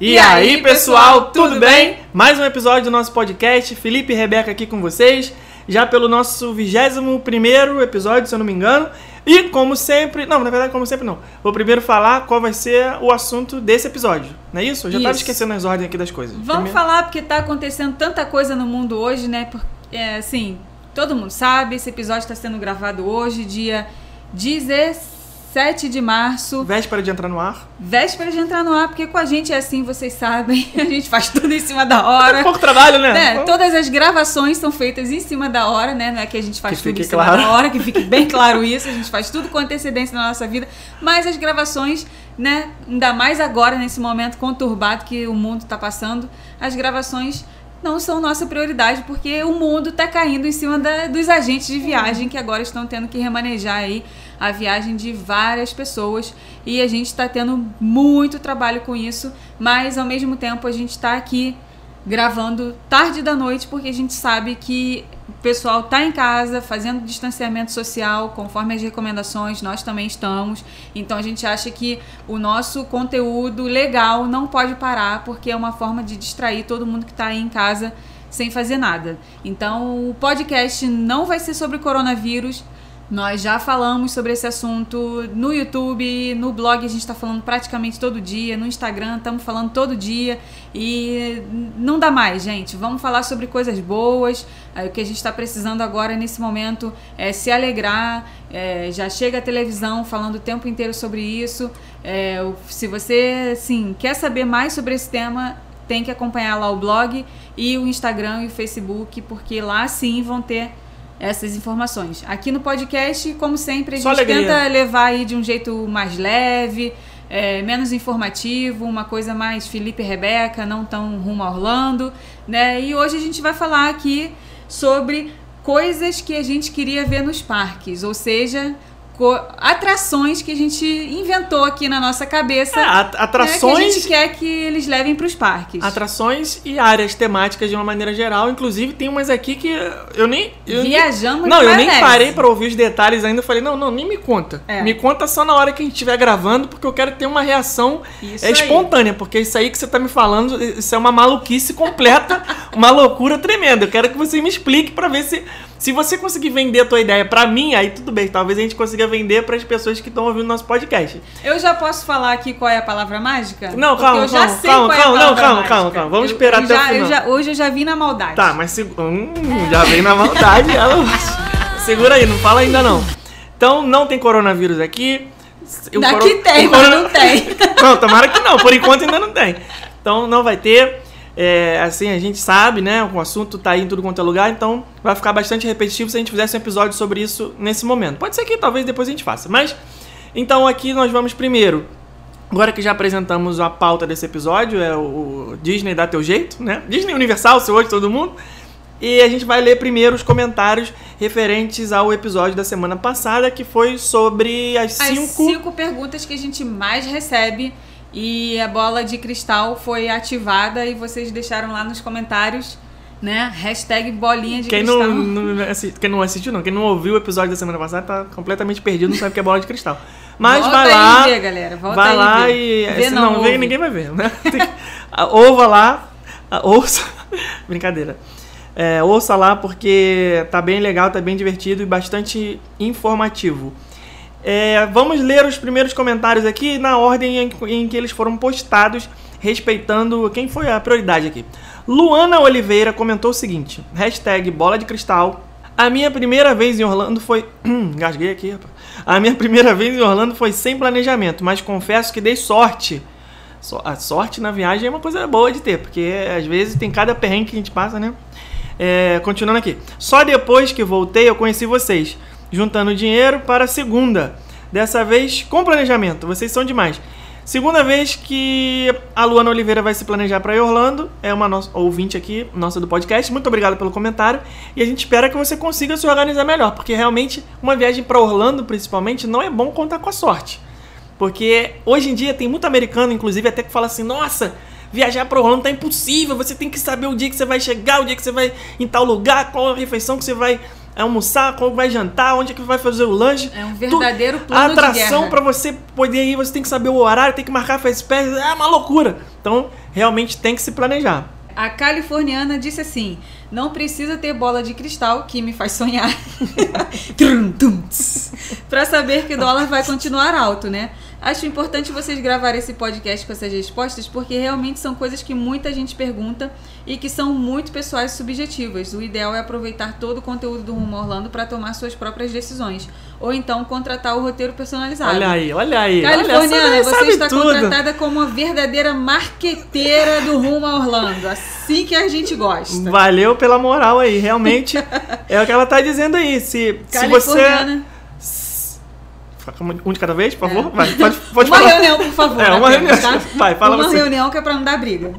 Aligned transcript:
E 0.00 0.18
aí, 0.18 0.60
pessoal, 0.62 1.30
tudo 1.30 1.58
bem? 1.60 1.98
Mais 2.12 2.38
um 2.38 2.44
episódio 2.44 2.84
do 2.84 2.90
nosso 2.90 3.12
podcast. 3.12 3.74
Felipe 3.76 4.12
e 4.12 4.16
Rebeca 4.16 4.50
aqui 4.50 4.66
com 4.66 4.80
vocês, 4.80 5.32
já 5.68 5.86
pelo 5.86 6.08
nosso 6.08 6.52
21 6.52 7.80
episódio, 7.80 8.28
se 8.28 8.34
eu 8.34 8.38
não 8.38 8.44
me 8.46 8.52
engano. 8.52 8.88
E 9.24 9.44
como 9.44 9.76
sempre, 9.76 10.26
não, 10.26 10.40
na 10.42 10.50
verdade, 10.50 10.72
como 10.72 10.84
sempre 10.84 11.06
não. 11.06 11.18
Vou 11.42 11.52
primeiro 11.52 11.80
falar 11.80 12.26
qual 12.26 12.40
vai 12.40 12.52
ser 12.52 12.96
o 13.00 13.10
assunto 13.12 13.60
desse 13.60 13.86
episódio. 13.86 14.32
Não 14.52 14.60
é 14.60 14.64
isso? 14.64 14.88
Eu 14.88 14.92
já 14.92 14.98
estava 14.98 15.14
Isso. 15.14 15.22
esquecendo 15.22 15.54
as 15.54 15.64
ordens 15.64 15.86
aqui 15.86 15.96
das 15.96 16.10
coisas. 16.10 16.34
Vamos 16.36 16.64
Primeiro- 16.64 16.72
falar 16.78 17.04
porque 17.04 17.22
tá 17.22 17.38
acontecendo 17.38 17.94
tanta 17.96 18.26
coisa 18.26 18.54
no 18.54 18.66
mundo 18.66 18.98
hoje, 18.98 19.28
né? 19.28 19.46
Porque, 19.50 19.66
é, 19.92 20.16
assim, 20.16 20.58
todo 20.94 21.14
mundo 21.14 21.30
sabe, 21.30 21.76
esse 21.76 21.88
episódio 21.88 22.22
está 22.24 22.34
sendo 22.34 22.58
gravado 22.58 23.08
hoje, 23.08 23.44
dia 23.44 23.86
17 25.54 25.88
de 25.88 26.00
março, 26.00 26.64
Véspera 26.64 27.00
de 27.00 27.10
entrar 27.12 27.28
no 27.28 27.38
ar. 27.38 27.68
véspera 27.78 28.28
de 28.32 28.38
entrar 28.38 28.64
no 28.64 28.72
ar, 28.72 28.88
porque 28.88 29.06
com 29.06 29.16
a 29.16 29.24
gente 29.24 29.52
é 29.52 29.56
assim, 29.56 29.84
vocês 29.84 30.12
sabem, 30.12 30.68
a 30.76 30.82
gente 30.84 31.08
faz 31.08 31.28
tudo 31.28 31.52
em 31.52 31.60
cima 31.60 31.86
da 31.86 32.04
hora. 32.04 32.42
Pouco 32.42 32.58
trabalho, 32.58 32.98
né? 32.98 33.12
Né? 33.12 33.38
Todas 33.44 33.72
as 33.72 33.88
gravações 33.88 34.58
são 34.58 34.72
feitas 34.72 35.12
em 35.12 35.20
cima 35.20 35.48
da 35.48 35.68
hora, 35.68 35.94
né? 35.94 36.10
Não 36.10 36.20
é 36.20 36.26
que 36.26 36.36
a 36.36 36.42
gente 36.42 36.60
faz 36.60 36.78
Que 36.78 36.88
tudo 36.88 37.00
em 37.00 37.04
cima 37.04 37.22
claro. 37.22 37.40
da 37.42 37.50
hora, 37.50 37.70
que 37.70 37.78
fique 37.78 38.00
bem 38.00 38.26
claro 38.28 38.64
isso. 38.64 38.88
A 38.88 38.92
gente 38.92 39.08
faz 39.08 39.30
tudo 39.30 39.48
com 39.48 39.58
antecedência 39.58 40.18
na 40.18 40.26
nossa 40.26 40.44
vida. 40.48 40.66
Mas 41.00 41.24
as 41.24 41.36
gravações, 41.36 42.04
né? 42.36 42.70
Ainda 42.88 43.12
mais 43.12 43.38
agora, 43.38 43.78
nesse 43.78 44.00
momento 44.00 44.38
conturbado 44.38 45.04
que 45.04 45.28
o 45.28 45.34
mundo 45.34 45.60
está 45.60 45.78
passando, 45.78 46.28
as 46.60 46.74
gravações 46.74 47.44
não 47.84 48.00
são 48.00 48.18
nossa 48.20 48.46
prioridade, 48.46 49.04
porque 49.06 49.44
o 49.44 49.52
mundo 49.52 49.90
está 49.90 50.08
caindo 50.08 50.46
em 50.46 50.52
cima 50.52 50.78
da- 50.78 51.06
dos 51.06 51.28
agentes 51.28 51.66
de 51.66 51.78
viagem 51.78 52.28
que 52.30 52.38
agora 52.38 52.62
estão 52.62 52.86
tendo 52.86 53.06
que 53.06 53.18
remanejar 53.18 53.76
aí 53.76 54.02
a 54.40 54.50
viagem 54.50 54.96
de 54.96 55.12
várias 55.12 55.72
pessoas. 55.72 56.34
E 56.64 56.80
a 56.80 56.88
gente 56.88 57.06
está 57.06 57.28
tendo 57.28 57.64
muito 57.78 58.38
trabalho 58.38 58.80
com 58.80 58.96
isso, 58.96 59.30
mas 59.60 59.98
ao 59.98 60.06
mesmo 60.06 60.34
tempo 60.34 60.66
a 60.66 60.72
gente 60.72 60.90
está 60.90 61.14
aqui 61.14 61.54
gravando 62.06 62.74
tarde 62.88 63.22
da 63.22 63.34
noite 63.34 63.66
porque 63.66 63.88
a 63.88 63.92
gente 63.92 64.12
sabe 64.12 64.54
que 64.54 65.04
o 65.28 65.32
pessoal 65.42 65.84
tá 65.84 66.02
em 66.02 66.12
casa 66.12 66.60
fazendo 66.60 67.04
distanciamento 67.04 67.72
social 67.72 68.30
conforme 68.30 68.74
as 68.74 68.82
recomendações, 68.82 69.62
nós 69.62 69.82
também 69.82 70.06
estamos. 70.06 70.64
Então 70.94 71.16
a 71.16 71.22
gente 71.22 71.46
acha 71.46 71.70
que 71.70 71.98
o 72.28 72.38
nosso 72.38 72.84
conteúdo 72.84 73.64
legal 73.64 74.26
não 74.26 74.46
pode 74.46 74.74
parar 74.74 75.24
porque 75.24 75.50
é 75.50 75.56
uma 75.56 75.72
forma 75.72 76.02
de 76.02 76.16
distrair 76.16 76.64
todo 76.64 76.86
mundo 76.86 77.06
que 77.06 77.12
está 77.12 77.26
aí 77.26 77.40
em 77.40 77.48
casa 77.48 77.92
sem 78.28 78.50
fazer 78.50 78.76
nada. 78.76 79.18
Então 79.44 80.10
o 80.10 80.14
podcast 80.14 80.86
não 80.86 81.24
vai 81.24 81.38
ser 81.38 81.54
sobre 81.54 81.78
coronavírus. 81.78 82.64
Nós 83.10 83.42
já 83.42 83.58
falamos 83.58 84.12
sobre 84.12 84.32
esse 84.32 84.46
assunto 84.46 85.28
no 85.34 85.52
YouTube, 85.52 86.34
no 86.36 86.54
blog 86.54 86.78
a 86.78 86.88
gente 86.88 87.00
está 87.00 87.14
falando 87.14 87.42
praticamente 87.42 88.00
todo 88.00 88.18
dia, 88.18 88.56
no 88.56 88.66
Instagram 88.66 89.18
estamos 89.18 89.42
falando 89.42 89.72
todo 89.72 89.94
dia 89.94 90.40
e 90.74 91.42
não 91.76 91.98
dá 91.98 92.10
mais, 92.10 92.42
gente. 92.42 92.76
Vamos 92.76 93.02
falar 93.02 93.22
sobre 93.22 93.46
coisas 93.46 93.78
boas. 93.78 94.46
Aí, 94.74 94.88
o 94.88 94.90
que 94.90 95.02
a 95.02 95.04
gente 95.04 95.16
está 95.16 95.30
precisando 95.30 95.82
agora 95.82 96.16
nesse 96.16 96.40
momento 96.40 96.92
é 97.18 97.30
se 97.32 97.50
alegrar. 97.50 98.26
é, 98.50 98.90
já 98.90 99.10
chega 99.10 99.38
a 99.38 99.42
televisão 99.42 100.02
falando 100.04 100.36
o 100.36 100.40
tempo 100.40 100.66
inteiro 100.66 100.94
sobre 100.94 101.20
isso. 101.20 101.70
É, 102.02 102.38
se 102.68 102.86
você, 102.86 103.54
sim, 103.54 103.94
quer 103.98 104.14
saber 104.14 104.46
mais 104.46 104.72
sobre 104.72 104.94
esse 104.94 105.10
tema, 105.10 105.58
tem 105.86 106.02
que 106.02 106.10
acompanhar 106.10 106.54
lá 106.56 106.70
o 106.70 106.76
blog 106.76 107.24
e 107.56 107.76
o 107.76 107.86
Instagram 107.86 108.44
e 108.44 108.46
o 108.46 108.50
Facebook, 108.50 109.20
porque 109.22 109.60
lá 109.60 109.86
sim 109.88 110.22
vão 110.22 110.40
ter 110.40 110.72
essas 111.24 111.56
informações. 111.56 112.22
Aqui 112.26 112.52
no 112.52 112.60
podcast, 112.60 113.32
como 113.34 113.56
sempre, 113.56 113.96
a 113.96 114.00
Só 114.00 114.10
gente 114.10 114.20
alegria. 114.20 114.46
tenta 114.46 114.68
levar 114.68 115.04
aí 115.06 115.24
de 115.24 115.34
um 115.34 115.42
jeito 115.42 115.88
mais 115.88 116.18
leve, 116.18 116.92
é, 117.30 117.62
menos 117.62 117.92
informativo, 117.92 118.84
uma 118.84 119.04
coisa 119.04 119.32
mais 119.34 119.66
Felipe 119.66 120.02
e 120.02 120.06
Rebeca, 120.06 120.66
não 120.66 120.84
tão 120.84 121.18
rumo 121.18 121.42
a 121.42 121.50
Orlando, 121.50 122.12
né? 122.46 122.78
E 122.78 122.94
hoje 122.94 123.16
a 123.16 123.20
gente 123.20 123.40
vai 123.40 123.54
falar 123.54 123.88
aqui 123.88 124.30
sobre 124.68 125.32
coisas 125.62 126.20
que 126.20 126.36
a 126.36 126.42
gente 126.42 126.70
queria 126.70 127.06
ver 127.06 127.22
nos 127.22 127.40
parques, 127.40 128.02
ou 128.02 128.12
seja, 128.12 128.74
atrações 129.58 130.42
que 130.42 130.50
a 130.50 130.56
gente 130.56 130.84
inventou 130.84 131.64
aqui 131.64 131.88
na 131.88 132.00
nossa 132.00 132.26
cabeça, 132.26 132.78
É, 132.80 132.84
at- 132.84 133.04
né, 133.04 133.10
que 133.12 133.16
a 133.16 133.22
atrações, 133.22 133.94
gente 133.94 134.08
quer 134.08 134.28
que 134.34 134.44
eles 134.46 134.86
levem 134.86 135.14
para 135.14 135.26
os 135.26 135.34
parques. 135.34 135.82
atrações 135.82 136.60
e 136.64 136.78
áreas 136.78 137.14
temáticas 137.14 137.68
de 137.70 137.76
uma 137.76 137.84
maneira 137.84 138.12
geral. 138.14 138.50
Inclusive, 138.50 138.92
tem 138.92 139.08
umas 139.08 139.30
aqui 139.30 139.54
que 139.54 139.68
eu 140.14 140.26
nem. 140.26 140.52
Eu 140.66 140.82
nem- 140.82 140.90
Viajamos 140.90 141.48
Não, 141.48 141.62
eu 141.62 141.76
nem 141.76 141.88
parei 142.00 142.32
pra 142.32 142.46
ouvir 142.48 142.66
os 142.68 142.74
detalhes 142.76 143.24
ainda. 143.24 143.38
Eu 143.40 143.44
falei, 143.44 143.62
não, 143.62 143.76
não, 143.76 143.90
nem 143.90 144.06
me 144.08 144.16
conta. 144.16 144.62
É. 144.66 144.82
Me 144.82 144.94
conta 144.94 145.26
só 145.26 145.44
na 145.44 145.54
hora 145.54 145.72
que 145.72 145.82
a 145.82 145.84
gente 145.84 145.94
estiver 145.94 146.16
gravando, 146.16 146.68
porque 146.68 146.86
eu 146.86 146.92
quero 146.92 147.12
ter 147.12 147.26
uma 147.26 147.42
reação 147.42 148.02
Isso 148.22 148.44
é 148.44 148.48
aí. 148.48 148.54
espontânea, 148.54 149.14
porque 149.14 149.38
isso 149.40 149.56
aí 149.56 149.70
que 149.70 149.78
você 149.78 149.86
tá 149.86 149.98
me 149.98 150.08
falando, 150.08 150.62
isso 150.62 150.94
é 150.94 150.98
uma 150.98 151.12
maluquice 151.12 151.74
completa, 151.74 152.42
uma 152.74 152.90
loucura 152.90 153.38
tremenda. 153.38 153.84
Eu 153.84 153.90
quero 153.90 154.08
que 154.10 154.16
você 154.18 154.40
me 154.40 154.48
explique 154.48 154.92
pra 154.92 155.08
ver 155.08 155.22
se 155.22 155.44
se 155.84 155.92
você 155.92 156.16
conseguir 156.16 156.48
vender 156.48 156.80
a 156.80 156.84
tua 156.86 156.98
ideia 156.98 157.26
pra 157.26 157.46
mim, 157.46 157.74
aí 157.74 157.90
tudo 157.90 158.10
bem, 158.10 158.26
talvez 158.26 158.58
a 158.58 158.62
gente 158.62 158.74
consiga 158.74 159.06
vender 159.06 159.44
pras 159.44 159.62
pessoas 159.62 160.00
que 160.00 160.08
estão 160.08 160.24
ouvindo 160.24 160.46
nosso 160.46 160.64
podcast. 160.64 161.20
Eu 161.44 161.58
já 161.58 161.74
posso 161.74 162.06
falar 162.06 162.32
aqui 162.32 162.54
qual 162.54 162.70
é 162.70 162.78
a 162.78 162.82
palavra 162.82 163.20
mágica? 163.20 163.70
Não, 163.76 163.90
Porque 163.90 164.02
calma, 164.02 164.22
eu 164.22 164.28
já 164.28 164.38
calma, 164.46 164.54
sei 164.62 164.70
calma, 164.70 164.86
qual 164.86 164.96
é 164.96 165.00
a 165.00 165.04
calma, 165.04 165.18
não, 165.18 165.34
calma, 165.34 165.54
mágica. 165.56 165.68
calma, 165.74 165.90
calma. 165.90 166.08
Vamos 166.08 166.30
Eu- 166.30 166.34
esperar 166.36 166.60
eu 166.60 166.64
até 166.64 166.74
o 166.74 166.76
já- 166.78 166.82
eu 166.94 167.04
final. 167.04 167.08
já- 167.10 167.28
hoje 167.28 167.50
eu 167.50 167.54
já 167.54 167.68
vi 167.68 167.84
na 167.84 167.94
maldade. 167.94 168.34
Tá, 168.34 168.54
mas 168.54 168.70
segu- 168.70 168.94
hum, 168.98 169.34
já 169.70 169.84
vem 169.84 170.00
na 170.00 170.14
maldade, 170.14 170.72
ela 170.74 171.04
segura 171.84 172.14
aí, 172.14 172.24
não 172.24 172.38
fala 172.38 172.60
ainda 172.60 172.82
não. 172.82 173.04
Então, 173.54 173.82
não 173.82 174.06
tem 174.06 174.18
coronavírus 174.18 174.80
aqui. 174.80 175.28
O 175.94 176.00
Daqui 176.00 176.18
coro- 176.18 176.42
tem, 176.42 176.66
o 176.66 176.70
mas 176.70 176.80
corona- 176.82 177.02
não 177.02 177.10
tem. 177.10 177.46
Não, 177.84 177.96
tomara 177.98 178.28
que 178.28 178.40
não, 178.40 178.56
por 178.56 178.72
enquanto 178.72 179.02
ainda 179.02 179.18
não 179.18 179.30
tem. 179.32 179.56
Então 180.00 180.26
não 180.26 180.42
vai 180.42 180.56
ter. 180.56 181.02
É, 181.36 181.80
assim, 181.82 182.10
a 182.10 182.18
gente 182.18 182.38
sabe, 182.38 182.80
né? 182.80 183.02
O 183.12 183.18
assunto 183.18 183.58
tá 183.58 183.72
aí 183.72 183.82
em 183.82 183.88
tudo 183.88 184.02
quanto 184.02 184.20
é 184.20 184.24
lugar, 184.24 184.50
então 184.50 184.84
vai 185.02 185.14
ficar 185.16 185.32
bastante 185.32 185.66
repetitivo 185.66 186.08
se 186.08 186.16
a 186.16 186.20
gente 186.20 186.30
fizesse 186.30 186.56
um 186.56 186.60
episódio 186.60 186.96
sobre 186.96 187.20
isso 187.20 187.54
nesse 187.58 187.84
momento. 187.84 188.18
Pode 188.18 188.36
ser 188.36 188.44
que 188.44 188.56
talvez 188.56 188.84
depois 188.84 189.08
a 189.08 189.10
gente 189.10 189.24
faça. 189.24 189.48
Mas, 189.48 189.74
então 190.34 190.66
aqui 190.66 190.92
nós 190.92 191.10
vamos 191.10 191.34
primeiro. 191.34 191.86
Agora 192.50 192.70
que 192.70 192.80
já 192.80 192.92
apresentamos 192.92 193.58
a 193.58 193.68
pauta 193.68 194.06
desse 194.06 194.26
episódio, 194.26 194.80
é 194.80 194.94
o 194.94 195.56
Disney 195.60 195.92
dá 195.92 196.06
teu 196.06 196.22
jeito, 196.22 196.62
né? 196.62 196.82
Disney 196.88 197.12
Universal, 197.12 197.58
seu 197.60 197.74
hoje 197.74 197.88
todo 197.88 198.08
mundo. 198.08 198.34
E 199.00 199.20
a 199.20 199.28
gente 199.28 199.44
vai 199.44 199.60
ler 199.60 199.76
primeiro 199.76 200.14
os 200.14 200.22
comentários 200.22 200.92
referentes 201.18 201.90
ao 201.90 202.12
episódio 202.12 202.54
da 202.54 202.62
semana 202.62 202.94
passada, 202.94 203.50
que 203.50 203.64
foi 203.64 203.98
sobre 203.98 204.78
as 204.78 205.00
As 205.00 205.08
cinco 205.08 205.46
cinco 205.46 205.72
perguntas 205.72 206.24
que 206.24 206.32
a 206.32 206.38
gente 206.38 206.64
mais 206.64 207.04
recebe 207.04 207.74
e 208.14 208.60
a 208.60 208.68
bola 208.68 209.02
de 209.02 209.18
cristal 209.18 209.76
foi 209.76 210.08
ativada 210.08 210.86
e 210.86 210.94
vocês 210.94 211.32
deixaram 211.32 211.72
lá 211.72 211.82
nos 211.82 212.00
comentários, 212.00 212.78
né? 213.20 213.50
Hashtag 213.54 214.12
bolinha 214.12 214.62
de 214.62 214.68
Quem 214.68 214.84
cristal. 214.84 215.08
não, 215.08 215.14
não 215.14 215.66
quem 216.00 216.08
não 216.10 216.22
assistiu, 216.22 216.52
não. 216.52 216.62
Quem 216.62 216.72
não 216.72 216.82
ouviu 216.82 217.14
o 217.14 217.16
episódio 217.16 217.50
da 217.50 217.56
semana 217.56 217.76
passada 217.76 218.06
tá 218.06 218.24
completamente 218.34 218.80
perdido, 218.80 219.10
não 219.10 219.16
sabe 219.16 219.30
o 219.30 219.34
que 219.34 219.40
é 219.40 219.42
bola 219.42 219.58
de 219.58 219.66
cristal. 219.66 220.00
Mas 220.38 220.60
Volta 220.60 220.76
vai 220.76 220.86
aí 220.86 220.94
lá. 220.94 221.22
ver, 221.24 221.40
galera. 221.40 221.76
Volta 221.76 221.96
vai 221.96 222.16
lá 222.16 222.50
e. 222.50 222.86
Vê 222.94 223.02
se 223.04 223.10
não, 223.10 223.34
não, 223.34 223.58
ninguém 223.58 223.78
vai 223.78 223.90
ver, 223.90 224.12
né? 224.12 224.30
Que- 224.42 224.68
ah, 225.10 225.26
Ouva 225.26 225.66
lá. 225.66 226.08
Ouça. 226.62 227.02
Brincadeira. 227.68 228.16
É, 228.76 229.02
ouça 229.02 229.36
lá 229.36 229.54
porque 229.54 230.46
tá 230.50 230.60
bem 230.60 230.80
legal, 230.80 231.10
tá 231.10 231.20
bem 231.20 231.36
divertido 231.36 231.82
e 231.82 231.86
bastante 231.86 232.60
informativo. 232.78 233.72
É, 234.44 234.86
vamos 234.92 235.20
ler 235.20 235.46
os 235.46 235.56
primeiros 235.56 235.92
comentários 235.94 236.44
aqui 236.44 236.76
na 236.76 236.98
ordem 236.98 237.38
em, 237.38 237.50
em 237.68 237.88
que 237.88 237.96
eles 237.96 238.10
foram 238.10 238.36
postados, 238.36 239.08
respeitando 239.40 240.28
quem 240.30 240.48
foi 240.48 240.70
a 240.70 240.78
prioridade 240.78 241.26
aqui. 241.26 241.44
Luana 241.88 242.38
Oliveira 242.40 242.92
comentou 242.92 243.30
o 243.30 243.34
seguinte: 243.34 243.82
hashtag 243.94 244.50
bola 244.50 244.76
de 244.78 244.84
cristal. 244.84 245.44
A 245.76 245.90
minha 245.90 246.10
primeira 246.10 246.54
vez 246.54 246.78
em 246.78 246.84
Orlando 246.84 247.20
foi. 247.20 247.44
Gasguei 247.96 248.30
aqui, 248.30 248.50
rapaz. 248.50 248.70
A 249.04 249.18
minha 249.18 249.34
primeira 249.34 249.74
vez 249.74 249.96
em 249.96 250.00
Orlando 250.00 250.34
foi 250.34 250.52
sem 250.52 250.78
planejamento, 250.78 251.42
mas 251.42 251.60
confesso 251.60 252.12
que 252.12 252.20
dei 252.20 252.36
sorte. 252.36 253.02
So- 253.60 253.80
A 253.84 253.96
sorte 253.96 254.40
na 254.40 254.50
viagem 254.50 254.86
é 254.86 254.90
uma 254.90 255.00
coisa 255.00 255.26
boa 255.26 255.50
de 255.50 255.60
ter, 255.60 255.78
porque 255.78 256.12
às 256.38 256.44
vezes 256.46 256.76
tem 256.76 256.90
cada 256.90 257.14
perrengue 257.14 257.46
que 257.50 257.56
a 257.56 257.58
gente 257.58 257.70
passa, 257.70 257.98
né? 257.98 258.12
É, 258.78 259.20
continuando 259.24 259.58
aqui. 259.58 259.76
Só 259.98 260.22
depois 260.22 260.70
que 260.70 260.84
voltei 260.84 261.28
eu 261.28 261.34
conheci 261.34 261.64
vocês, 261.66 262.16
juntando 262.54 262.94
dinheiro 262.94 263.40
para 263.40 263.64
a 263.64 263.66
segunda. 263.66 264.36
Dessa 264.72 265.04
vez 265.04 265.42
com 265.42 265.64
planejamento. 265.64 266.26
Vocês 266.26 266.50
são 266.50 266.64
demais. 266.64 267.00
Segunda 267.44 267.84
vez 267.84 268.16
que 268.16 268.94
a 269.14 269.24
Luana 269.26 269.50
Oliveira 269.50 269.82
vai 269.82 269.92
se 269.92 270.04
planejar 270.04 270.40
para 270.40 270.60
Orlando. 270.62 271.10
É 271.22 271.32
uma 271.34 271.46
nossa 271.46 271.68
ouvinte 271.74 272.16
aqui, 272.16 272.46
nossa 272.54 272.80
do 272.80 272.88
podcast. 272.88 273.30
Muito 273.30 273.46
obrigado 273.46 273.76
pelo 273.76 273.90
comentário. 273.90 274.40
E 274.74 274.82
a 274.82 274.86
gente 274.86 275.00
espera 275.00 275.28
que 275.28 275.36
você 275.36 275.56
consiga 275.56 275.96
se 275.96 276.06
organizar 276.06 276.44
melhor. 276.44 276.70
Porque 276.70 276.94
realmente, 276.94 277.44
uma 277.62 277.76
viagem 277.76 278.02
para 278.02 278.18
Orlando, 278.18 278.64
principalmente, 278.64 279.26
não 279.26 279.42
é 279.42 279.50
bom 279.50 279.70
contar 279.72 279.98
com 279.98 280.08
a 280.08 280.12
sorte. 280.12 280.58
Porque 281.18 281.72
hoje 281.84 282.10
em 282.10 282.14
dia 282.14 282.32
tem 282.32 282.48
muito 282.48 282.66
americano, 282.66 283.12
inclusive, 283.12 283.46
até 283.46 283.62
que 283.62 283.70
fala 283.70 283.86
assim: 283.86 284.02
nossa, 284.02 284.54
viajar 284.90 285.26
para 285.26 285.38
Orlando 285.38 285.64
tá 285.64 285.70
impossível. 285.70 286.36
Você 286.36 286.54
tem 286.54 286.70
que 286.70 286.80
saber 286.80 287.08
o 287.08 287.14
dia 287.14 287.28
que 287.28 287.36
você 287.36 287.44
vai 287.44 287.60
chegar, 287.60 288.00
o 288.00 288.06
dia 288.06 288.16
que 288.16 288.22
você 288.22 288.32
vai 288.32 288.52
em 288.80 288.88
tal 288.88 289.04
lugar, 289.04 289.52
qual 289.52 289.72
a 289.72 289.74
refeição 289.74 290.16
que 290.16 290.24
você 290.24 290.32
vai 290.32 290.58
almoçar, 291.02 291.56
como 291.56 291.74
vai 291.74 291.90
jantar, 291.90 292.36
onde 292.36 292.52
é 292.52 292.54
que 292.54 292.62
vai 292.62 292.78
fazer 292.78 293.04
o 293.04 293.10
lanche. 293.10 293.50
É 293.54 293.64
um 293.64 293.74
verdadeiro 293.74 294.40
plano 294.40 294.62
A 294.62 294.66
atração 294.66 295.28
pra 295.28 295.40
você 295.40 295.72
poder 295.94 296.24
ir, 296.24 296.36
você 296.36 296.52
tem 296.52 296.62
que 296.62 296.68
saber 296.68 296.88
o 296.88 296.96
horário, 296.96 297.34
tem 297.34 297.44
que 297.44 297.50
marcar 297.50 297.78
faz 297.78 298.00
pés, 298.00 298.32
é 298.32 298.54
uma 298.54 298.66
loucura. 298.66 299.18
Então, 299.40 299.70
realmente 299.92 300.36
tem 300.36 300.54
que 300.54 300.62
se 300.62 300.72
planejar. 300.72 301.28
A 301.56 301.70
californiana 301.70 302.58
disse 302.58 302.80
assim: 302.80 303.18
não 303.50 303.70
precisa 303.70 304.16
ter 304.16 304.32
bola 304.32 304.62
de 304.62 304.74
cristal, 304.74 305.24
que 305.24 305.40
me 305.40 305.52
faz 305.52 305.72
sonhar. 305.72 306.10
Pra 308.68 308.84
saber 308.84 309.26
que 309.26 309.34
o 309.34 309.38
dólar 309.38 309.66
vai 309.66 309.84
continuar 309.84 310.34
alto, 310.34 310.68
né? 310.68 310.90
Acho 311.24 311.46
importante 311.46 311.90
vocês 311.90 312.20
gravarem 312.20 312.58
esse 312.58 312.74
podcast 312.74 313.24
com 313.24 313.32
essas 313.32 313.50
respostas, 313.50 314.06
porque 314.06 314.36
realmente 314.38 314.78
são 314.78 314.94
coisas 314.94 315.22
que 315.22 315.32
muita 315.32 315.72
gente 315.72 315.94
pergunta 315.94 316.52
e 316.86 316.98
que 316.98 317.08
são 317.08 317.32
muito 317.32 317.72
pessoais 317.72 318.12
e 318.12 318.16
subjetivas. 318.18 318.92
O 318.92 319.00
ideal 319.00 319.34
é 319.34 319.38
aproveitar 319.38 319.96
todo 319.98 320.18
o 320.18 320.22
conteúdo 320.22 320.62
do 320.64 320.74
Rumo 320.74 320.94
Orlando 320.98 321.30
para 321.30 321.46
tomar 321.46 321.72
suas 321.72 321.94
próprias 321.94 322.30
decisões. 322.30 322.90
Ou 323.18 323.32
então 323.32 323.64
contratar 323.64 324.14
o 324.18 324.20
roteiro 324.20 324.52
personalizado. 324.52 325.16
Olha 325.16 325.30
aí, 325.30 325.50
olha 325.50 325.80
aí. 325.80 326.04
olha, 326.04 326.24
Californiana, 326.26 326.76
essa 326.76 326.90
daí 326.90 327.04
você 327.04 327.10
está 327.12 327.28
tudo. 327.28 327.42
contratada 327.42 327.94
como 327.94 328.20
uma 328.20 328.26
verdadeira 328.26 328.92
marqueteira 328.92 330.20
do 330.20 330.36
Rumo 330.36 330.66
a 330.66 330.74
Orlando. 330.74 331.26
Assim 331.26 331.86
que 331.86 331.94
a 331.94 332.06
gente 332.06 332.34
gosta. 332.34 332.90
Valeu 332.90 333.34
pela 333.34 333.58
moral 333.58 333.98
aí, 333.98 334.18
realmente 334.18 334.76
é 335.26 335.42
o 335.42 335.46
que 335.46 335.52
ela 335.52 335.64
tá 335.64 335.80
dizendo 335.80 336.18
aí. 336.18 336.38
Se, 336.38 336.78
se 336.86 337.06
você. 337.08 337.80
Um 339.84 339.92
de 339.92 339.98
cada 340.00 340.14
vez, 340.14 340.34
por 340.34 340.48
favor? 340.48 340.70
Vai, 340.70 340.90
pode, 340.92 341.16
pode 341.34 341.50
uma 341.50 341.58
falar. 341.58 341.70
reunião, 341.70 341.96
por 341.98 342.12
favor. 342.12 342.40
É, 342.42 342.50
uma 342.52 342.70
reunião. 342.70 342.96
tá? 343.00 343.20
Vai, 343.36 343.54
fala 343.54 343.76
Uma 343.76 343.84
você. 343.84 343.96
reunião 343.96 344.30
que 344.30 344.38
é 344.38 344.42
pra 344.42 344.54
não 344.54 344.62
dar 344.62 344.78
briga. 344.78 345.12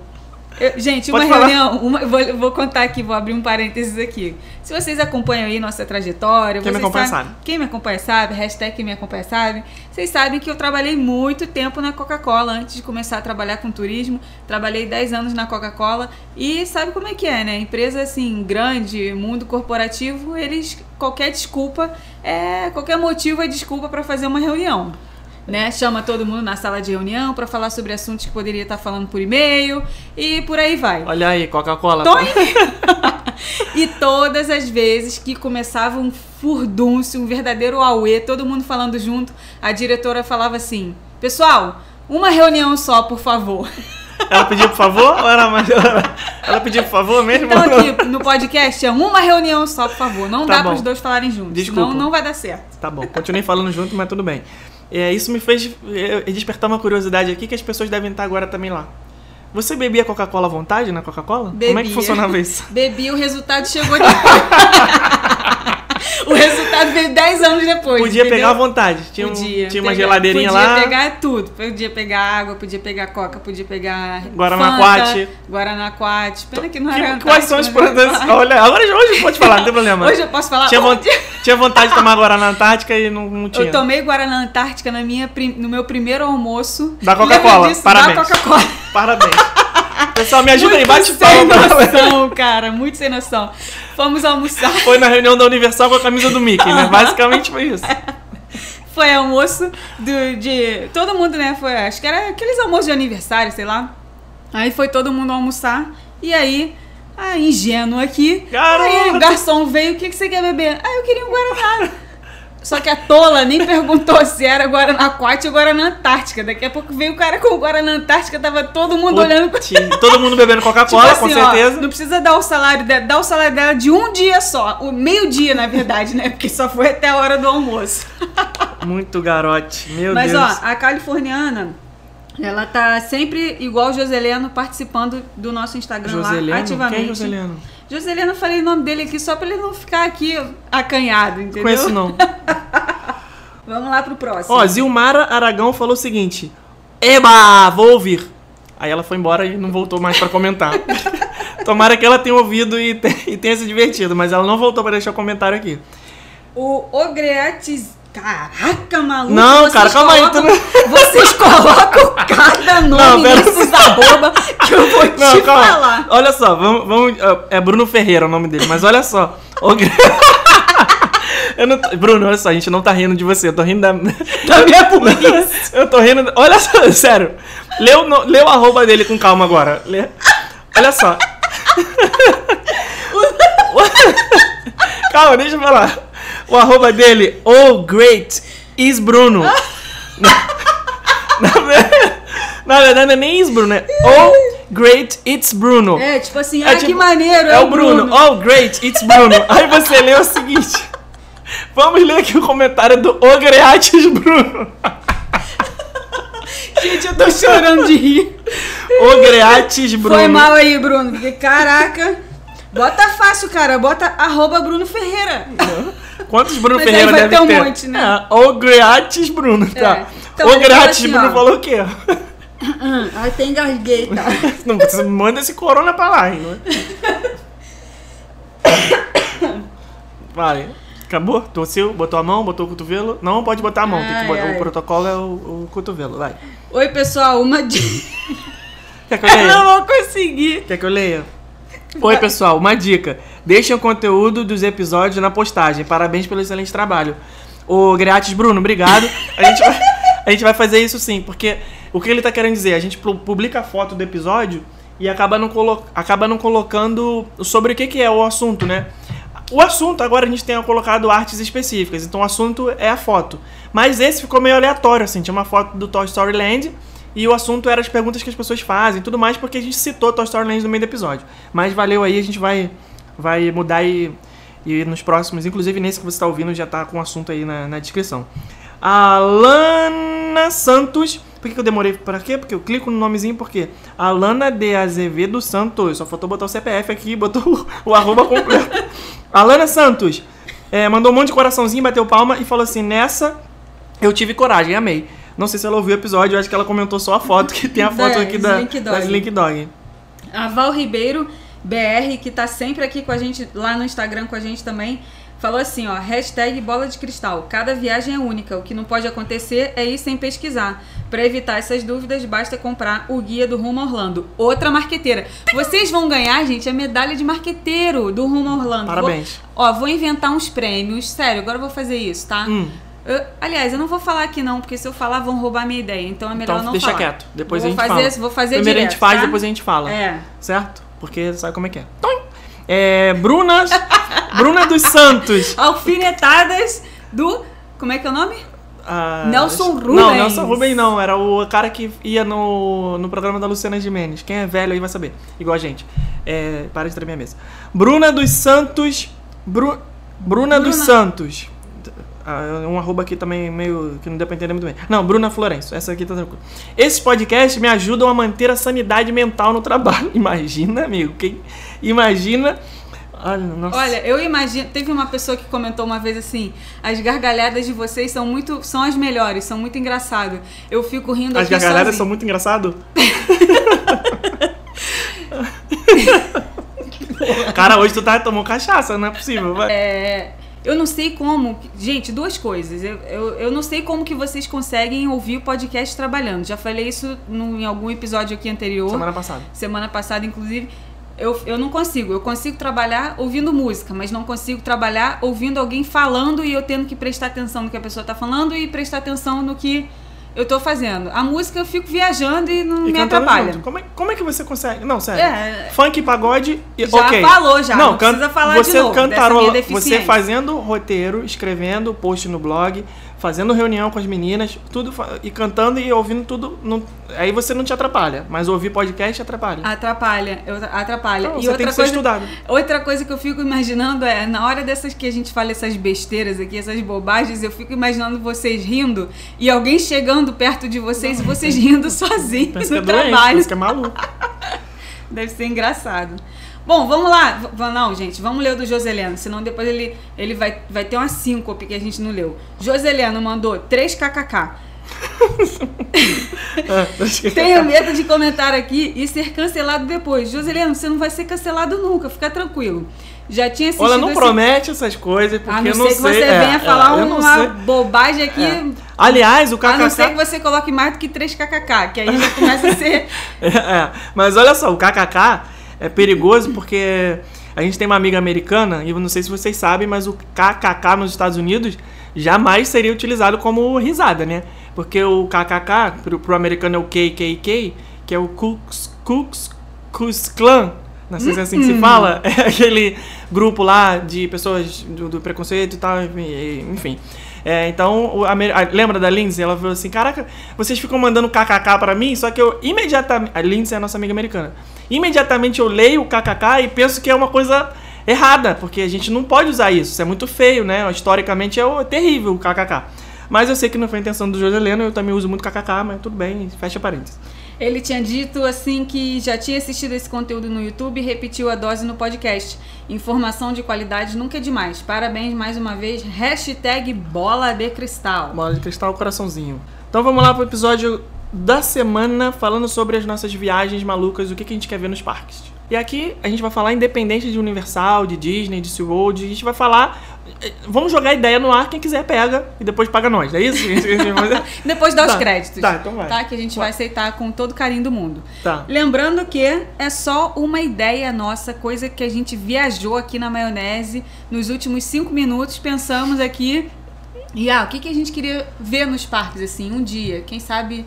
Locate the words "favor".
43.19-43.69, 44.77-45.19, 46.89-47.23, 49.97-50.29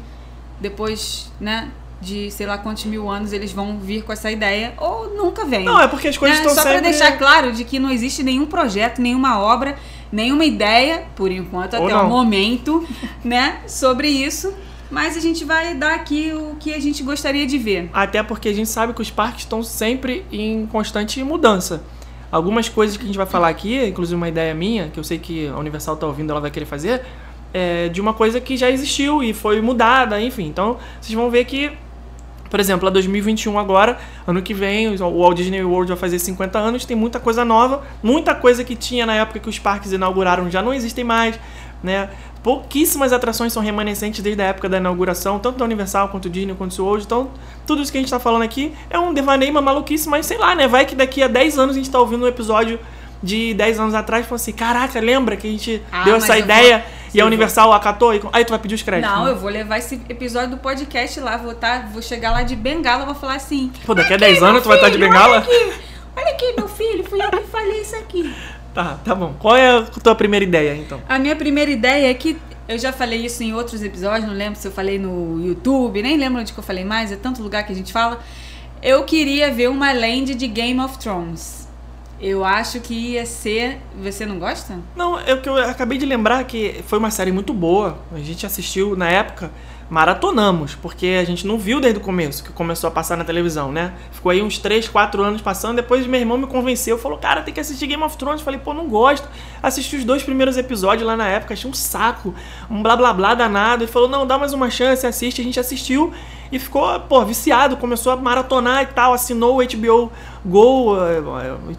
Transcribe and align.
depois, 0.61 1.31
né? 1.41 1.69
De 2.01 2.31
sei 2.31 2.47
lá 2.47 2.57
quantos 2.59 2.85
mil 2.85 3.09
anos 3.11 3.33
eles 3.33 3.51
vão 3.51 3.79
vir 3.79 4.03
com 4.05 4.13
essa 4.13 4.31
ideia, 4.31 4.73
ou 4.79 5.17
nunca 5.17 5.45
vem. 5.45 5.65
Não, 5.65 5.81
é 5.81 5.89
porque 5.89 6.09
as 6.09 6.17
coisas 6.17 6.39
Né? 6.39 6.45
estão 6.45 6.55
Só 6.55 6.63
sempre... 6.63 6.81
pra 6.81 6.91
deixar 6.91 7.19
claro 7.19 7.53
de 7.53 7.65
que 7.65 7.79
não 7.79 7.91
existe 7.91 8.23
nenhum 8.23 8.47
projeto, 8.47 9.01
nenhuma 9.01 9.41
obra, 9.41 9.77
nenhuma 10.13 10.45
ideia, 10.45 11.05
por 11.17 11.31
enquanto, 11.31 11.75
Ou 11.75 11.85
até 11.87 11.95
não. 11.95 12.07
o 12.07 12.09
momento, 12.09 12.87
né, 13.25 13.59
sobre 13.67 14.09
isso. 14.09 14.55
Mas 14.91 15.17
a 15.17 15.21
gente 15.21 15.45
vai 15.45 15.75
dar 15.75 15.95
aqui 15.95 16.33
o 16.33 16.57
que 16.59 16.73
a 16.73 16.81
gente 16.81 17.03
gostaria 17.03 17.47
de 17.47 17.59
ver. 17.59 17.91
Até 17.93 18.23
porque 18.23 18.49
a 18.49 18.55
gente 18.55 18.71
sabe 18.71 18.95
que 18.95 19.03
os 19.03 19.11
parques 19.11 19.41
estão 19.41 19.63
sempre 19.63 20.25
em 20.33 20.67
constante 20.67 21.23
mudança. 21.23 21.83
Algumas 22.33 22.69
coisas 22.71 22.97
que 22.97 23.03
a 23.03 23.07
gente 23.07 23.17
vai 23.17 23.27
falar 23.27 23.49
aqui, 23.49 23.85
inclusive 23.87 24.15
uma 24.17 24.29
ideia 24.29 24.55
minha, 24.55 24.89
que 24.89 24.99
eu 24.99 25.05
sei 25.05 25.19
que 25.19 25.47
a 25.49 25.59
Universal 25.59 25.97
tá 25.97 26.07
ouvindo, 26.07 26.31
ela 26.31 26.41
vai 26.41 26.51
querer 26.51 26.65
fazer, 26.65 27.03
é 27.53 27.89
de 27.89 28.01
uma 28.01 28.15
coisa 28.15 28.41
que 28.41 28.57
já 28.57 28.71
existiu 28.71 29.23
e 29.23 29.33
foi 29.35 29.61
mudada, 29.61 30.21
enfim. 30.21 30.47
Então, 30.47 30.79
vocês 31.01 31.15
vão 31.15 31.29
ver 31.31 31.45
que, 31.45 31.71
por 32.51 32.59
exemplo, 32.61 32.89
a 32.89 32.91
2021 32.91 33.59
agora, 33.59 33.99
ano 34.27 34.41
que 34.43 34.55
vem, 34.55 34.89
o 34.89 35.19
Walt 35.21 35.37
Disney 35.37 35.63
World 35.63 35.89
vai 35.89 35.97
fazer 35.99 36.19
50 36.19 36.59
anos, 36.59 36.85
tem 36.85 36.97
muita 36.97 37.21
coisa 37.21 37.45
nova, 37.45 37.83
muita 38.03 38.35
coisa 38.35 38.65
que 38.65 38.75
tinha 38.75 39.05
na 39.07 39.15
época 39.15 39.39
que 39.41 39.49
os 39.49 39.59
parques 39.59 39.93
inauguraram 39.93 40.51
já 40.51 40.63
não 40.63 40.73
existem 40.73 41.05
mais, 41.05 41.39
né? 41.83 42.09
Pouquíssimas 42.43 43.13
atrações 43.13 43.53
são 43.53 43.63
remanescentes 43.63 44.23
desde 44.23 44.41
a 44.41 44.47
época 44.47 44.69
da 44.69 44.79
inauguração, 44.79 45.39
tanto 45.39 45.59
da 45.59 45.65
Universal 45.65 46.09
quanto 46.09 46.31
Disney 46.31 46.55
quanto 46.55 46.73
SeaWorld. 46.73 47.05
Então, 47.05 47.31
tudo 47.67 47.83
isso 47.83 47.91
que 47.93 47.99
a 47.99 48.01
gente 48.01 48.11
tá 48.11 48.19
falando 48.21 48.43
aqui 48.43 48.73
é 48.89 48.99
um 48.99 49.13
devaneio, 49.13 49.51
uma 49.51 49.61
maluquice, 49.61 50.09
mas 50.09 50.25
sei 50.25 50.39
lá, 50.39 50.55
né? 50.55 50.67
Vai 50.69 50.87
que 50.87 50.95
daqui 50.95 51.23
a 51.23 51.27
10 51.29 51.59
anos 51.59 51.75
a 51.77 51.79
gente 51.79 51.91
tá 51.91 51.99
ouvindo 51.99 52.25
um 52.25 52.29
episódio 52.29 52.79
de 53.23 53.53
10 53.55 53.81
anos 53.81 53.95
atrás 53.95 54.25
e 54.25 54.29
falou 54.29 54.37
assim: 54.37 54.53
caraca, 54.53 54.99
lembra 55.01 55.37
que 55.37 55.47
a 55.47 55.51
gente 55.51 55.83
Ah, 55.91 56.05
deu 56.05 56.15
essa 56.17 56.39
ideia 56.39 56.79
vou- 56.79 56.98
e 57.15 57.21
a 57.21 57.23
eu 57.23 57.27
Universal 57.27 57.73
acatou? 57.73 58.15
E... 58.15 58.21
Aí 58.33 58.45
tu 58.45 58.51
vai 58.51 58.59
pedir 58.59 58.75
os 58.75 58.83
créditos. 58.83 59.15
Não, 59.15 59.25
né? 59.25 59.31
eu 59.31 59.37
vou 59.37 59.51
levar 59.51 59.79
esse 59.79 60.01
episódio 60.09 60.51
do 60.51 60.59
podcast 60.59 61.19
lá, 61.21 61.37
vou, 61.37 61.55
tá, 61.55 61.89
vou 61.93 62.03
chegar 62.03 62.31
lá 62.31 62.43
de 62.43 62.55
bengala, 62.57 63.05
vou 63.05 63.15
falar 63.15 63.35
assim. 63.37 63.73
Pô, 63.85 63.95
daqui 63.95 64.13
a 64.13 64.17
"Aqui, 64.17 64.25
10 64.27 64.41
meu 64.41 64.49
anos 64.49 64.63
tu 64.63 64.69
vai 64.69 64.77
estar 64.77 64.89
de 64.89 64.97
filho, 64.97 65.09
bengala? 65.09 65.37
Olha 65.37 65.39
aqui, 65.39 65.73
olha 66.17 66.31
aqui, 66.31 66.55
meu 66.57 66.69
filho, 66.69 67.05
fui 67.05 67.23
eu 67.23 67.31
que 67.31 67.47
falei 67.49 67.81
isso 67.81 67.97
aqui. 67.97 68.35
Tá, 68.75 68.97
tá 69.05 69.13
bom. 69.13 69.35
Qual 69.41 69.57
é 69.57 69.79
a 69.79 69.83
tua 69.83 70.15
primeira 70.15 70.45
ideia, 70.45 70.77
então? 70.77 71.01
A 71.09 71.19
minha 71.19 71.35
primeira 71.35 71.69
ideia 71.69 72.09
é 72.09 72.15
que 72.15 72.37
eu 72.69 72.79
já 72.79 72.93
falei 72.93 73.25
isso 73.25 73.43
em 73.43 73.53
outros 73.55 73.83
episódios, 73.83 74.29
não 74.29 74.37
lembro 74.37 74.57
se 74.59 74.69
eu 74.69 74.71
falei 74.71 74.99
no 74.99 75.45
YouTube, 75.45 76.03
nem 76.03 76.17
lembro 76.17 76.41
onde 76.41 76.53
que 76.53 76.59
eu 76.59 76.63
falei 76.63 76.85
mais, 76.85 77.11
é 77.11 77.17
tanto 77.17 77.43
lugar 77.43 77.65
que 77.65 77.73
a 77.73 77.75
gente 77.75 77.93
fala. 77.93 78.21
Eu 78.83 79.03
queria 79.05 79.51
ver 79.51 79.69
uma 79.69 79.93
land 79.93 80.35
de 80.35 80.47
Game 80.47 80.79
of 80.79 80.99
Thrones. 80.99 81.68
Eu 82.21 82.45
acho 82.45 82.81
que 82.81 82.95
ia 82.95 83.25
ser. 83.25 83.79
Você 84.03 84.27
não 84.27 84.39
gosta? 84.39 84.79
Não, 84.97 85.19
é 85.21 85.35
o 85.35 85.41
que 85.41 85.49
eu 85.49 85.57
acabei 85.57 85.99
de 85.99 86.05
lembrar 86.05 86.43
que 86.45 86.83
foi 86.87 86.99
uma 86.99 87.11
série 87.11 87.31
muito 87.31 87.55
boa. 87.55 87.99
A 88.13 88.19
gente 88.19 88.45
assistiu 88.45 88.97
na 88.97 89.09
época, 89.09 89.53
maratonamos, 89.89 90.75
porque 90.75 91.17
a 91.21 91.25
gente 91.25 91.47
não 91.47 91.57
viu 91.57 91.81
desde 91.81 92.01
o 92.01 92.03
começo, 92.03 92.43
que 92.43 92.53
começou 92.53 92.89
a 92.89 92.91
passar 92.91 93.17
na 93.17 93.25
televisão, 93.25 93.71
né? 93.71 93.95
Ficou 94.11 94.31
aí 94.31 94.43
uns 94.43 94.59
3, 94.59 94.89
4 94.89 95.23
anos 95.23 95.41
passando, 95.41 95.77
depois 95.77 96.07
meu 96.07 96.19
irmão 96.19 96.37
me 96.37 96.47
convenceu, 96.47 96.99
falou, 96.99 97.19
cara, 97.19 97.43
tem 97.43 97.55
que 97.55 97.61
assistir 97.61 97.87
Game 97.87 98.03
of 98.03 98.17
Thrones. 98.17 98.41
Eu 98.41 98.45
falei, 98.45 98.59
pô, 98.59 98.75
não 98.75 98.89
gosto. 98.89 99.29
Assisti 99.63 99.97
os 99.97 100.05
dois 100.05 100.23
primeiros 100.23 100.57
episódios 100.57 101.07
lá 101.07 101.17
na 101.17 101.29
época, 101.29 101.55
achei 101.55 101.71
um 101.71 101.75
saco, 101.75 102.35
um 102.69 102.83
blá 102.83 102.97
blá 102.97 103.13
blá 103.13 103.35
danado. 103.35 103.85
Ele 103.85 103.91
falou, 103.91 104.09
não, 104.09 104.27
dá 104.27 104.37
mais 104.37 104.53
uma 104.53 104.69
chance, 104.71 105.07
assiste. 105.07 105.41
A 105.41 105.45
gente 105.45 105.61
assistiu 105.61 106.13
e 106.51 106.59
ficou, 106.59 106.99
pô, 107.01 107.25
viciado, 107.25 107.77
começou 107.77 108.13
a 108.13 108.17
maratonar 108.17 108.83
e 108.83 108.87
tal, 108.87 109.13
assinou 109.13 109.61
o 109.61 109.65
HBO 109.65 110.11
Go, 110.49 110.97
eh, 110.97 111.21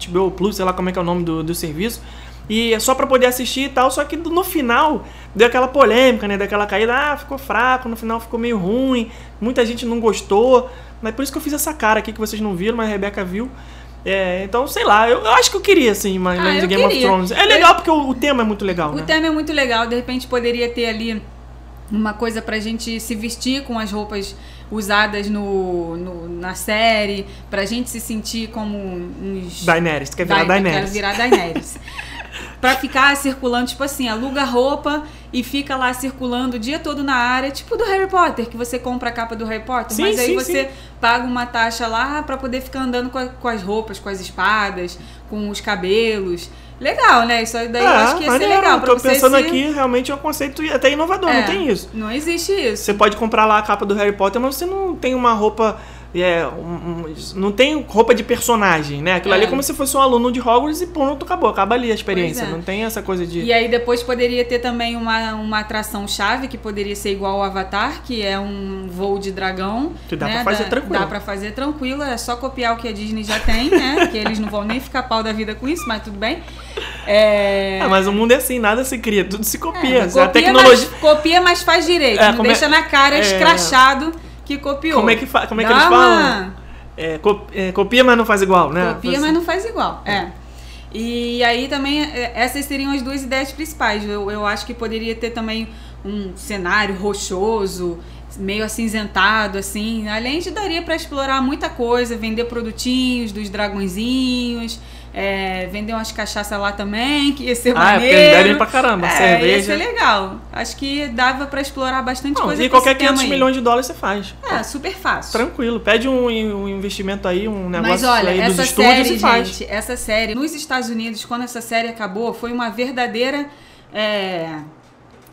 HBO 0.08 0.30
Plus, 0.30 0.56
sei 0.56 0.64
lá 0.64 0.72
como 0.72 0.88
é 0.88 0.92
que 0.92 0.98
é 0.98 1.02
o 1.02 1.04
nome 1.04 1.24
do, 1.24 1.42
do 1.42 1.54
serviço. 1.54 2.00
E 2.48 2.72
é 2.74 2.80
só 2.80 2.94
pra 2.96 3.06
poder 3.06 3.26
assistir 3.26 3.60
e 3.66 3.68
tal, 3.68 3.90
só 3.92 4.04
que 4.04 4.16
no 4.16 4.42
final 4.42 5.04
deu 5.34 5.46
aquela 5.46 5.68
polêmica, 5.68 6.26
né? 6.26 6.36
Daquela 6.36 6.66
caída, 6.66 6.92
ah, 6.94 7.16
ficou 7.16 7.38
fraco, 7.38 7.88
no 7.88 7.94
final 7.96 8.18
ficou 8.18 8.40
meio 8.40 8.58
ruim, 8.58 9.10
muita 9.40 9.64
gente 9.64 9.86
não 9.86 10.00
gostou. 10.00 10.68
Mas 11.00 11.14
por 11.14 11.22
isso 11.22 11.30
que 11.30 11.38
eu 11.38 11.42
fiz 11.42 11.52
essa 11.52 11.72
cara 11.72 12.00
aqui 12.00 12.12
que 12.12 12.18
vocês 12.18 12.42
não 12.42 12.54
viram, 12.56 12.76
mas 12.76 12.88
a 12.88 12.90
Rebeca 12.92 13.24
viu. 13.24 13.48
É, 14.04 14.42
então, 14.44 14.66
sei 14.66 14.84
lá, 14.84 15.08
eu, 15.08 15.18
eu 15.20 15.30
acho 15.32 15.50
que 15.50 15.56
eu 15.58 15.60
queria, 15.60 15.92
assim, 15.92 16.18
uma 16.18 16.32
Ah, 16.32 16.56
eu 16.56 16.66
Game 16.66 16.82
of 16.84 16.92
queria. 16.92 17.06
Thrones. 17.08 17.30
É 17.30 17.44
Eu- 17.44 17.48
legal 17.48 17.74
porque 17.76 17.90
o, 17.90 18.08
o 18.08 18.14
tema 18.14 18.42
é 18.42 18.44
muito 18.44 18.64
legal, 18.64 18.90
O 18.90 18.94
né? 18.96 19.02
tema 19.06 19.26
é 19.26 19.30
muito 19.30 19.52
legal, 19.52 19.86
de 19.86 19.94
repente 19.94 20.26
poderia 20.26 20.68
ter 20.70 20.86
ali 20.86 21.22
uma 21.90 22.12
coisa 22.12 22.40
pra 22.40 22.58
gente 22.58 23.00
se 23.00 23.14
vestir 23.14 23.64
com 23.64 23.78
as 23.78 23.90
roupas 23.90 24.34
usadas 24.70 25.28
no, 25.28 25.96
no- 25.96 26.28
na 26.28 26.54
série, 26.54 27.26
pra 27.50 27.64
gente 27.64 27.90
se 27.90 28.00
sentir 28.00 28.48
como 28.50 28.76
uns. 28.78 29.64
Daenerys, 29.64 30.10
tu 30.10 30.16
quer 30.16 30.24
virar 30.26 30.40
eu 30.40 30.46
Daenerys. 30.46 30.78
Quero 30.78 30.92
virar 30.92 31.16
Daenerys. 31.16 31.76
pra 32.60 32.76
ficar 32.76 33.16
circulando, 33.16 33.66
tipo 33.68 33.82
assim, 33.82 34.06
aluga 34.08 34.44
roupa 34.44 35.04
e 35.32 35.42
fica 35.42 35.76
lá 35.76 35.92
circulando 35.92 36.56
o 36.56 36.58
dia 36.60 36.78
todo 36.78 37.02
na 37.02 37.14
área, 37.16 37.50
tipo 37.50 37.76
do 37.76 37.84
Harry 37.84 38.06
Potter, 38.08 38.46
que 38.48 38.56
você 38.56 38.78
compra 38.78 39.08
a 39.08 39.12
capa 39.12 39.34
do 39.34 39.44
Harry 39.46 39.64
Potter, 39.64 39.96
Sim, 39.96 40.02
mas 40.02 40.18
aí 40.18 40.26
sim, 40.26 40.34
você 40.34 40.64
sim. 40.64 40.70
paga 41.00 41.24
uma 41.24 41.46
taxa 41.46 41.86
lá 41.88 42.22
pra 42.22 42.36
poder 42.36 42.60
ficar 42.60 42.82
andando 42.82 43.10
com, 43.10 43.18
a- 43.18 43.26
com 43.28 43.48
as 43.48 43.62
roupas, 43.62 43.98
com 43.98 44.08
as 44.08 44.20
espadas, 44.20 44.98
com 45.28 45.48
os 45.50 45.60
cabelos. 45.60 46.48
Legal, 46.80 47.26
né? 47.26 47.42
Isso 47.42 47.52
daí 47.68 47.84
eu 47.84 47.88
acho 47.88 48.16
que 48.16 48.24
ia 48.24 48.30
ser 48.30 48.36
É, 48.36 48.38
maneiro, 48.38 48.54
legal 48.54 48.80
pra 48.80 48.94
Tô 48.94 49.00
pensando 49.00 49.36
se... 49.36 49.42
aqui, 49.42 49.70
realmente 49.70 50.10
é 50.10 50.14
um 50.14 50.18
conceito 50.18 50.62
até 50.72 50.90
inovador, 50.90 51.28
É, 51.30 51.40
não 51.40 51.46
tem 51.46 51.68
isso. 51.68 51.90
Não 51.92 52.10
existe 52.10 52.52
isso. 52.52 52.84
Você 52.84 52.94
pode 52.94 53.16
comprar 53.16 53.44
lá 53.44 53.58
a 53.58 53.62
capa 53.62 53.84
do 53.84 53.94
Harry 53.94 54.12
Potter, 54.12 54.40
mas 54.40 54.56
você 54.56 54.64
não 54.64 54.96
tem 54.96 55.14
uma 55.14 55.32
roupa. 55.34 55.78
É, 56.12 56.44
um- 56.44 57.04
um- 57.06 57.14
não 57.36 57.52
tem 57.52 57.84
roupa 57.86 58.12
de 58.14 58.24
personagem, 58.24 59.00
né? 59.00 59.14
Aquilo 59.14 59.32
É. 59.32 59.36
ali 59.36 59.46
é 59.46 59.48
como 59.48 59.62
se 59.62 59.72
fosse 59.72 59.96
um 59.96 60.00
aluno 60.00 60.32
de 60.32 60.40
Hogwarts 60.40 60.80
e 60.80 60.88
pronto, 60.88 61.24
acabou. 61.24 61.48
Acaba 61.48 61.76
ali 61.76 61.92
a 61.92 61.94
experiência. 61.94 62.42
É. 62.44 62.48
Não 62.48 62.60
tem 62.60 62.84
essa 62.84 63.00
coisa 63.00 63.24
de. 63.24 63.40
E 63.42 63.52
aí 63.52 63.68
depois 63.68 64.02
poderia 64.02 64.44
ter 64.44 64.58
também 64.58 64.96
uma, 64.96 65.34
uma 65.34 65.60
atração 65.60 66.08
chave 66.08 66.48
que 66.48 66.58
poderia 66.58 66.96
ser 66.96 67.12
igual 67.12 67.36
ao 67.36 67.44
Avatar, 67.44 68.02
que 68.04 68.22
é 68.26 68.36
um 68.38 68.88
voo 68.90 69.20
de 69.20 69.30
dragão. 69.30 69.92
Que 70.08 70.16
dá 70.16 70.26
né? 70.26 70.32
pra 70.34 70.44
fazer 70.44 70.64
Dá- 70.64 70.68
tranquilo. 70.70 70.98
Dá 71.00 71.06
pra 71.06 71.20
fazer 71.20 71.52
tranquilo, 71.52 72.02
é 72.02 72.16
só 72.16 72.34
copiar 72.36 72.74
o 72.74 72.76
que 72.78 72.88
a 72.88 72.92
Disney 72.92 73.22
já 73.22 73.38
tem, 73.38 73.70
né? 73.70 74.08
que 74.10 74.18
eles 74.18 74.38
não 74.40 74.48
vão 74.48 74.64
nem 74.64 74.80
ficar 74.80 75.04
pau 75.04 75.22
da 75.22 75.32
vida 75.32 75.54
com 75.54 75.68
isso, 75.68 75.84
mas 75.86 76.02
tudo 76.02 76.18
bem. 76.18 76.42
É... 77.06 77.80
Ah, 77.82 77.88
mas 77.88 78.06
o 78.06 78.12
mundo 78.12 78.32
é 78.32 78.36
assim, 78.36 78.58
nada 78.58 78.84
se 78.84 78.98
cria, 78.98 79.24
tudo 79.24 79.44
se 79.44 79.56
É, 79.56 79.60
copia. 79.60 80.04
copia, 80.06 80.24
a 80.24 80.28
tecnologia. 80.28 80.88
mas, 80.90 81.00
copia, 81.00 81.40
mas 81.40 81.62
faz 81.62 81.86
direito. 81.86 82.20
É, 82.20 82.32
não 82.32 82.42
deixa 82.42 82.68
na 82.68 82.82
cara 82.82 83.16
é. 83.16 83.20
escrachado 83.20 84.12
que 84.56 84.58
copiou. 84.58 84.96
Como 84.98 85.10
é 85.10 85.16
que, 85.16 85.26
fa- 85.26 85.46
como 85.46 85.60
é 85.60 85.64
que 85.64 85.72
eles 85.72 85.84
falam? 85.84 86.52
É, 86.96 87.18
co- 87.18 87.46
é, 87.54 87.70
copia, 87.72 88.02
mas 88.02 88.16
não 88.18 88.26
faz 88.26 88.42
igual, 88.42 88.72
né? 88.72 88.94
Copia, 88.94 89.20
mas 89.20 89.32
não 89.32 89.42
faz 89.42 89.64
igual. 89.64 90.02
É. 90.04 90.26
E 90.92 91.42
aí 91.44 91.68
também, 91.68 92.02
é, 92.02 92.32
essas 92.34 92.64
seriam 92.64 92.90
as 92.92 93.00
duas 93.00 93.22
ideias 93.22 93.52
principais. 93.52 94.04
Eu, 94.04 94.30
eu 94.30 94.44
acho 94.44 94.66
que 94.66 94.74
poderia 94.74 95.14
ter 95.14 95.30
também 95.30 95.68
um 96.04 96.32
cenário 96.34 96.96
rochoso, 96.96 97.98
meio 98.38 98.64
acinzentado, 98.64 99.56
assim. 99.56 100.08
Além 100.08 100.40
de 100.40 100.50
daria 100.50 100.82
para 100.82 100.96
explorar 100.96 101.40
muita 101.40 101.68
coisa, 101.68 102.16
vender 102.16 102.44
produtinhos 102.46 103.30
dos 103.30 103.48
dragõezinhos, 103.48 104.80
é, 105.12 105.66
vender 105.72 105.92
umas 105.92 106.12
cachaças 106.12 106.56
lá 106.58 106.70
também, 106.72 107.32
que 107.32 107.44
ia 107.44 107.54
ser 107.56 107.76
Ah, 107.76 107.94
é 107.94 107.98
porque 107.98 108.06
maneiro. 108.06 108.18
eles 108.20 108.36
bebem 108.42 108.56
pra 108.56 108.66
caramba, 108.66 109.06
é, 109.08 109.10
cerveja. 109.10 109.56
Ia 109.56 109.62
ser 109.64 109.76
legal. 109.76 110.36
Acho 110.52 110.76
que 110.76 111.06
dava 111.08 111.46
para 111.46 111.60
explorar 111.60 112.00
bastante 112.02 112.36
Não, 112.38 112.44
coisa 112.46 112.62
e 112.62 112.68
qualquer 112.68 112.94
tema 112.96 113.10
500 113.14 113.22
aí. 113.24 113.28
milhões 113.30 113.54
de 113.54 113.60
dólares 113.60 113.86
você 113.86 113.94
faz. 113.94 114.34
É, 114.50 114.62
super 114.62 114.92
fácil. 114.94 115.32
Tranquilo. 115.32 115.80
Pede 115.80 116.08
um, 116.08 116.26
um 116.26 116.68
investimento 116.68 117.26
aí, 117.26 117.48
um 117.48 117.68
Mas 117.68 117.82
negócio 117.82 118.08
olha, 118.08 118.30
aí 118.30 118.42
dos 118.42 118.52
essa 118.58 118.62
estúdios 118.62 118.94
série, 119.08 119.14
e 119.16 119.18
faz. 119.18 119.48
gente, 119.48 119.64
essa 119.70 119.96
série, 119.96 120.34
nos 120.34 120.54
Estados 120.54 120.88
Unidos, 120.88 121.24
quando 121.24 121.42
essa 121.42 121.60
série 121.60 121.88
acabou, 121.88 122.32
foi 122.32 122.52
uma 122.52 122.70
verdadeira. 122.70 123.46
é, 123.92 124.48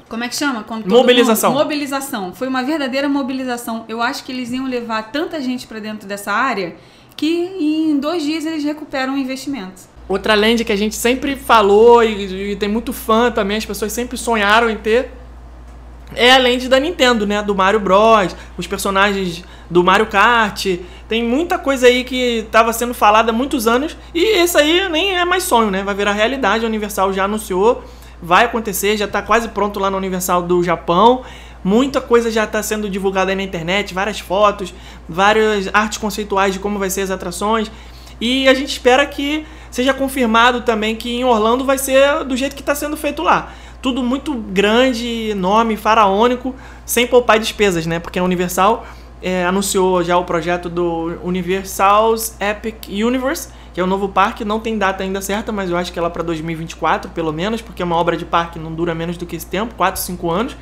como 0.09 0.23
é 0.23 0.29
que 0.29 0.35
chama? 0.37 0.65
Mobilização. 0.85 1.51
mundo- 1.51 1.59
mobilização. 1.63 2.33
Foi 2.33 2.47
uma 2.47 2.63
verdadeira 2.63 3.09
mobilização. 3.09 3.83
Eu 3.89 4.01
acho 4.01 4.23
que 4.23 4.31
eles 4.31 4.51
iam 4.53 4.65
levar 4.65 5.11
tanta 5.11 5.41
gente 5.41 5.67
pra 5.67 5.79
dentro 5.79 6.07
dessa 6.07 6.31
área 6.31 6.75
que 7.17 7.27
em 7.59 7.99
dois 7.99 8.23
dias 8.23 8.45
eles 8.45 8.63
recuperam 8.63 9.15
o 9.15 9.17
investimento. 9.17 9.81
Outra 10.07 10.35
land 10.35 10.63
que 10.63 10.71
a 10.71 10.75
gente 10.77 10.95
sempre 10.95 11.35
falou 11.35 12.01
e, 12.01 12.51
e 12.51 12.55
tem 12.55 12.69
muito 12.69 12.93
fã 12.93 13.29
também, 13.29 13.57
as 13.57 13.65
pessoas 13.65 13.91
sempre 13.91 14.17
sonharam 14.17 14.69
em 14.69 14.77
ter, 14.77 15.11
é 16.15 16.31
a 16.31 16.37
land 16.37 16.69
da 16.69 16.79
Nintendo, 16.79 17.25
né? 17.27 17.41
Do 17.41 17.53
Mario 17.53 17.79
Bros, 17.79 18.35
os 18.57 18.65
personagens 18.65 19.43
do 19.69 19.83
Mario 19.83 20.05
Kart. 20.05 20.65
Tem 21.09 21.23
muita 21.23 21.57
coisa 21.57 21.87
aí 21.87 22.03
que 22.03 22.39
estava 22.39 22.71
sendo 22.71 22.93
falada 22.93 23.31
há 23.31 23.33
muitos 23.33 23.67
anos 23.67 23.97
e 24.13 24.39
esse 24.39 24.57
aí 24.57 24.87
nem 24.89 25.17
é 25.17 25.25
mais 25.25 25.43
sonho, 25.43 25.69
né? 25.69 25.83
Vai 25.83 25.95
virar 25.95 26.13
realidade. 26.13 26.63
A 26.63 26.67
Universal 26.67 27.11
já 27.11 27.25
anunciou, 27.25 27.83
vai 28.21 28.45
acontecer, 28.45 28.95
já 28.95 29.05
está 29.05 29.21
quase 29.21 29.49
pronto 29.49 29.79
lá 29.79 29.89
na 29.89 29.97
Universal 29.97 30.43
do 30.43 30.63
Japão. 30.63 31.23
Muita 31.67 31.99
coisa 31.99 32.31
já 32.31 32.45
está 32.45 32.63
sendo 32.63 32.89
divulgada 32.89 33.35
na 33.35 33.43
internet, 33.43 33.93
várias 33.93 34.21
fotos, 34.21 34.73
várias 35.05 35.69
artes 35.73 35.97
conceituais 35.97 36.53
de 36.53 36.59
como 36.59 36.79
vai 36.79 36.89
ser 36.89 37.01
as 37.01 37.11
atrações. 37.11 37.69
E 38.21 38.47
a 38.47 38.53
gente 38.53 38.69
espera 38.69 39.05
que 39.05 39.45
seja 39.69 39.93
confirmado 39.93 40.61
também 40.61 40.95
que 40.95 41.13
em 41.13 41.25
Orlando 41.25 41.65
vai 41.65 41.77
ser 41.77 42.23
do 42.23 42.37
jeito 42.37 42.55
que 42.55 42.61
está 42.61 42.73
sendo 42.73 42.95
feito 42.95 43.21
lá. 43.21 43.51
Tudo 43.81 44.01
muito 44.01 44.33
grande, 44.33 45.31
enorme, 45.31 45.75
faraônico, 45.75 46.55
sem 46.85 47.05
poupar 47.05 47.37
despesas, 47.37 47.85
né? 47.85 47.99
Porque 47.99 48.17
a 48.17 48.23
Universal 48.23 48.87
é, 49.21 49.43
anunciou 49.45 50.01
já 50.01 50.17
o 50.17 50.23
projeto 50.23 50.69
do 50.69 51.19
Universal's 51.21 52.33
Epic 52.39 52.87
Universe, 52.87 53.49
que 53.73 53.81
é 53.81 53.83
o 53.83 53.87
novo 53.87 54.07
parque. 54.07 54.45
Não 54.45 54.61
tem 54.61 54.77
data 54.77 55.03
ainda 55.03 55.19
certa, 55.19 55.51
mas 55.51 55.69
eu 55.69 55.75
acho 55.75 55.91
que 55.91 55.99
é 55.99 56.01
lá 56.01 56.09
para 56.09 56.23
2024, 56.23 57.11
pelo 57.11 57.33
menos, 57.33 57.61
porque 57.61 57.83
uma 57.83 57.97
obra 57.97 58.15
de 58.15 58.23
parque 58.23 58.57
não 58.57 58.73
dura 58.73 58.95
menos 58.95 59.17
do 59.17 59.25
que 59.25 59.35
esse 59.35 59.45
tempo 59.45 59.75
4, 59.75 59.99
5 59.99 60.31
anos. 60.31 60.55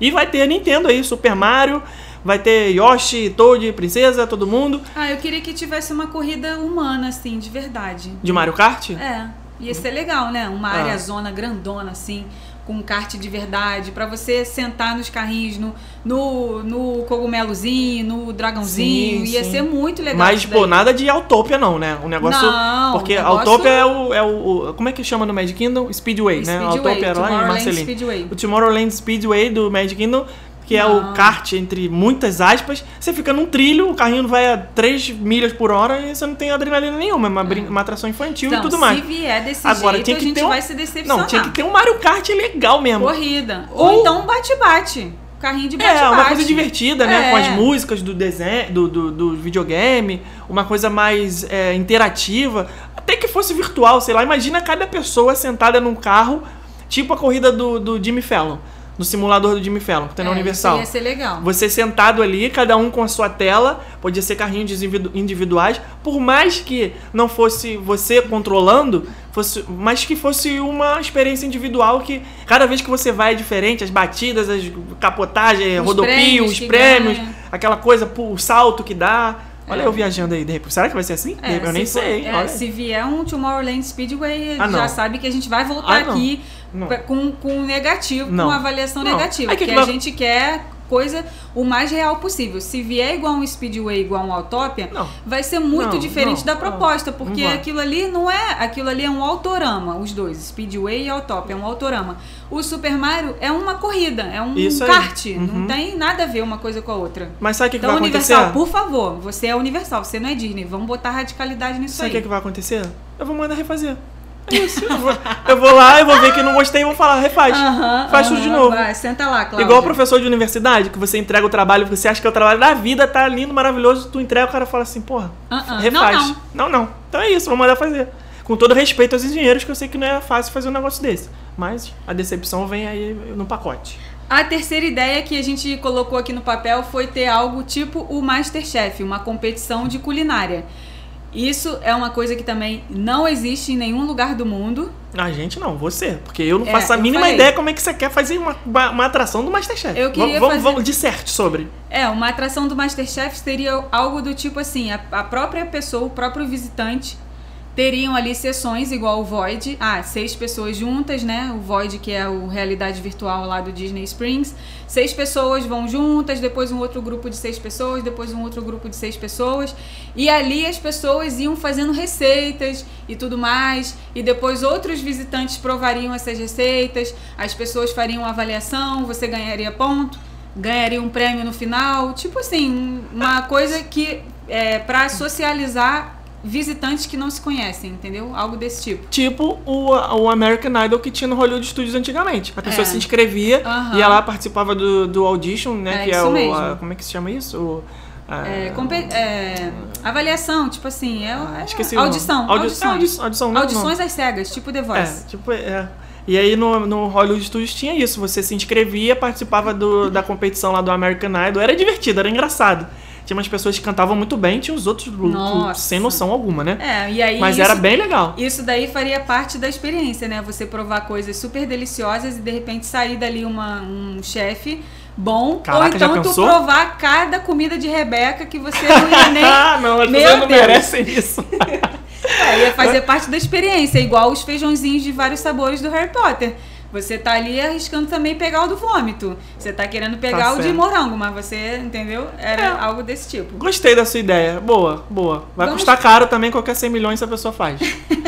E 0.00 0.10
vai 0.10 0.26
ter 0.26 0.42
a 0.42 0.46
Nintendo 0.46 0.88
aí, 0.88 1.02
Super 1.02 1.34
Mario, 1.34 1.82
vai 2.24 2.38
ter 2.38 2.70
Yoshi, 2.70 3.30
Toad, 3.36 3.72
Princesa, 3.72 4.26
todo 4.26 4.46
mundo. 4.46 4.80
Ah, 4.94 5.10
eu 5.10 5.16
queria 5.16 5.40
que 5.40 5.52
tivesse 5.52 5.92
uma 5.92 6.06
corrida 6.08 6.58
humana, 6.58 7.08
assim, 7.08 7.38
de 7.38 7.50
verdade. 7.50 8.12
De 8.22 8.32
Mario 8.32 8.52
Kart? 8.52 8.90
É, 8.90 9.26
ia 9.60 9.74
ser 9.74 9.90
legal, 9.90 10.30
né? 10.30 10.48
Uma 10.48 10.68
Ah. 10.70 10.80
área 10.82 10.98
zona 10.98 11.30
grandona, 11.30 11.92
assim, 11.92 12.24
com 12.68 12.82
kart 12.82 13.14
de 13.14 13.28
verdade, 13.30 13.92
pra 13.92 14.04
você 14.04 14.44
sentar 14.44 14.94
nos 14.94 15.08
carrinhos, 15.08 15.56
no, 15.56 15.74
no, 16.04 16.62
no 16.62 17.02
cogumelozinho, 17.04 18.04
no 18.06 18.30
dragãozinho. 18.30 19.24
Sim, 19.24 19.32
ia 19.32 19.42
sim. 19.42 19.50
ser 19.52 19.62
muito 19.62 20.02
legal. 20.02 20.18
Mas, 20.18 20.44
pô, 20.44 20.66
nada 20.66 20.92
de 20.92 21.08
Autopia 21.08 21.56
não, 21.56 21.78
né? 21.78 21.96
O 22.04 22.08
negócio... 22.08 22.46
Não, 22.46 22.92
porque 22.92 23.14
o 23.14 23.16
negócio- 23.16 23.50
Autopia 23.50 23.70
é 23.70 23.84
o, 23.86 24.12
é 24.12 24.22
o... 24.22 24.74
Como 24.76 24.86
é 24.86 24.92
que 24.92 25.02
chama 25.02 25.24
no 25.24 25.32
Magic 25.32 25.56
Kingdom? 25.56 25.90
Speedway, 25.90 26.44
né? 26.44 26.58
Speedway, 26.58 26.78
Autopia 26.78 27.06
era 27.06 27.20
lá 27.20 27.58
em. 27.58 27.72
Speedway. 27.72 28.28
O 28.30 28.36
Tomorrowland 28.36 28.94
Speedway 28.94 29.48
do 29.48 29.70
Magic 29.70 29.96
Kingdom, 29.96 30.26
que 30.68 30.76
é 30.76 30.84
o 30.84 31.14
kart 31.14 31.54
entre 31.54 31.88
muitas 31.88 32.42
aspas. 32.42 32.84
Você 33.00 33.10
fica 33.14 33.32
num 33.32 33.46
trilho, 33.46 33.90
o 33.90 33.94
carrinho 33.94 34.28
vai 34.28 34.52
a 34.52 34.58
3 34.58 35.08
milhas 35.10 35.50
por 35.52 35.70
hora 35.70 35.98
e 36.02 36.14
você 36.14 36.26
não 36.26 36.34
tem 36.34 36.50
adrenalina 36.50 36.94
nenhuma. 36.98 37.26
É 37.26 37.30
uma, 37.30 37.42
brin- 37.42 37.66
uma 37.66 37.80
atração 37.80 38.08
infantil 38.10 38.48
Então, 38.50 38.58
e 38.60 38.62
tudo 38.62 38.76
mais. 38.78 38.96
se 39.00 39.02
vier 39.06 39.42
desse 39.42 39.66
Agora, 39.66 39.96
jeito, 39.96 40.04
tinha 40.04 40.16
a 40.16 40.20
que 40.20 40.26
gente 40.26 40.34
ter 40.34 40.44
um- 40.44 40.48
vai 40.48 40.60
se 40.60 40.74
decepcionar. 40.74 41.16
Não, 41.18 41.26
tinha 41.26 41.42
que 41.42 41.48
ter 41.50 41.62
um 41.64 41.70
Mario 41.70 41.98
Kart 42.00 42.28
legal 42.28 42.82
mesmo. 42.82 43.06
Corrida. 43.06 43.64
Ou, 43.72 43.86
Ou- 43.94 44.00
então 44.00 44.20
um 44.22 44.26
bate-bate. 44.26 45.10
Carrinho 45.40 45.68
de 45.70 45.76
bate-bate. 45.78 46.04
É, 46.04 46.08
uma 46.10 46.24
coisa 46.26 46.44
divertida, 46.44 47.06
né? 47.06 47.28
É. 47.28 47.30
Com 47.30 47.36
as 47.36 47.48
músicas 47.48 48.02
do 48.02 48.12
desenho, 48.12 48.70
do, 48.72 48.88
do, 48.88 49.10
do 49.10 49.36
videogame, 49.36 50.20
uma 50.50 50.64
coisa 50.64 50.90
mais 50.90 51.44
é, 51.48 51.72
interativa. 51.74 52.68
Até 52.94 53.16
que 53.16 53.26
fosse 53.26 53.54
virtual, 53.54 54.00
sei 54.02 54.12
lá. 54.12 54.22
Imagina 54.22 54.60
cada 54.60 54.86
pessoa 54.86 55.34
sentada 55.34 55.80
num 55.80 55.94
carro, 55.94 56.42
tipo 56.90 57.14
a 57.14 57.16
corrida 57.16 57.50
do, 57.50 57.78
do 57.80 58.02
Jimmy 58.04 58.20
Fallon, 58.20 58.58
no 58.98 59.04
simulador 59.04 59.54
do 59.54 59.62
Jimmy 59.62 59.78
Fallon, 59.80 60.08
que 60.08 60.14
tem 60.16 60.24
na 60.24 60.32
É, 60.32 60.34
Universal. 60.34 60.74
Isso 60.74 60.82
ia 60.82 60.86
ser 60.86 61.00
legal. 61.00 61.40
Você 61.42 61.70
sentado 61.70 62.20
ali, 62.20 62.50
cada 62.50 62.76
um 62.76 62.90
com 62.90 63.02
a 63.02 63.08
sua 63.08 63.28
tela, 63.28 63.84
podia 64.00 64.20
ser 64.20 64.34
carrinhos 64.34 64.70
individu- 64.72 65.12
individuais, 65.14 65.80
por 66.02 66.18
mais 66.20 66.58
que 66.60 66.92
não 67.12 67.28
fosse 67.28 67.76
você 67.76 68.20
controlando, 68.20 69.06
fosse, 69.30 69.64
mas 69.68 70.04
que 70.04 70.16
fosse 70.16 70.58
uma 70.58 71.00
experiência 71.00 71.46
individual 71.46 72.00
que 72.00 72.22
cada 72.44 72.66
vez 72.66 72.80
que 72.80 72.90
você 72.90 73.12
vai 73.12 73.32
é 73.32 73.34
diferente, 73.36 73.84
as 73.84 73.90
batidas, 73.90 74.48
as 74.50 74.62
capotagens, 74.98 75.80
Os 75.80 75.86
rodopio, 75.86 76.12
prêmios 76.12 76.52
os 76.52 76.60
prêmios, 76.60 77.16
ganha. 77.18 77.34
aquela 77.52 77.76
coisa, 77.76 78.10
o 78.18 78.36
salto 78.36 78.82
que 78.82 78.94
dá. 78.94 79.36
Olha 79.70 79.82
É. 79.82 79.86
eu 79.86 79.92
viajando 79.92 80.34
aí, 80.34 80.46
de 80.46 80.52
repente. 80.54 80.72
Será 80.72 80.88
que 80.88 80.94
vai 80.94 81.04
ser 81.04 81.12
assim? 81.12 81.36
É, 81.42 81.56
eu 81.58 81.72
nem 81.74 81.84
for- 81.84 82.00
sei. 82.00 82.24
é, 82.26 82.48
se 82.48 82.70
vier 82.70 83.04
um 83.04 83.22
Tomorrowland 83.22 83.82
Speedway, 83.86 84.56
Ah, 84.58 84.66
já 84.66 84.88
sabe 84.88 85.18
que 85.18 85.26
a 85.26 85.30
gente 85.30 85.46
vai 85.46 85.62
voltar 85.66 85.92
Ah, 85.92 85.98
aqui 86.12 86.40
Não. 86.42 86.57
Com, 87.06 87.32
com 87.32 87.62
negativo, 87.62 88.30
Não. 88.30 88.46
com 88.46 88.50
avaliação 88.50 89.02
Não. 89.02 89.12
negativa. 89.12 89.52
Que 89.56 89.64
porque 89.64 89.72
que 89.74 89.78
a 89.78 89.84
gente 89.84 90.12
quer 90.12 90.64
coisa 90.88 91.22
o 91.54 91.64
mais 91.64 91.90
real 91.90 92.16
possível. 92.16 92.62
Se 92.62 92.80
vier 92.82 93.14
igual 93.14 93.34
um 93.34 93.46
Speedway, 93.46 94.00
igual 94.00 94.24
um 94.24 94.32
Autopia, 94.32 94.88
Não. 94.90 95.06
vai 95.26 95.42
ser 95.42 95.58
muito 95.58 95.92
Não, 95.92 95.98
diferente 95.98 96.38
não, 96.38 96.54
da 96.54 96.56
proposta, 96.56 97.12
porque 97.12 97.44
aquilo 97.44 97.78
ali 97.78 98.06
não 98.08 98.30
é, 98.30 98.52
aquilo 98.58 98.88
ali 98.88 99.04
é 99.04 99.10
um 99.10 99.22
autorama, 99.22 99.96
os 99.98 100.12
dois, 100.12 100.38
Speedway 100.38 101.04
e 101.04 101.08
Autopia, 101.10 101.54
é 101.54 101.58
um 101.58 101.64
autorama. 101.66 102.16
O 102.50 102.62
Super 102.62 102.92
Mario 102.96 103.36
é 103.38 103.52
uma 103.52 103.74
corrida, 103.74 104.22
é 104.22 104.40
um 104.40 104.56
Isso 104.56 104.82
kart, 104.86 105.26
Uhum. 105.26 105.46
não 105.60 105.66
tem 105.66 105.94
nada 105.94 106.22
a 106.22 106.26
ver 106.26 106.42
uma 106.42 106.56
coisa 106.56 106.80
com 106.80 106.90
a 106.90 106.96
outra. 106.96 107.30
Mas 107.38 107.58
sabe 107.58 107.68
o 107.68 107.70
que, 107.72 107.78
que 107.78 107.84
Então, 107.84 107.92
vai 107.94 108.00
Universal, 108.04 108.44
acontecer? 108.44 108.58
por 108.58 108.68
favor, 108.72 109.16
você 109.20 109.48
é 109.48 109.54
Universal, 109.54 110.02
você 110.04 110.18
não 110.18 110.30
é 110.30 110.34
Disney. 110.34 110.64
Vamos 110.64 110.86
botar 110.86 111.10
radicalidade 111.10 111.78
nisso 111.78 111.96
Sabe 111.96 112.08
o 112.08 112.12
aí. 112.12 112.16
que, 112.16 112.22
que 112.22 112.28
vai 112.28 112.38
acontecer? 112.38 112.88
Eu 113.18 113.26
vou 113.26 113.36
mandar 113.36 113.56
refazer. 113.56 113.94
Isso. 114.50 114.84
Eu 114.84 114.98
vou, 114.98 115.12
eu 115.48 115.56
vou 115.60 115.74
lá, 115.74 116.00
eu 116.00 116.06
vou 116.06 116.20
ver 116.20 116.32
que 116.32 116.42
não 116.42 116.54
gostei 116.54 116.82
e 116.82 116.84
vou 116.84 116.94
falar, 116.94 117.20
refaz. 117.20 117.56
Faz 118.10 118.28
tudo 118.28 118.40
de 118.40 118.48
novo. 118.48 118.70
Vai, 118.70 118.94
senta 118.94 119.28
lá, 119.28 119.44
Cláudia. 119.44 119.64
Igual 119.64 119.80
o 119.80 119.82
professor 119.82 120.20
de 120.20 120.26
universidade, 120.26 120.90
que 120.90 120.98
você 120.98 121.18
entrega 121.18 121.46
o 121.46 121.50
trabalho, 121.50 121.86
você 121.86 122.08
acha 122.08 122.20
que 122.20 122.26
é 122.26 122.30
o 122.30 122.32
trabalho 122.32 122.60
da 122.60 122.74
vida, 122.74 123.06
tá 123.06 123.26
lindo, 123.28 123.52
maravilhoso, 123.52 124.10
tu 124.10 124.20
entrega, 124.20 124.46
o 124.46 124.52
cara 124.52 124.66
fala 124.66 124.82
assim, 124.82 125.00
porra, 125.00 125.30
ah. 125.50 125.78
refaz. 125.80 126.34
Não, 126.54 126.68
não, 126.68 126.80
não. 126.80 126.88
Então 127.08 127.20
é 127.20 127.30
isso, 127.30 127.48
vou 127.48 127.56
mandar 127.56 127.76
fazer. 127.76 128.08
Com 128.44 128.56
todo 128.56 128.74
respeito 128.74 129.14
aos 129.14 129.24
engenheiros, 129.24 129.62
que 129.64 129.70
eu 129.70 129.74
sei 129.74 129.88
que 129.88 129.98
não 129.98 130.06
é 130.06 130.20
fácil 130.20 130.52
fazer 130.52 130.68
um 130.68 130.72
negócio 130.72 131.02
desse. 131.02 131.28
Mas 131.56 131.92
a 132.06 132.12
decepção 132.12 132.66
vem 132.66 132.86
aí 132.86 133.14
no 133.36 133.44
pacote. 133.44 133.98
A 134.30 134.44
terceira 134.44 134.84
ideia 134.84 135.22
que 135.22 135.38
a 135.38 135.42
gente 135.42 135.76
colocou 135.78 136.18
aqui 136.18 136.32
no 136.32 136.42
papel 136.42 136.82
foi 136.82 137.06
ter 137.06 137.26
algo 137.26 137.62
tipo 137.62 138.00
o 138.10 138.20
Masterchef, 138.20 139.02
uma 139.02 139.18
competição 139.18 139.88
de 139.88 139.98
culinária. 139.98 140.64
Isso 141.32 141.78
é 141.82 141.94
uma 141.94 142.10
coisa 142.10 142.34
que 142.34 142.42
também 142.42 142.82
não 142.88 143.28
existe 143.28 143.72
em 143.72 143.76
nenhum 143.76 144.06
lugar 144.06 144.34
do 144.34 144.46
mundo. 144.46 144.90
A 145.16 145.30
gente 145.30 145.60
não, 145.60 145.76
você. 145.76 146.18
Porque 146.24 146.42
eu 146.42 146.58
não 146.58 146.66
É, 146.66 146.70
faço 146.70 146.92
a 146.92 146.96
mínima 146.96 147.20
falei. 147.20 147.34
ideia 147.34 147.52
como 147.52 147.68
é 147.68 147.72
que 147.74 147.82
você 147.82 147.92
quer 147.92 148.10
fazer 148.10 148.38
uma, 148.38 148.56
uma, 148.64 148.90
uma 148.90 149.04
atração 149.06 149.44
do 149.44 149.50
Masterchef. 149.50 149.98
Eu 149.98 150.10
queria 150.10 150.40
vamos, 150.40 150.56
fazer- 150.56 150.62
vamos, 150.62 150.84
disserte 150.84 151.30
sobre. 151.30 151.68
É, 151.90 152.06
uma 152.08 152.28
atração 152.28 152.66
do 152.66 152.74
Masterchef 152.74 153.36
seria 153.38 153.84
algo 153.92 154.22
do 154.22 154.32
tipo 154.34 154.58
assim: 154.58 154.90
a, 154.90 155.00
a 155.12 155.22
própria 155.24 155.66
pessoa, 155.66 156.04
o 156.06 156.10
próprio 156.10 156.46
visitante, 156.46 157.18
teriam 157.78 158.16
ali 158.16 158.34
sessões 158.34 158.90
igual 158.90 159.20
o 159.20 159.24
Void. 159.24 159.76
Ah, 159.78 160.02
seis 160.02 160.34
pessoas 160.34 160.76
juntas, 160.76 161.22
né? 161.22 161.52
O 161.54 161.60
Void, 161.60 162.00
que 162.00 162.10
é 162.10 162.28
o 162.28 162.48
realidade 162.48 163.00
virtual 163.00 163.46
lá 163.46 163.60
do 163.60 163.70
Disney 163.70 164.02
Springs. 164.02 164.52
Seis 164.88 165.12
pessoas 165.12 165.64
vão 165.64 165.86
juntas, 165.86 166.40
depois 166.40 166.72
um 166.72 166.80
outro 166.80 167.00
grupo 167.00 167.30
de 167.30 167.36
seis 167.36 167.56
pessoas, 167.56 168.02
depois 168.02 168.32
um 168.32 168.42
outro 168.42 168.62
grupo 168.62 168.88
de 168.88 168.96
seis 168.96 169.16
pessoas. 169.16 169.76
E 170.16 170.28
ali 170.28 170.66
as 170.66 170.76
pessoas 170.76 171.38
iam 171.38 171.54
fazendo 171.54 171.92
receitas 171.92 172.84
e 173.08 173.14
tudo 173.14 173.38
mais. 173.38 173.96
E 174.12 174.24
depois 174.24 174.64
outros 174.64 175.00
visitantes 175.00 175.56
provariam 175.56 176.12
essas 176.12 176.36
receitas. 176.36 177.14
As 177.36 177.54
pessoas 177.54 177.92
fariam 177.92 178.24
avaliação, 178.24 179.06
você 179.06 179.28
ganharia 179.28 179.70
ponto 179.70 180.18
ganharia 180.56 181.00
um 181.00 181.08
prêmio 181.08 181.44
no 181.44 181.52
final. 181.52 182.12
Tipo 182.14 182.40
assim, 182.40 183.04
uma 183.14 183.42
coisa 183.42 183.84
que 183.84 184.24
é 184.48 184.80
para 184.80 185.08
socializar 185.08 186.17
visitantes 186.44 187.04
que 187.06 187.16
não 187.16 187.30
se 187.30 187.40
conhecem, 187.40 187.90
entendeu? 187.90 188.34
Algo 188.34 188.56
desse 188.56 188.82
tipo. 188.82 189.06
Tipo 189.08 189.58
o, 189.66 189.90
o 189.90 190.30
American 190.30 190.84
Idol 190.84 190.98
que 191.00 191.10
tinha 191.10 191.26
no 191.28 191.34
Hollywood 191.34 191.66
Studios 191.66 191.94
antigamente. 191.94 192.52
A 192.56 192.62
pessoa 192.62 192.82
É. 192.82 192.84
se 192.84 192.96
inscrevia 192.96 193.62
Aham. 193.64 193.98
e 193.98 194.02
ela 194.02 194.22
participava 194.22 194.74
do, 194.74 195.06
do 195.08 195.24
audition, 195.26 195.74
né? 195.74 196.02
É, 196.02 196.04
que 196.04 196.10
é 196.14 196.22
o. 196.22 196.30
mesmo. 196.30 196.54
a- 196.54 196.76
como 196.78 196.92
é 196.92 196.96
que 196.96 197.04
se 197.04 197.10
chama 197.10 197.30
isso? 197.30 197.58
O, 197.58 197.84
É, 198.30 198.70
é, 199.14 199.72
avaliação, 200.04 200.68
tipo 200.68 200.86
assim, 200.86 201.24
é, 201.24 201.30
é 201.60 201.64
esqueci 201.64 201.96
audição, 201.96 202.42
Audi- 202.42 202.64
audições. 202.64 202.82
é, 202.82 202.86
audi- 202.92 203.20
audição, 203.22 203.52
né? 203.52 203.60
Audições 203.60 204.00
às 204.00 204.12
cegas, 204.12 204.50
tipo 204.52 204.70
The 204.72 204.80
É, 204.80 204.82
Voice. 204.82 205.26
tipo, 205.26 205.50
é. 205.50 205.88
E 206.26 206.36
aí 206.36 206.54
no, 206.54 206.86
no 206.86 207.06
Hollywood 207.06 207.42
Studios 207.42 207.72
tinha 207.72 207.94
isso. 207.94 208.20
Você 208.20 208.42
se 208.42 208.54
inscrevia, 208.54 209.16
participava 209.16 209.72
do, 209.72 210.10
da 210.10 210.22
competição 210.22 210.72
lá 210.72 210.82
do 210.82 210.90
American 210.90 211.30
Idol. 211.48 211.62
Era 211.62 211.74
divertido, 211.74 212.20
era 212.20 212.28
engraçado. 212.28 212.86
Tinha 213.28 213.36
umas 213.36 213.46
pessoas 213.46 213.78
que 213.78 213.84
cantavam 213.84 214.16
muito 214.16 214.38
bem, 214.38 214.58
tinha 214.58 214.74
os 214.74 214.86
outros 214.86 215.14
Nossa. 215.14 215.78
sem 215.78 216.00
noção 216.00 216.30
alguma, 216.30 216.64
né? 216.64 216.78
É, 216.80 217.12
e 217.12 217.22
aí 217.22 217.38
Mas 217.38 217.56
isso, 217.56 217.62
era 217.62 217.74
bem 217.74 217.94
legal. 217.94 218.32
isso 218.38 218.62
daí 218.62 218.88
faria 218.88 219.20
parte 219.20 219.58
da 219.58 219.68
experiência, 219.68 220.26
né? 220.26 220.40
Você 220.46 220.64
provar 220.64 221.02
coisas 221.02 221.36
super 221.36 221.66
deliciosas 221.66 222.38
e 222.38 222.40
de 222.40 222.50
repente 222.50 222.86
sair 222.86 223.18
dali 223.18 223.44
uma, 223.44 223.82
um 223.82 224.22
chefe 224.22 224.82
bom. 225.14 225.58
Caraca, 225.58 226.08
ou 226.08 226.16
então 226.16 226.22
tu 226.22 226.32
provar 226.32 226.96
cada 226.96 227.38
comida 227.38 227.76
de 227.76 227.86
Rebeca 227.86 228.46
que 228.46 228.58
você 228.58 228.88
não 228.88 229.10
ia 229.10 229.28
nem 229.28 229.44
ah, 229.44 229.78
não, 229.82 230.00
as 230.00 230.10
pessoas 230.10 230.38
não 230.38 230.46
merecem 230.48 231.02
isso. 231.02 231.44
É, 232.28 232.66
ia 232.66 232.72
fazer 232.74 233.02
parte 233.02 233.30
da 233.30 233.36
experiência, 233.36 234.00
igual 234.00 234.32
os 234.32 234.42
feijãozinhos 234.42 235.02
de 235.02 235.12
vários 235.12 235.40
sabores 235.40 235.80
do 235.80 235.88
Harry 235.88 236.10
Potter. 236.12 236.56
Você 236.92 237.18
tá 237.18 237.32
ali 237.32 237.60
arriscando 237.60 238.06
também 238.08 238.34
pegar 238.34 238.64
o 238.64 238.68
do 238.68 238.76
vômito. 238.76 239.36
Você 239.58 239.72
tá 239.72 239.86
querendo 239.86 240.16
pegar 240.16 240.38
Tá 240.44 240.52
o 240.54 240.56
de 240.56 240.62
certo. 240.64 240.74
morango, 240.76 241.16
mas 241.18 241.34
você, 241.34 241.76
entendeu? 241.76 242.28
Era 242.38 242.62
É. 242.62 242.66
algo 242.80 243.02
desse 243.02 243.28
tipo. 243.28 243.56
Gostei 243.58 243.94
da 243.94 244.04
sua 244.06 244.20
ideia. 244.20 244.58
Boa, 244.60 245.04
boa. 245.10 245.44
Vai 245.54 245.66
Vamos- 245.66 245.82
custar 245.82 245.98
caro 245.98 246.26
também, 246.26 246.50
qualquer 246.50 246.74
100 246.74 246.88
milhões 246.90 247.22
a 247.22 247.26
pessoa 247.26 247.52
faz. 247.52 247.78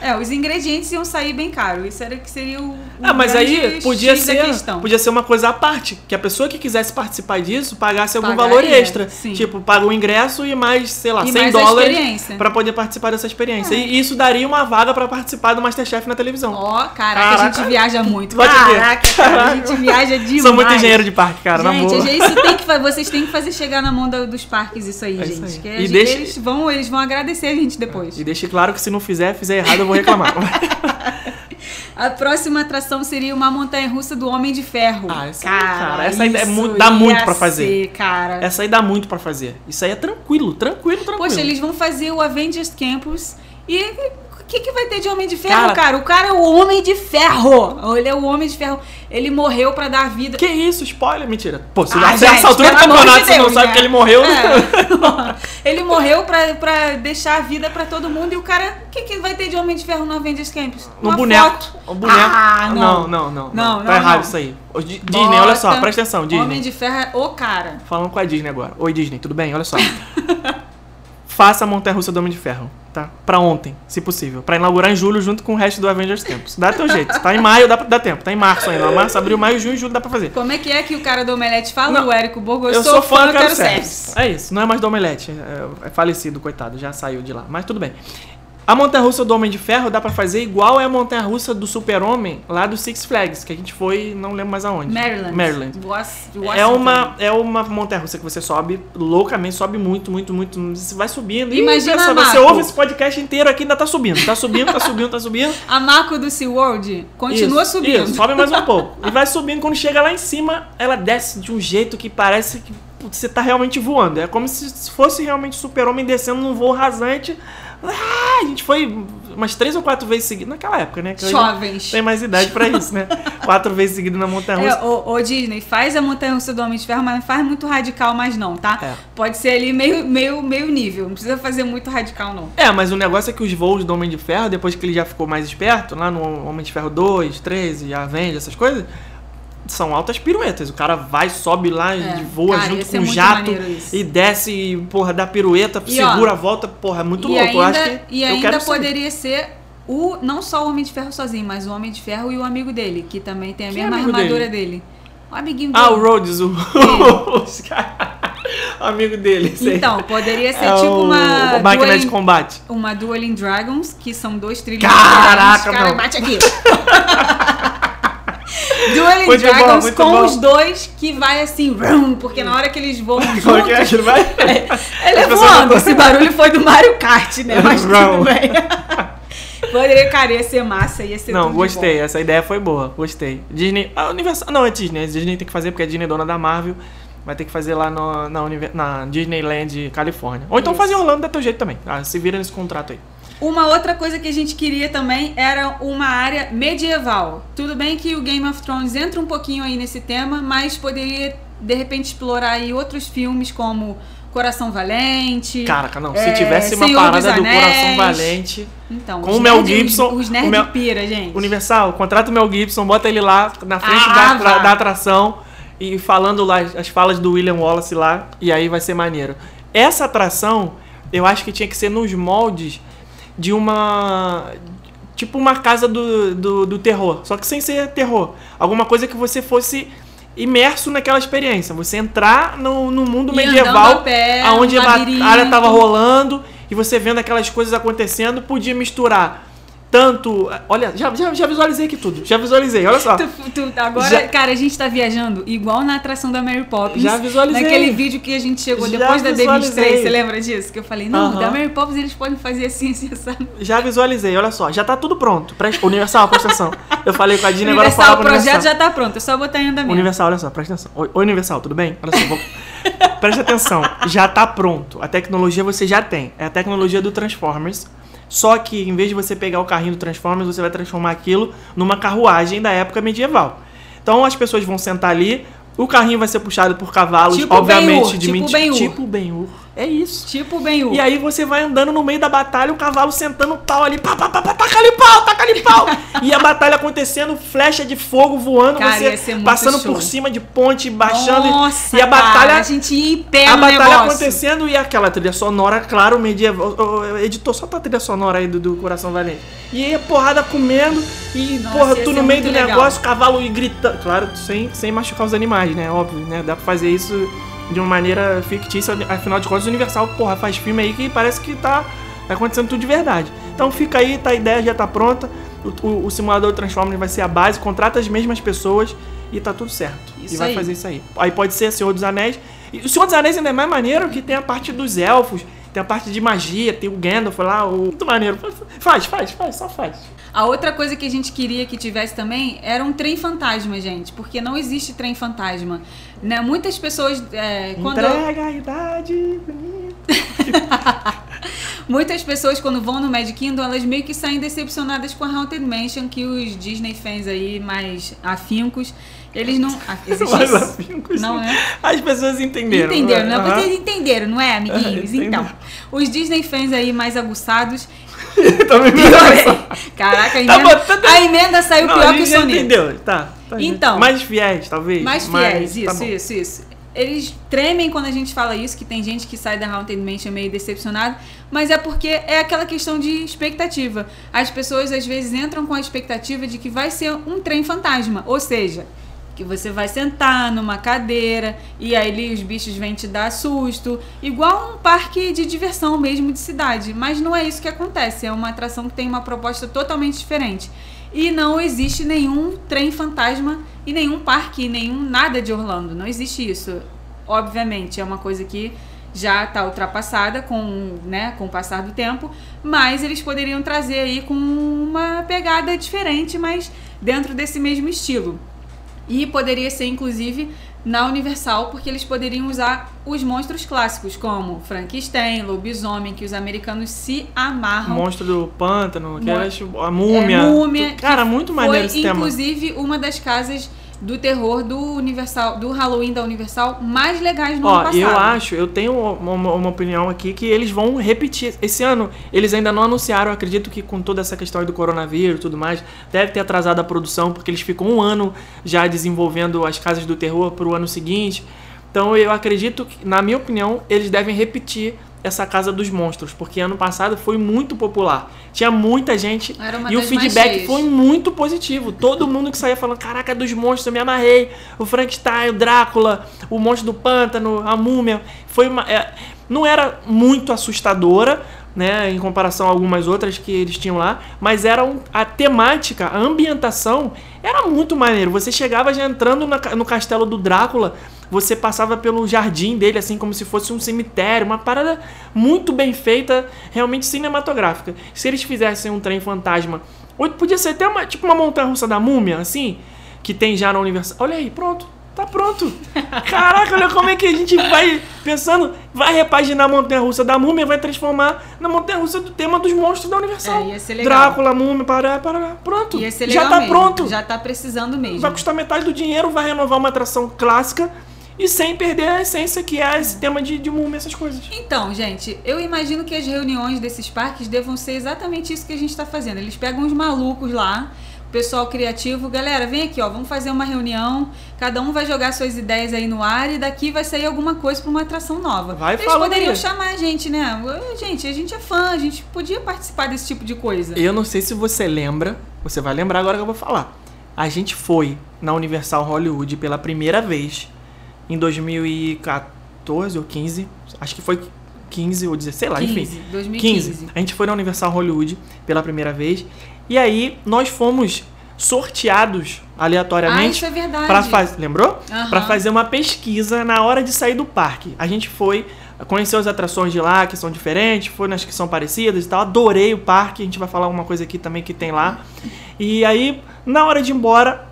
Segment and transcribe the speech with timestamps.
[0.00, 1.86] É, os ingredientes iam sair bem caro.
[1.86, 2.70] Isso era que seria o.
[2.72, 6.18] o Ah, mas aí podia X ser, podia ser uma coisa à parte, que a
[6.18, 9.08] pessoa que quisesse participar disso pagasse algum Pagaria, valor extra.
[9.08, 9.32] sim.
[9.32, 12.30] Tipo, paga o ingresso e mais, sei lá, E 100 mais a dólares.
[12.30, 12.34] É.
[12.36, 13.74] pra poder participar dessa experiência.
[13.74, 16.52] E isso daria uma vaga pra participar do Masterchef na televisão.
[16.52, 16.92] Ó, caraca,
[17.36, 18.36] Caraca, a gente viaja viaja muito.
[18.36, 18.48] Pode.
[18.52, 20.42] Caraca, cara, a gente viaja demais.
[20.42, 22.10] Sou muito engenheiro de parque, cara, na Gente, boa.
[22.10, 25.20] isso tem que, vocês têm que fazer chegar na mão da- dos parques isso aí,
[25.20, 25.44] É gente.
[25.44, 25.74] isso aí.
[25.76, 28.18] E gente- deixa- eles, vão, eles vão agradecer a gente depois.
[28.18, 30.32] E deixe claro que se não fizer, fizer errado, eu vou reclamar.
[31.94, 35.08] A próxima atração seria uma montanha russa do Homem de Ferro.
[35.10, 37.66] Ah, essa aí, cara, essa aí é muito- dá muito ia pra fazer.
[37.66, 38.44] ser, cara.
[38.44, 39.54] Essa aí dá muito pra fazer.
[39.68, 41.18] Isso aí é tranquilo, tranquilo, tranquilo.
[41.28, 43.36] Poxa, eles vão fazer o Avengers Campus
[43.68, 43.84] e
[44.52, 45.96] que, que vai ter de Homem de Ferro, Cara- cara?
[45.96, 47.96] O cara é o Homem de Ferro.
[47.96, 48.78] Ele é o Homem de Ferro.
[49.10, 50.36] Ele morreu pra dar vida.
[50.38, 51.28] Que isso, spoiler?
[51.28, 51.62] Mentira.
[51.74, 53.72] Pô, se Ah, ah, nessa altura do campeonato de você não Deus, sabe né?
[53.72, 54.22] que ele morreu.
[54.24, 55.36] É.
[55.68, 58.82] ele morreu pra, pra deixar a vida pra todo mundo e o cara.
[58.86, 60.88] O que, que vai ter de Homem de Ferro no Avengers Campus?
[61.02, 61.44] No Uma boneco.
[61.50, 61.72] foto.
[61.86, 62.18] O boneco.
[62.20, 63.08] Ah, não, não.
[63.08, 63.50] não, não.
[63.54, 64.20] Não, Tá não, errado não.
[64.22, 64.54] isso aí.
[65.04, 66.44] Disney, olha só, Bota presta atenção, Disney.
[66.44, 67.78] Homem de Ferro é o cara.
[67.86, 68.72] Falando com a Disney agora.
[68.78, 69.54] Oi, Disney, tudo bem?
[69.54, 69.76] Olha só.
[71.26, 73.10] Faça a Montanha Russa do Homem de Ferro, tá?
[73.24, 74.42] Pra ontem, se possível.
[74.42, 76.56] Pra inaugurar em julho junto com o resto do Avengers Campus.
[76.56, 77.18] Dá teu jeito.
[77.20, 78.22] Tá em maio, dá, dá tempo.
[78.22, 78.90] Tá em março ainda.
[78.90, 80.30] Março, abril, maio, junho, julho, dá pra fazer.
[80.30, 82.00] Como é que é que o cara do Omelete fala?
[82.00, 82.08] Não.
[82.08, 83.88] O Érico Borgo, eu, Eu sou fã, eu quero quero service.
[83.88, 84.18] service.
[84.18, 85.30] É isso, não é mais do Omelete.
[85.30, 87.44] É, é falecido, coitado, já saiu de lá.
[87.48, 87.92] Mas tudo bem.
[88.64, 91.52] A montanha russa do Homem de Ferro dá pra fazer igual é a montanha russa
[91.52, 94.92] do Super-Homem lá do Six Flags, que a gente foi, não lembro mais aonde.
[94.94, 95.32] Maryland.
[95.36, 95.72] Maryland.
[95.84, 100.60] Was- É uma, é uma montanha russa que você sobe loucamente, sobe muito, muito, muito.
[100.76, 101.52] Você vai subindo.
[101.52, 104.24] Imagina, e pensa, você ouve esse podcast inteiro aqui ainda tá subindo.
[104.24, 105.52] Tá subindo, tá subindo, tá subindo.
[105.66, 108.04] A Marco do SeaWorld continua Isso, subindo.
[108.04, 108.96] isso, sobe mais um pouco.
[109.06, 112.60] E vai subindo, quando chega lá em cima, ela desce de um jeito que parece
[112.60, 114.20] que você tá realmente voando.
[114.20, 117.36] É como se fosse realmente super-homem descendo num voo rasante.
[117.82, 118.86] Ah, a gente foi
[119.36, 121.14] umas três ou quatro vezes seguidas naquela época, né?
[121.14, 121.90] Que Jovens.
[121.90, 123.08] Tem mais idade pra isso, né?
[123.44, 124.78] quatro vezes seguidas na montanha russa.
[124.78, 127.44] É, ô, ô, Disney, faz a montanha russa do Homem de Ferro, mas não faz
[127.44, 128.78] muito radical mais não, tá?
[128.82, 128.94] É.
[129.14, 131.04] Pode ser ali meio, meio, meio nível.
[131.04, 132.50] Não precisa fazer muito radical, não.
[132.56, 134.92] É, mas o negócio é que os voos do Homem de Ferro, depois que ele
[134.92, 138.84] já ficou mais esperto, lá no Homem de Ferro 2, 3 e Avengers, essas coisas,
[139.66, 140.70] são altas piruetas.
[140.70, 143.50] O cara vai, sobe lá, É, e voa cara, junto com o muito jato
[143.92, 147.42] e desce e, porra, dá pirueta, E, segura ó, a volta, porra, é muito louco.
[147.44, 149.50] Eu ainda, acho que e eu ainda poderia ser
[149.88, 152.44] o não só o Homem de Ferro sozinho, mas o Homem de Ferro e o
[152.44, 154.82] amigo dele, que também tem a Que mesma armadura dele.
[155.30, 155.94] O amiguinho Ah, dele.
[155.94, 156.54] o Rhodes, o,
[158.80, 159.56] amigo dele.
[159.56, 159.76] sei.
[159.76, 161.56] Então, poderia ser É tipo o- uma.
[161.56, 162.62] a máquina Dueling- de combate.
[162.68, 165.82] Uma Dueling Dragons, que são dois trilhos Caraca, diferentes.
[165.82, 166.38] Cara, bate aqui.
[168.94, 170.24] Dueling Muito bom, Dragons muito com bom.
[170.24, 173.72] os dois que vai assim, vrum, porque na hora que eles voam Como é que
[173.72, 173.76] é?
[173.84, 174.20] juntos, Ele vai?
[175.06, 175.74] ele é As pessoas voando.
[175.76, 177.60] Esse barulho foi do Mario Kart, né?
[177.62, 178.50] Mas tudo bem.
[179.70, 181.98] Poderia, cara, ia ser massa, ia ser Não, gostei.
[181.98, 182.04] bom.
[182.04, 182.92] Essa ideia foi boa.
[182.96, 183.40] Gostei.
[183.50, 183.90] Disney.
[183.96, 184.52] A Universal.
[184.52, 185.04] Não, é Disney.
[185.04, 186.74] A Disney tem que fazer porque a Disney é dona da Marvel.
[187.24, 188.42] Vai ter que fazer lá no- na,
[188.74, 190.46] na Disneyland Califórnia.
[190.50, 190.82] Ou então Isso.
[190.82, 191.78] fazer Orlando, dá teu jeito também.
[191.86, 192.98] Ah, se vira nesse contrato aí.
[193.42, 197.44] Uma outra coisa que a gente queria também era uma área medieval.
[197.56, 201.36] Tudo bem que o Game of Thrones entra um pouquinho aí nesse tema, mas poderia
[201.60, 203.98] de repente explorar aí outros filmes como
[204.32, 205.64] Coração Valente.
[205.64, 206.14] Caraca, não.
[206.14, 207.42] É, Se tivesse uma Senhor parada do.
[207.42, 208.68] Coração Valente.
[208.90, 211.36] Então, Com o Mel Gibson, Os, os o nerd Mel- pira, gente.
[211.36, 214.58] Universal, contrata o Mel Gibson, bota ele lá na frente Ah, da, vá.
[214.58, 215.38] da atração
[215.80, 219.34] e falando lá as falas do William Wallace lá, e aí vai ser maneiro.
[219.74, 220.74] Essa atração,
[221.12, 222.80] eu acho que tinha que ser nos moldes
[223.38, 224.52] de uma.
[225.14, 228.34] Tipo uma casa do, do, do terror, só que sem ser terror.
[228.58, 229.88] Alguma coisa que você fosse
[230.36, 231.74] imerso naquela experiência.
[231.74, 235.50] Você entrar no, no mundo E medieval, a pé, aonde a batalha labirinto.
[235.50, 239.51] tava rolando e você vendo aquelas coisas acontecendo, podia misturar
[239.92, 240.50] tanto.
[240.68, 242.24] Olha, já, já, já visualizei aqui tudo.
[242.24, 243.16] Já visualizei, olha só.
[243.22, 247.02] Tu- tu- agora, Já- cara, a gente tá viajando igual na atração da Mary Poppins.
[247.02, 247.62] Já visualizei.
[247.62, 249.36] Naquele vídeo que a gente chegou Já depois da D23.
[249.36, 250.02] visualizei.
[250.02, 250.72] Você lembra disso?
[250.72, 251.40] Que eu falei, não, Aham.
[251.40, 253.46] da Mary Poppins eles podem fazer assim, assim, sabe?
[253.60, 254.72] Já visualizei, olha só.
[254.72, 255.54] Já tá tudo pronto.
[255.54, 256.72] Presta, Universal, presta atenção.
[257.04, 258.62] Eu falei com a Dina, agora eu Universal, o projeto Universal.
[258.72, 259.92] já tá pronto, é só botar em andamento.
[259.92, 260.92] Universal, olha só, presta atenção.
[260.94, 261.98] Oi, Universal, tudo bem?
[262.02, 262.38] Olha só, vou...
[263.20, 263.82] presta atenção.
[264.06, 264.98] Já tá pronto.
[265.02, 266.32] A tecnologia você já tem.
[266.38, 267.86] É a tecnologia do Transformers.
[268.32, 271.52] Só que em vez de você pegar o carrinho do Transformers, você vai transformar aquilo
[271.76, 273.60] numa carruagem da época medieval.
[274.02, 278.16] Então as pessoas vão sentar ali, o carrinho vai ser puxado por cavalos, Tipo obviamente
[278.16, 278.74] de tipo.
[278.74, 279.48] Tipo Ben-Hur.
[279.74, 280.26] É isso.
[280.26, 280.92] Tipo bem o.
[280.92, 283.98] E aí você vai andando no meio da batalha, o cavalo sentando o pau ali,
[283.98, 285.86] pá, pá, pá, pá, taca ali pau, taca ali pau.
[286.22, 289.94] e a batalha acontecendo, flecha de fogo voando, Cara, você passando show.
[289.94, 291.46] por cima de ponte, baixando.
[291.46, 294.00] Nossa, e a batalha, cara, a gente ia em pé a batalha negócio.
[294.10, 296.76] acontecendo e aquela trilha sonora, claro, medieval.
[297.22, 299.40] Editor, só a trilha sonora aí do, do Coração Valente.
[299.72, 301.02] E aí a porrada comendo
[301.34, 302.68] e, Nossa, porra, tu no meio do legal.
[302.68, 304.02] negócio, cavalo e gritando.
[304.02, 305.90] Claro, sem, sem machucar os animais, né?
[305.90, 306.42] Óbvio, né?
[306.44, 307.14] Dá pra fazer isso
[307.72, 308.94] de uma maneira fictícia.
[309.08, 311.84] Afinal de contas, o Universal, porra, faz filme aí que parece que tá,
[312.28, 313.32] tá acontecendo tudo de verdade.
[313.54, 315.28] Então fica aí, tá, a ideia já tá pronta.
[315.64, 318.94] o, o, o simulador Transformers vai ser a base, contrata as mesmas pessoas
[319.32, 320.12] e tá tudo certo.
[320.22, 320.54] Isso e vai aí.
[320.54, 321.02] fazer isso aí.
[321.16, 322.38] Aí pode ser Senhor dos Anéis.
[322.72, 325.44] E o Senhor dos Anéis ainda é mais maneiro que tem a parte dos elfos,
[325.72, 327.78] tem a parte de magia, tem o Gandalf lá, o...
[327.78, 328.38] muito maneiro.
[328.78, 329.96] Faz, faz, faz, só faz.
[330.32, 334.12] A outra coisa que a gente queria que tivesse também era um trem fantasma, gente,
[334.12, 335.82] porque não existe trem fantasma.
[336.22, 336.40] Né?
[336.40, 337.22] Muitas pessoas.
[337.32, 339.40] é, quando Entrega a idade.
[339.46, 341.22] bonita.
[341.88, 345.64] Muitas pessoas, quando vão no Magic Kingdom, elas meio que saem decepcionadas com a Haunted
[345.64, 348.94] Mansion, que os Disney fans aí mais afincos,
[349.34, 349.70] eles não.
[349.88, 350.56] ah, Mais isso?
[350.56, 351.20] afincos.
[351.20, 351.56] Não é?
[351.82, 352.92] As pessoas entenderam.
[352.92, 353.36] Entenderam, né?
[353.36, 353.54] Aham.
[353.60, 355.10] Vocês entenderam, não é, amiguinhos?
[355.12, 355.26] Entendi.
[355.26, 355.48] Então,
[355.90, 357.88] os Disney fans aí mais aguçados.
[358.68, 358.92] Também
[359.96, 362.50] Caraca, a Tá emenda, botando- a emenda saiu Não, pior que o soneto.
[362.50, 362.98] entendeu.
[363.00, 363.32] Tá.
[363.48, 363.98] tá, Então.
[363.98, 365.02] Mais fiéis, talvez.
[365.02, 366.04] Mais fiéis, tá isso, bom.
[366.04, 366.72] isso, isso.
[366.94, 370.30] Eles tremem quando a gente fala isso, que tem gente que sai da Haunted Mansion
[370.30, 371.16] meio decepcionado,
[371.50, 374.06] mas é porque é aquela questão de expectativa.
[374.30, 378.22] As pessoas às vezes entram com a expectativa de que vai ser um trem fantasma,
[378.26, 378.84] ou seja,
[379.34, 384.74] que você vai sentar numa cadeira e aí os bichos vêm te dar susto, igual
[384.74, 386.92] um parque de diversão mesmo de cidade.
[386.92, 390.70] Mas não é isso que acontece, é uma atração que tem uma proposta totalmente diferente.
[391.12, 395.94] E não existe nenhum trem fantasma e nenhum parque, nenhum nada de Orlando.
[395.94, 396.80] Não existe isso.
[397.26, 398.72] Obviamente, é uma coisa que
[399.14, 402.30] já está ultrapassada com, né, com o passar do tempo,
[402.62, 408.38] mas eles poderiam trazer aí com uma pegada diferente, mas dentro desse mesmo estilo.
[409.08, 410.50] E poderia ser, inclusive,
[410.84, 416.90] na Universal, porque eles poderiam usar os monstros clássicos, como Frankenstein, lobisomem, que os americanos
[416.90, 417.94] se amarram.
[417.94, 420.36] Monstro do pântano, que Mo- era tipo, a múmia.
[420.38, 422.16] É, múmia, Cara, muito maneiro esse Foi, tema.
[422.16, 423.70] inclusive, uma das casas
[424.02, 427.98] do terror do Universal, do Halloween da Universal mais legais no ano Ó, passado.
[427.98, 431.54] eu acho, eu tenho uma, uma opinião aqui que eles vão repetir.
[431.62, 435.38] Esse ano, eles ainda não anunciaram, eu acredito que com toda essa questão do coronavírus
[435.38, 438.34] e tudo mais, deve ter atrasado a produção, porque eles ficam um ano
[438.64, 441.44] já desenvolvendo as casas do terror para o ano seguinte.
[441.92, 446.60] Então eu acredito que, na minha opinião, eles devem repetir essa Casa dos Monstros, porque
[446.60, 448.30] ano passado foi muito popular.
[448.52, 449.56] Tinha muita gente
[449.90, 451.92] e o feedback foi muito positivo.
[451.92, 454.50] Todo mundo que saía falando: Caraca, dos monstros, eu me amarrei.
[454.78, 458.20] O Frankenstein, o Drácula, o monstro do pântano, a múmia.
[458.46, 459.14] Foi uma, é,
[459.48, 461.42] não era muito assustadora,
[461.74, 466.06] né, em comparação a algumas outras que eles tinham lá, mas era um, a temática,
[466.06, 468.30] a ambientação era muito maneiro.
[468.30, 470.94] Você chegava já entrando na no castelo do Drácula,
[471.32, 475.00] você passava pelo jardim dele, assim como se fosse um cemitério, uma parada
[475.34, 477.94] muito bem feita, realmente cinematográfica.
[478.12, 479.80] Se eles fizessem um trem fantasma,
[480.18, 482.76] ou podia ser até uma, tipo uma montanha russa da múmia, assim,
[483.22, 484.18] que tem já na Universal.
[484.20, 484.86] Olha aí, pronto.
[485.14, 485.72] Tá pronto.
[486.28, 490.38] Caraca, olha como é que a gente vai pensando, vai repaginar a montanha russa da
[490.38, 493.62] múmia, vai transformar na montanha russa do tema dos monstros da Universal.
[493.62, 494.18] É, ia ser legal.
[494.18, 495.56] Drácula, múmia, pará, pará.
[495.64, 495.98] Pronto.
[495.98, 496.74] Ia ser já legal tá mesmo.
[496.74, 497.08] pronto.
[497.08, 498.20] Já tá precisando mesmo.
[498.20, 500.90] Vai custar metade do dinheiro, vai renovar uma atração clássica
[501.38, 504.42] e sem perder a essência que é esse tema de, de múmia, essas coisas.
[504.52, 508.76] Então, gente, eu imagino que as reuniões desses parques devam ser exatamente isso que a
[508.76, 509.38] gente está fazendo.
[509.38, 510.92] Eles pegam os malucos lá,
[511.28, 514.30] o pessoal criativo, galera, vem aqui, ó, vamos fazer uma reunião.
[514.58, 517.80] Cada um vai jogar suas ideias aí no ar e daqui vai sair alguma coisa
[517.80, 518.74] para uma atração nova.
[518.74, 519.56] Vai Eles poderiam aí.
[519.56, 520.62] chamar a gente, né?
[521.00, 523.98] Gente, a gente é fã, a gente podia participar desse tipo de coisa.
[523.98, 526.94] Eu não sei se você lembra, você vai lembrar agora que eu vou falar.
[527.34, 530.68] A gente foi na Universal Hollywood pela primeira vez
[531.32, 533.66] em 2014 ou 15,
[534.00, 534.40] acho que foi
[534.90, 536.20] 15 ou 16, sei lá, 15, enfim.
[536.30, 537.08] 2015.
[537.14, 539.44] A gente foi na Universal Hollywood pela primeira vez
[539.88, 541.24] e aí nós fomos
[541.56, 544.06] sorteados Ah, aleatoriamente isso é verdade.
[544.06, 544.98] Pra fazer, lembrou?
[545.10, 545.30] Aham.
[545.30, 547.94] Pra fazer uma pesquisa na hora de sair do parque.
[547.98, 548.66] A gente foi,
[549.06, 552.40] conheceu as atrações de lá que são diferentes, foi nas que são parecidas e tal.
[552.40, 555.20] Adorei o parque, a gente vai falar uma coisa aqui também que tem lá.
[555.78, 557.68] E aí, na hora de ir embora,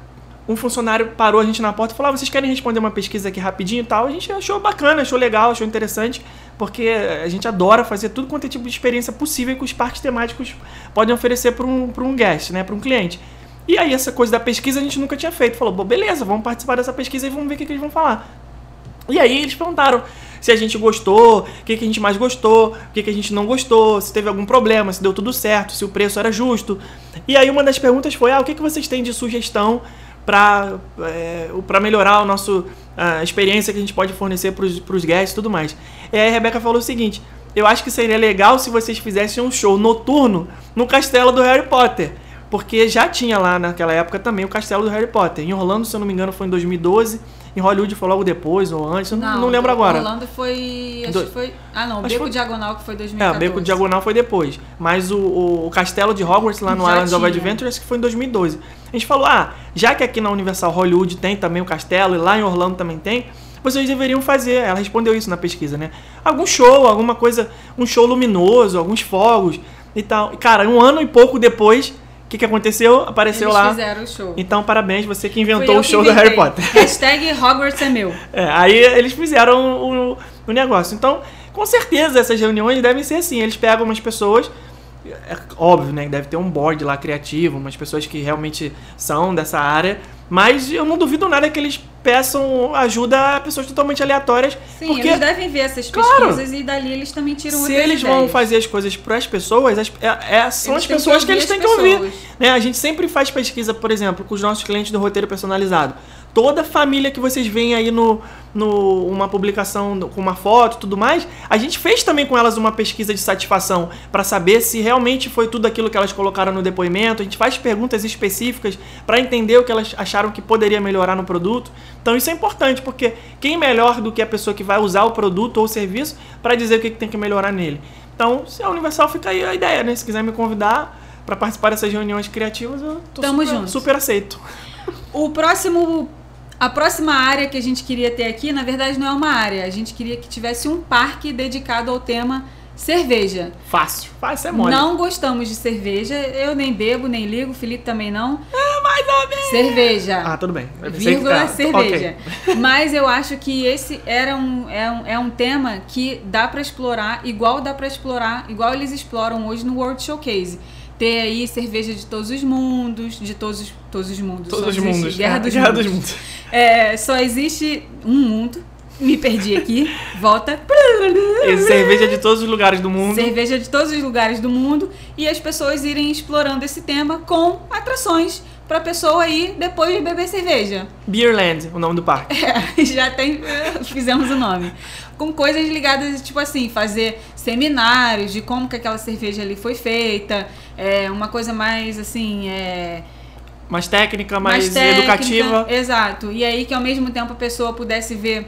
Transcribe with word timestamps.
um 0.50 0.56
funcionário 0.56 1.12
parou 1.16 1.40
a 1.40 1.44
gente 1.44 1.62
na 1.62 1.72
porta 1.72 1.94
e 1.94 1.96
falou: 1.96 2.10
ah, 2.10 2.16
vocês 2.16 2.28
querem 2.28 2.50
responder 2.50 2.80
uma 2.80 2.90
pesquisa 2.90 3.28
aqui 3.28 3.38
rapidinho 3.38 3.82
e 3.82 3.86
tal? 3.86 4.06
A 4.06 4.10
gente 4.10 4.32
achou 4.32 4.58
bacana, 4.58 5.02
achou 5.02 5.16
legal, 5.16 5.52
achou 5.52 5.64
interessante, 5.64 6.24
porque 6.58 6.88
a 6.88 7.28
gente 7.28 7.46
adora 7.46 7.84
fazer 7.84 8.08
tudo 8.08 8.26
quanto 8.26 8.46
é 8.46 8.48
tipo 8.48 8.64
de 8.64 8.70
experiência 8.70 9.12
possível 9.12 9.54
que 9.56 9.64
os 9.64 9.72
parques 9.72 10.00
temáticos 10.00 10.56
podem 10.92 11.14
oferecer 11.14 11.52
para 11.52 11.64
um, 11.64 11.92
um 11.96 12.16
guest, 12.16 12.50
né, 12.50 12.64
para 12.64 12.74
um 12.74 12.80
cliente. 12.80 13.20
E 13.68 13.78
aí, 13.78 13.94
essa 13.94 14.10
coisa 14.10 14.32
da 14.32 14.40
pesquisa 14.40 14.80
a 14.80 14.82
gente 14.82 14.98
nunca 14.98 15.16
tinha 15.16 15.30
feito. 15.30 15.56
Falou, 15.56 15.72
"Bom, 15.72 15.84
beleza, 15.84 16.24
vamos 16.24 16.42
participar 16.42 16.76
dessa 16.76 16.92
pesquisa 16.92 17.28
e 17.28 17.30
vamos 17.30 17.48
ver 17.48 17.54
o 17.54 17.58
que, 17.58 17.64
que 17.64 17.72
eles 17.72 17.80
vão 17.80 17.90
falar. 17.90 18.28
E 19.08 19.20
aí 19.20 19.42
eles 19.42 19.54
perguntaram 19.54 20.02
se 20.40 20.50
a 20.50 20.56
gente 20.56 20.78
gostou, 20.78 21.40
o 21.40 21.64
que, 21.64 21.76
que 21.76 21.84
a 21.84 21.86
gente 21.86 22.00
mais 22.00 22.16
gostou, 22.16 22.72
o 22.72 22.92
que, 22.94 23.02
que 23.02 23.10
a 23.10 23.12
gente 23.12 23.32
não 23.34 23.46
gostou, 23.46 24.00
se 24.00 24.12
teve 24.12 24.28
algum 24.28 24.46
problema, 24.46 24.92
se 24.92 25.02
deu 25.02 25.12
tudo 25.12 25.32
certo, 25.32 25.72
se 25.72 25.84
o 25.84 25.88
preço 25.88 26.18
era 26.18 26.32
justo. 26.32 26.78
E 27.28 27.36
aí 27.36 27.50
uma 27.50 27.62
das 27.62 27.78
perguntas 27.78 28.14
foi, 28.14 28.32
ah, 28.32 28.40
o 28.40 28.44
que, 28.44 28.54
que 28.54 28.62
vocês 28.62 28.88
têm 28.88 29.02
de 29.02 29.12
sugestão 29.12 29.82
para 30.30 30.78
é, 31.76 31.80
melhorar 31.80 32.18
a 32.18 32.24
nossa 32.24 32.64
a 32.96 33.22
experiência 33.22 33.72
que 33.72 33.78
a 33.78 33.80
gente 33.80 33.94
pode 33.94 34.12
fornecer 34.12 34.52
para 34.52 34.64
os 34.64 35.04
guests 35.04 35.32
e 35.32 35.34
tudo 35.34 35.48
mais. 35.48 35.76
E 36.12 36.18
aí 36.18 36.28
a 36.28 36.32
Rebeca 36.32 36.60
falou 36.60 36.78
o 36.78 36.82
seguinte, 36.82 37.22
eu 37.56 37.66
acho 37.66 37.82
que 37.82 37.90
seria 37.90 38.18
legal 38.18 38.58
se 38.58 38.68
vocês 38.70 38.98
fizessem 38.98 39.42
um 39.42 39.50
show 39.50 39.78
noturno 39.78 40.46
no 40.76 40.86
castelo 40.86 41.32
do 41.32 41.42
Harry 41.42 41.66
Potter. 41.66 42.12
Porque 42.50 42.88
já 42.88 43.08
tinha 43.08 43.38
lá 43.38 43.58
naquela 43.58 43.92
época 43.92 44.18
também 44.18 44.44
o 44.44 44.48
castelo 44.48 44.82
do 44.82 44.90
Harry 44.90 45.06
Potter. 45.06 45.44
Em 45.44 45.52
Orlando, 45.52 45.86
se 45.86 45.94
eu 45.94 46.00
não 46.00 46.06
me 46.06 46.12
engano, 46.12 46.32
foi 46.32 46.46
em 46.46 46.50
2012 46.50 47.20
em 47.56 47.60
Hollywood 47.60 47.94
foi 47.94 48.08
logo 48.08 48.22
depois 48.24 48.70
ou 48.72 48.86
antes, 48.86 49.10
não, 49.12 49.40
não 49.40 49.48
lembro 49.48 49.70
agora. 49.70 49.98
Orlando 49.98 50.26
foi. 50.26 51.02
Acho 51.04 51.12
Do- 51.12 51.24
que 51.26 51.32
foi. 51.32 51.54
Ah, 51.74 51.86
não, 51.86 51.98
Acho 51.98 52.08
Beco 52.08 52.20
foi- 52.20 52.30
Diagonal 52.30 52.76
que 52.76 52.84
foi 52.84 52.94
É, 52.94 52.98
2014. 52.98 53.36
o 53.36 53.40
Beco 53.48 53.60
Diagonal 53.60 54.02
foi 54.02 54.14
depois. 54.14 54.60
Mas 54.78 55.10
o, 55.10 55.18
o- 55.18 55.66
o 55.66 55.70
castelo 55.70 56.14
de 56.14 56.22
Hogwarts 56.22 56.60
lá 56.60 56.74
no 56.74 56.84
Já 56.84 56.92
Islands 56.92 57.12
of 57.12 57.20
tinha. 57.24 57.28
Adventure 57.36 57.68
acho 57.68 57.80
que 57.80 57.86
foi 57.86 57.98
em 57.98 58.00
2012. 58.00 58.58
A 58.88 58.92
gente 58.96 59.06
falou, 59.06 59.26
ah, 59.26 59.54
já 59.74 59.94
que 59.94 60.02
aqui 60.04 60.20
na 60.20 60.30
Universal 60.30 60.70
Hollywood 60.70 61.16
tem 61.16 61.36
também 61.36 61.60
o 61.62 61.64
castelo 61.64 62.14
e 62.14 62.18
lá 62.18 62.38
em 62.38 62.42
Orlando 62.42 62.76
também 62.76 62.98
tem, 62.98 63.26
vocês 63.62 63.86
deveriam 63.86 64.20
fazer. 64.22 64.54
Ela 64.54 64.78
respondeu 64.78 65.14
isso 65.14 65.28
na 65.28 65.36
pesquisa, 65.36 65.76
né? 65.76 65.90
Algum 66.24 66.46
show, 66.46 66.86
alguma 66.86 67.14
coisa, 67.14 67.50
um 67.76 67.84
show 67.86 68.06
luminoso, 68.06 68.78
alguns 68.78 69.00
fogos 69.00 69.60
e 69.94 70.02
tal. 70.02 70.30
Cara, 70.38 70.68
um 70.68 70.80
ano 70.80 71.00
e 71.02 71.06
pouco 71.06 71.38
depois, 71.38 71.88
o 71.90 71.92
que, 72.30 72.38
que 72.38 72.44
aconteceu? 72.44 73.02
Apareceu 73.02 73.48
Eles 73.48 73.54
lá. 73.54 73.70
fizeram 73.70 74.04
o 74.04 74.06
show. 74.06 74.34
Então, 74.36 74.62
parabéns, 74.62 75.04
você 75.04 75.28
que 75.28 75.40
inventou 75.40 75.78
o 75.78 75.82
show 75.82 76.02
do 76.02 76.12
Harry. 76.12 76.36
Potter. 76.36 76.64
Hashtag 76.72 77.32
Hogwarts 77.32 77.82
é 77.82 77.88
meu. 77.88 78.14
É, 78.32 78.44
aí 78.44 78.72
eles 78.72 79.12
fizeram 79.12 80.12
o, 80.12 80.18
o 80.46 80.52
negócio. 80.52 80.94
Então, 80.94 81.22
com 81.52 81.66
certeza, 81.66 82.20
essas 82.20 82.40
reuniões 82.40 82.80
devem 82.80 83.02
ser 83.02 83.16
assim. 83.16 83.40
Eles 83.40 83.56
pegam 83.56 83.84
umas 83.84 83.98
pessoas, 83.98 84.48
é 85.04 85.36
óbvio, 85.56 85.92
né? 85.92 86.08
Deve 86.08 86.28
ter 86.28 86.36
um 86.36 86.48
board 86.48 86.84
lá 86.84 86.96
criativo, 86.96 87.58
umas 87.58 87.76
pessoas 87.76 88.06
que 88.06 88.20
realmente 88.20 88.72
são 88.96 89.34
dessa 89.34 89.58
área. 89.58 89.98
Mas 90.30 90.70
eu 90.70 90.84
não 90.84 90.96
duvido 90.96 91.28
nada 91.28 91.50
que 91.50 91.58
eles 91.58 91.80
peçam 92.04 92.74
ajuda 92.74 93.36
a 93.36 93.40
pessoas 93.40 93.66
totalmente 93.66 94.02
aleatórias. 94.02 94.56
Sim, 94.78 94.86
porque 94.86 95.08
eles 95.08 95.18
devem 95.20 95.50
ver 95.50 95.58
essas 95.58 95.90
Claro. 95.90 96.28
pesquisas 96.28 96.52
e 96.58 96.62
dali 96.62 96.92
eles 96.92 97.10
também 97.12 97.34
tiram 97.34 97.58
se 97.58 97.74
eles 97.74 98.00
vão 98.00 98.14
ideias. 98.18 98.30
fazer 98.32 98.56
as 98.56 98.66
coisas 98.66 98.96
para 98.96 99.16
as 99.16 99.26
pessoas, 99.26 99.76
as- 99.78 99.92
é- 100.00 100.36
é- 100.38 100.50
são 100.50 100.74
Eles 100.74 100.84
as 100.84 100.86
pessoas 100.86 101.18
que 101.18 101.26
que, 101.26 101.32
eles 101.32 101.44
têm 101.46 101.58
que 101.60 101.66
ouvir. 101.66 102.12
Né? 102.38 102.48
A 102.50 102.58
gente 102.60 102.78
sempre 102.78 103.08
faz 103.08 103.30
pesquisa, 103.30 103.74
por 103.74 103.90
exemplo, 103.90 104.24
com 104.24 104.34
os 104.34 104.40
nossos 104.40 104.62
clientes 104.64 104.92
do 104.92 104.98
roteiro 104.98 105.26
personalizado. 105.26 105.94
Toda 106.32 106.62
família 106.62 107.10
que 107.10 107.18
vocês 107.18 107.46
veem 107.48 107.74
aí 107.74 107.90
no, 107.90 108.20
no 108.54 109.04
uma 109.06 109.28
publicação 109.28 109.96
no- 109.96 110.08
com 110.08 110.20
uma 110.20 110.36
foto 110.36 110.76
e 110.76 110.80
tudo 110.80 110.96
mais, 110.96 111.26
a 111.48 111.56
gente 111.56 111.76
fez 111.76 112.04
também 112.04 112.24
com 112.24 112.38
elas 112.38 112.56
uma 112.56 112.70
pesquisa 112.70 113.12
de 113.12 113.18
satisfação 113.20 113.88
para 114.12 114.22
saber 114.22 114.60
se 114.60 114.80
realmente 114.80 115.28
foi 115.28 115.48
tudo 115.48 115.66
aquilo 115.66 115.90
que 115.90 115.96
elas 115.96 116.12
colocaram 116.12 116.52
no 116.52 116.62
depoimento. 116.62 117.20
A 117.20 117.24
gente 117.24 117.36
faz 117.36 117.58
perguntas 117.58 118.04
específicas 118.04 118.78
para 119.04 119.18
entender 119.18 119.58
o 119.58 119.64
que 119.64 119.72
elas 119.72 119.92
acharam 119.98 120.30
que 120.30 120.40
poderia 120.40 120.80
melhorar 120.80 121.16
no 121.16 121.24
produto. 121.24 121.72
Então 122.00 122.16
isso 122.16 122.30
é 122.30 122.32
importante 122.32 122.80
porque 122.80 123.14
quem 123.40 123.56
melhor 123.56 124.00
do 124.00 124.12
que 124.12 124.22
a 124.22 124.26
pessoa 124.26 124.54
que 124.54 124.62
vai 124.62 124.78
usar 124.78 125.02
o 125.04 125.10
produto 125.10 125.56
ou 125.58 125.64
o 125.64 125.68
serviço 125.68 126.16
para 126.40 126.54
dizer 126.54 126.76
o 126.76 126.80
que 126.80 126.90
que 126.90 126.96
tem 126.96 127.08
que 127.08 127.16
melhorar 127.16 127.50
nele. 127.52 127.80
Então, 128.14 128.46
se 128.46 128.62
a 128.62 128.68
Universal 128.70 129.08
fica 129.08 129.30
aí 129.30 129.44
a 129.44 129.54
ideia, 129.54 129.82
né? 129.82 129.96
Se 129.96 130.04
quiser 130.04 130.22
me 130.22 130.30
convidar 130.30 130.96
para 131.26 131.34
participar 131.34 131.70
dessas 131.70 131.90
reuniões 131.92 132.28
criativas, 132.28 132.80
eu 132.82 133.00
tô 133.14 133.20
Tamo 133.22 133.42
super, 133.42 133.56
junto. 133.56 133.70
super 133.70 133.96
aceito. 133.96 134.38
O 135.12 135.30
próximo. 135.30 136.08
A 136.60 136.68
próxima 136.68 137.14
área 137.14 137.48
que 137.48 137.56
a 137.56 137.62
gente 137.62 137.82
queria 137.82 138.10
ter 138.10 138.24
aqui, 138.24 138.52
na 138.52 138.62
verdade, 138.62 138.98
não 138.98 139.06
é 139.06 139.12
uma 139.12 139.30
área. 139.30 139.64
A 139.64 139.70
gente 139.70 139.94
queria 139.94 140.18
que 140.18 140.28
tivesse 140.28 140.68
um 140.68 140.82
parque 140.82 141.32
dedicado 141.32 141.90
ao 141.90 141.98
tema 141.98 142.44
cerveja. 142.76 143.50
Fácil. 143.66 144.10
Fácil 144.20 144.48
é 144.48 144.52
mole. 144.52 144.70
Não 144.70 144.94
gostamos 144.94 145.48
de 145.48 145.54
cerveja. 145.54 146.14
Eu 146.14 146.54
nem 146.54 146.70
bebo, 146.70 147.08
nem 147.08 147.24
ligo. 147.24 147.52
O 147.52 147.54
Felipe 147.54 147.82
também 147.82 148.10
não. 148.10 148.40
É 148.52 148.82
mais 148.82 149.06
ou 149.08 149.28
menos. 149.30 149.44
Cerveja. 149.46 150.22
Ah, 150.22 150.36
tudo 150.36 150.52
bem. 150.52 150.68
Vírgula 150.90 151.44
ah, 151.44 151.48
cerveja. 151.48 152.16
ok. 152.44 152.54
Mas 152.60 152.92
eu 152.92 153.08
acho 153.08 153.38
que 153.38 153.64
esse 153.64 153.98
era 154.04 154.36
um, 154.36 154.68
é, 154.68 154.90
um, 154.90 155.06
é 155.06 155.18
um 155.18 155.30
tema 155.30 155.80
que 155.88 156.20
dá 156.26 156.46
pra 156.46 156.60
explorar, 156.60 157.22
igual 157.24 157.62
dá 157.62 157.72
pra 157.72 157.86
explorar, 157.86 158.44
igual 158.50 158.74
eles 158.74 158.92
exploram 158.92 159.46
hoje 159.46 159.64
no 159.64 159.76
World 159.76 160.02
Showcase. 160.02 160.58
Ter 161.00 161.20
aí 161.22 161.48
cerveja 161.48 161.94
de 161.94 162.04
todos 162.04 162.28
os 162.30 162.42
mundos, 162.44 163.18
de 163.18 163.32
todos 163.32 163.58
os, 163.62 163.72
todos 163.90 164.10
os 164.10 164.20
mundos. 164.20 164.48
Todos 164.48 164.76
os 164.76 164.84
mundos. 164.84 165.16
Guerra, 165.16 165.36
É, 165.36 165.40
dos, 165.40 165.54
Guerra 165.54 165.68
mundos. 165.68 165.84
dos 165.86 165.94
mundos. 165.94 166.14
É, 166.52 166.94
só 166.98 167.16
existe 167.16 167.84
um 168.04 168.12
mundo. 168.28 168.62
Me 169.00 169.16
perdi 169.16 169.56
aqui. 169.56 169.90
Volta. 170.20 170.60
E 171.46 171.56
cerveja 171.56 172.06
de 172.06 172.18
todos 172.18 172.42
os 172.42 172.48
lugares 172.50 172.80
do 172.80 172.90
mundo. 172.90 173.14
Cerveja 173.14 173.58
de 173.58 173.70
todos 173.70 173.90
os 173.92 174.02
lugares 174.02 174.40
do 174.40 174.50
mundo 174.50 174.90
e 175.16 175.26
as 175.26 175.40
pessoas 175.40 175.86
irem 175.86 176.10
explorando 176.10 176.66
esse 176.66 176.82
tema 176.82 177.20
com 177.20 177.60
atrações 177.70 178.42
pra 178.70 178.78
pessoa 178.78 179.26
ir 179.26 179.56
depois 179.58 179.92
de 179.92 180.00
beber 180.00 180.28
cerveja. 180.28 180.86
Beerland, 181.04 181.72
o 181.74 181.78
nome 181.80 181.96
do 181.96 182.04
parque. 182.04 182.36
É, 182.78 182.84
já 182.84 183.10
tem. 183.10 183.40
Fizemos 183.82 184.30
o 184.30 184.36
nome. 184.36 184.72
Com 185.18 185.32
coisas 185.32 185.68
ligadas, 185.68 186.22
tipo 186.22 186.38
assim, 186.38 186.68
fazer 186.68 187.20
seminários 187.34 188.32
de 188.32 188.40
como 188.40 188.68
que 188.68 188.76
aquela 188.76 188.96
cerveja 188.96 189.42
ali 189.42 189.56
foi 189.56 189.74
feita. 189.74 190.46
É, 190.78 191.10
uma 191.10 191.26
coisa 191.26 191.52
mais 191.52 191.98
assim. 191.98 192.48
É, 192.48 193.02
Mais 193.68 193.88
técnica, 193.88 194.38
mais, 194.38 194.68
técnica, 194.68 194.98
educativa. 195.00 195.66
Exato. 195.68 196.30
E 196.30 196.44
aí 196.44 196.64
que 196.64 196.72
ao 196.72 196.80
mesmo 196.80 197.10
tempo 197.10 197.32
a 197.32 197.36
pessoa 197.36 197.72
pudesse 197.72 198.14
ver 198.14 198.46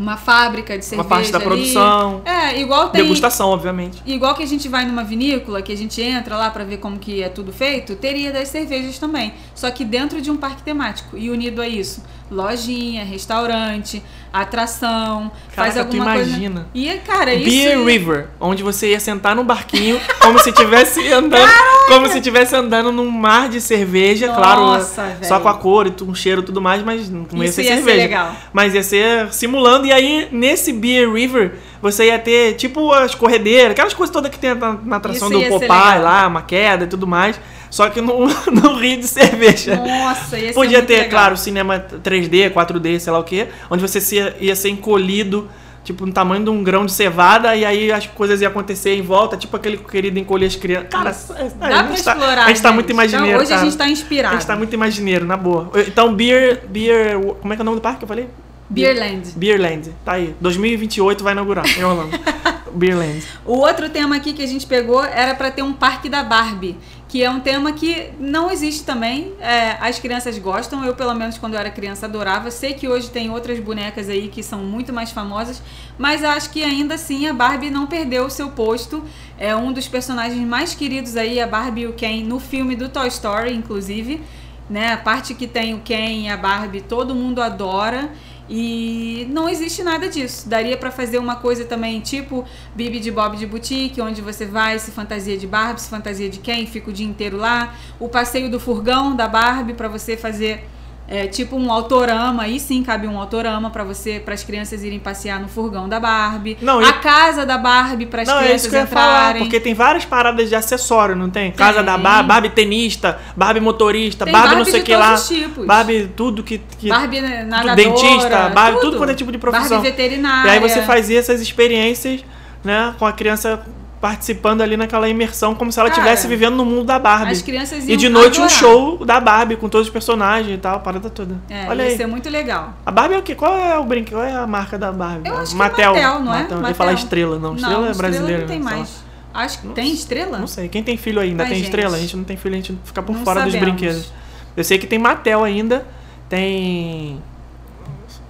uma 0.00 0.16
fábrica 0.16 0.76
de 0.78 0.84
cerveja. 0.84 1.02
Uma 1.02 1.08
parte 1.08 1.30
da 1.30 1.38
ali. 1.38 1.46
produção. 1.46 2.22
É, 2.24 2.58
igual 2.58 2.88
tem. 2.88 3.02
Degustação, 3.02 3.50
obviamente. 3.50 4.02
Igual 4.06 4.34
que 4.34 4.42
a 4.42 4.46
gente 4.46 4.68
vai 4.68 4.86
numa 4.86 5.04
vinícola, 5.04 5.60
que 5.60 5.72
a 5.72 5.76
gente 5.76 6.00
entra 6.00 6.36
lá 6.36 6.50
pra 6.50 6.64
ver 6.64 6.78
como 6.78 6.98
que 6.98 7.22
é 7.22 7.28
tudo 7.28 7.52
feito, 7.52 7.94
teria 7.94 8.32
das 8.32 8.48
cervejas 8.48 8.98
também. 8.98 9.34
Só 9.54 9.70
que 9.70 9.84
dentro 9.84 10.20
de 10.20 10.30
um 10.30 10.36
parque 10.36 10.62
temático. 10.62 11.16
E 11.16 11.30
unido 11.30 11.60
a 11.60 11.68
isso, 11.68 12.02
lojinha, 12.30 13.04
restaurante, 13.04 14.02
atração, 14.32 15.30
faz 15.48 15.74
Caraca, 15.74 15.90
tu 15.90 15.96
alguma 15.96 16.14
coisa. 16.14 16.28
imagina. 16.30 16.68
E, 16.74 16.88
cara, 16.98 17.34
isso. 17.34 17.44
Beer 17.50 17.84
River, 17.84 18.26
onde 18.40 18.62
você 18.62 18.90
ia 18.90 19.00
sentar 19.00 19.34
no 19.34 19.42
barquinho, 19.44 20.00
como 20.20 20.38
se 20.38 20.50
estivesse 20.50 21.12
andando, 21.12 21.50
como 21.88 22.08
se 22.08 22.18
estivesse 22.18 22.54
andando 22.54 22.92
num 22.92 23.10
mar 23.10 23.48
de 23.48 23.60
cerveja, 23.60 24.28
Nossa, 24.28 24.40
claro, 24.40 25.12
velho. 25.14 25.24
só 25.26 25.40
com 25.40 25.48
a 25.48 25.54
cor 25.54 25.86
e 25.88 26.04
um 26.04 26.14
cheiro 26.14 26.42
e 26.42 26.44
tudo 26.44 26.60
mais, 26.60 26.82
mas 26.82 27.10
não 27.10 27.26
ia 27.32 27.44
Isso 27.44 27.54
ser 27.54 27.62
ia 27.62 27.68
ser 27.70 27.74
cerveja. 27.76 27.96
legal. 27.98 28.36
Mas 28.52 28.74
ia 28.74 28.82
ser 28.82 29.32
simulando 29.32 29.86
e 29.86 29.92
aí 29.92 30.28
nesse 30.30 30.72
Beer 30.72 31.12
River 31.12 31.54
você 31.82 32.06
ia 32.06 32.18
ter 32.18 32.54
tipo 32.54 32.92
as 32.92 33.14
corredeiras, 33.14 33.72
aquelas 33.72 33.94
coisas 33.94 34.12
todas 34.12 34.30
que 34.30 34.38
tem 34.38 34.54
na, 34.54 34.72
na 34.84 34.96
atração 34.96 35.28
Isso 35.28 35.38
do 35.38 35.42
ia 35.42 35.48
Popeye 35.50 35.98
lá, 36.02 36.26
uma 36.26 36.42
queda 36.42 36.84
e 36.84 36.86
tudo 36.86 37.06
mais, 37.06 37.40
só 37.70 37.88
que 37.88 38.00
no, 38.00 38.26
no 38.52 38.74
rio 38.76 38.98
de 38.98 39.06
cerveja. 39.06 39.76
Nossa, 39.76 40.38
ia 40.38 40.48
ser 40.48 40.54
Podia 40.54 40.82
ter, 40.82 40.94
legal. 40.94 41.10
claro, 41.10 41.36
cinema 41.36 41.78
3D, 42.02 42.52
4D, 42.52 42.98
sei 42.98 43.12
lá 43.12 43.18
o 43.18 43.24
que, 43.24 43.46
onde 43.70 43.80
você 43.80 44.00
se- 44.00 44.34
ia 44.40 44.54
ser 44.56 44.68
encolhido, 44.70 45.48
tipo, 45.82 46.04
no 46.04 46.12
tamanho 46.12 46.44
de 46.44 46.50
um 46.50 46.62
grão 46.62 46.84
de 46.84 46.92
cevada, 46.92 47.56
e 47.56 47.64
aí 47.64 47.90
as 47.90 48.06
coisas 48.06 48.40
iam 48.42 48.50
acontecer 48.50 48.94
em 48.94 49.02
volta, 49.02 49.36
tipo 49.36 49.56
aquele 49.56 49.78
querido 49.78 50.18
encolher 50.18 50.46
as 50.46 50.56
crianças. 50.56 50.88
Cara, 50.90 51.10
Dá 51.58 51.80
a 51.80 51.84
pra 51.84 51.94
gente 51.94 52.04
tá- 52.04 52.12
explorar. 52.12 52.44
A 52.44 52.48
gente 52.48 52.62
tá 52.62 52.72
muito 52.72 52.90
imagineiro, 52.92 53.28
Então, 53.28 53.40
hoje 53.40 53.48
cara. 53.50 53.60
a 53.60 53.64
gente 53.64 53.76
tá 53.78 53.84
A 53.84 53.88
inspirado. 53.90 54.34
gente 54.34 54.46
tá 54.46 54.56
muito 54.56 54.74
imagineiro, 54.74 55.24
na 55.24 55.36
boa. 55.36 55.70
Então, 55.86 56.12
Beer. 56.14 56.62
Beer. 56.68 57.18
Como 57.40 57.52
é 57.52 57.56
que 57.56 57.62
é 57.62 57.64
o 57.64 57.64
nome 57.64 57.78
do 57.78 57.80
parque 57.80 57.98
que 58.00 58.04
eu 58.04 58.08
falei? 58.08 58.28
Beerland. 58.70 59.32
Beerland. 59.36 59.94
Tá 60.04 60.12
aí. 60.12 60.34
2028 60.40 61.24
vai 61.24 61.32
inaugurar 61.32 61.66
em 61.76 61.84
Orlando. 61.84 62.16
Beerland. 62.72 63.24
O 63.44 63.58
outro 63.58 63.90
tema 63.90 64.14
aqui 64.14 64.32
que 64.32 64.42
a 64.42 64.46
gente 64.46 64.64
pegou 64.64 65.04
era 65.04 65.34
para 65.34 65.50
ter 65.50 65.62
um 65.62 65.72
parque 65.72 66.08
da 66.08 66.22
Barbie, 66.22 66.76
que 67.08 67.20
é 67.22 67.28
um 67.28 67.40
tema 67.40 67.72
que 67.72 68.10
não 68.20 68.48
existe 68.48 68.84
também. 68.84 69.34
É, 69.40 69.76
as 69.80 69.98
crianças 69.98 70.38
gostam, 70.38 70.84
eu 70.84 70.94
pelo 70.94 71.12
menos 71.14 71.36
quando 71.36 71.54
eu 71.54 71.60
era 71.60 71.68
criança 71.68 72.06
adorava. 72.06 72.48
Sei 72.50 72.74
que 72.74 72.88
hoje 72.88 73.10
tem 73.10 73.28
outras 73.28 73.58
bonecas 73.58 74.08
aí 74.08 74.28
que 74.28 74.40
são 74.40 74.60
muito 74.60 74.92
mais 74.92 75.10
famosas, 75.10 75.60
mas 75.98 76.22
acho 76.22 76.50
que 76.50 76.62
ainda 76.62 76.94
assim 76.94 77.26
a 77.26 77.34
Barbie 77.34 77.70
não 77.70 77.88
perdeu 77.88 78.24
o 78.24 78.30
seu 78.30 78.50
posto. 78.50 79.02
É 79.36 79.54
um 79.56 79.72
dos 79.72 79.88
personagens 79.88 80.46
mais 80.46 80.74
queridos 80.74 81.16
aí, 81.16 81.40
a 81.40 81.46
Barbie 81.46 81.82
e 81.82 81.86
o 81.88 81.92
Ken, 81.92 82.22
no 82.22 82.38
filme 82.38 82.76
do 82.76 82.88
Toy 82.88 83.08
Story, 83.08 83.52
inclusive. 83.52 84.20
Né? 84.68 84.92
A 84.92 84.96
parte 84.96 85.34
que 85.34 85.48
tem 85.48 85.74
o 85.74 85.80
Ken 85.80 86.26
e 86.26 86.28
a 86.28 86.36
Barbie, 86.36 86.80
todo 86.80 87.12
mundo 87.12 87.42
adora. 87.42 88.12
E 88.52 89.28
não 89.30 89.48
existe 89.48 89.80
nada 89.80 90.08
disso. 90.08 90.48
Daria 90.48 90.76
pra 90.76 90.90
fazer 90.90 91.18
uma 91.18 91.36
coisa 91.36 91.64
também 91.64 92.00
tipo 92.00 92.44
Bibi 92.74 92.98
de 92.98 93.12
Bob 93.12 93.36
de 93.36 93.46
Boutique, 93.46 94.00
onde 94.00 94.20
você 94.20 94.44
vai, 94.44 94.76
se 94.80 94.90
fantasia 94.90 95.38
de 95.38 95.46
Barbie, 95.46 95.80
se 95.80 95.88
fantasia 95.88 96.28
de 96.28 96.40
quem, 96.40 96.66
fica 96.66 96.90
o 96.90 96.92
dia 96.92 97.06
inteiro 97.06 97.36
lá. 97.36 97.76
O 98.00 98.08
passeio 98.08 98.50
do 98.50 98.58
furgão 98.58 99.14
da 99.14 99.28
Barbie 99.28 99.74
pra 99.74 99.86
você 99.86 100.16
fazer 100.16 100.68
é, 101.12 101.26
tipo 101.26 101.56
um 101.56 101.72
autorama, 101.72 102.44
aí 102.44 102.60
sim 102.60 102.84
cabe 102.84 103.08
um 103.08 103.18
autorama 103.18 103.68
pra 103.68 103.82
você, 103.82 104.20
para 104.24 104.32
as 104.32 104.44
crianças 104.44 104.84
irem 104.84 105.00
passear 105.00 105.40
no 105.40 105.48
furgão 105.48 105.88
da 105.88 105.98
Barbie. 105.98 106.56
Não, 106.62 106.80
e- 106.80 106.84
a 106.84 106.92
casa 106.92 107.44
da 107.44 107.58
Barbie 107.58 108.06
para 108.06 108.22
as 108.22 108.28
Não, 108.28 108.36
é 108.38 108.54
isso 108.54 108.68
crianças 108.68 108.70
que 108.70 108.76
eu 108.76 108.80
ia 108.80 108.86
falar, 108.86 109.20
entrarem. 109.22 109.42
porque 109.42 109.58
tem 109.58 109.74
várias 109.74 110.04
paradas 110.04 110.48
de 110.48 110.54
acessório, 110.54 111.16
não 111.16 111.28
tem? 111.28 111.50
Casa 111.50 111.82
da 111.82 111.94
Tem. 111.94 112.02
Barbie, 112.04 112.28
Barbie 112.28 112.50
tenista, 112.50 113.18
Barbie 113.36 113.58
motorista, 113.60 114.24
Tem 114.24 114.32
Barbie 114.32 114.48
não 114.50 114.56
Barbie 114.58 114.70
sei 114.70 114.80
o 114.80 114.84
de 114.84 114.90
que 114.90 114.96
lá. 114.96 115.14
os 115.14 115.28
tipos. 115.28 115.66
Barbie, 115.66 116.10
tudo 116.16 116.42
que. 116.44 116.58
que 116.78 116.88
Barbie 116.88 117.20
nadadora, 117.20 117.74
dentista, 117.74 118.48
Barbie, 118.50 118.80
tudo 118.80 118.96
quanto 118.96 119.10
é 119.10 119.14
tipo 119.14 119.32
de 119.32 119.38
profissão. 119.38 119.68
Barbie 119.78 119.90
veterinária. 119.90 120.48
E 120.48 120.52
aí 120.52 120.60
você 120.60 120.80
fazia 120.82 121.18
essas 121.18 121.40
experiências, 121.40 122.24
né, 122.62 122.94
com 122.98 123.04
a 123.04 123.12
criança 123.12 123.60
participando 124.00 124.62
ali 124.62 124.76
naquela 124.76 125.08
imersão, 125.08 125.54
como 125.54 125.70
se 125.70 125.78
ela 125.78 125.88
estivesse 125.90 126.26
vivendo 126.26 126.56
no 126.56 126.64
mundo 126.64 126.84
da 126.84 126.98
Barbie. 126.98 127.32
As 127.32 127.42
crianças 127.42 127.84
E 127.84 127.90
iam 127.90 127.96
de 127.98 128.08
noite 128.08 128.40
um 128.40 128.44
adorar. 128.44 128.58
show 128.58 129.04
da 129.04 129.20
Barbie 129.20 129.56
com 129.56 129.68
todos 129.68 129.88
os 129.88 129.92
personagens 129.92 130.54
e 130.54 130.58
tal, 130.58 130.76
a 130.76 130.78
parada 130.78 131.10
toda. 131.10 131.36
É, 131.50 131.66
Olha 131.68 131.82
ia 131.82 131.90
aí. 131.90 131.96
ser 131.96 132.06
muito 132.06 132.30
legal. 132.30 132.72
A 132.86 132.90
Barbie 132.90 133.14
é 133.16 133.18
o 133.18 133.22
quê? 133.22 133.34
Qual 133.34 133.54
é 133.54 133.78
o 133.78 133.84
brinquedo? 133.84 134.14
Qual 134.16 134.24
é 134.24 134.32
a 134.34 134.46
marca 134.46 134.78
da 134.78 134.90
Barbie? 134.90 135.28
Eu 135.28 135.36
acho 135.36 135.50
que 135.50 135.54
é 135.54 135.58
Mattel, 135.58 135.94
não 135.94 136.00
é? 136.00 136.02
Mattel. 136.20 136.32
Eu 136.32 136.56
ia 136.56 136.60
Mattel. 136.62 136.74
falar 136.74 136.92
estrela, 136.94 137.38
não. 137.38 137.54
Estrela 137.56 137.88
é 137.88 137.94
brasileira. 137.94 138.40
não 138.42 138.48
tem 138.48 138.58
né? 138.58 138.64
Sei 138.64 138.72
lá. 138.72 138.76
mais. 138.78 139.10
Acho 139.32 139.60
que 139.60 139.66
Não 139.68 139.74
tem 139.74 139.92
estrela? 139.92 140.38
Não 140.38 140.46
sei. 140.48 140.68
Quem 140.68 140.82
tem 140.82 140.96
filho 140.96 141.20
ainda 141.20 141.44
Ai, 141.44 141.48
tem 141.50 141.58
gente. 141.58 141.66
estrela? 141.66 141.96
A 141.96 142.00
gente 142.00 142.16
não 142.16 142.24
tem 142.24 142.36
filho, 142.36 142.54
a 142.54 142.56
gente 142.56 142.76
fica 142.84 143.00
por 143.02 143.14
Não 143.14 143.24
fora 143.24 143.42
dos 143.42 143.52
sabemos. 143.52 143.74
brinquedos. 143.76 144.12
Eu 144.56 144.64
sei 144.64 144.76
que 144.78 144.86
tem 144.88 144.98
Mattel 144.98 145.44
ainda. 145.44 145.86
Tem. 146.28 147.20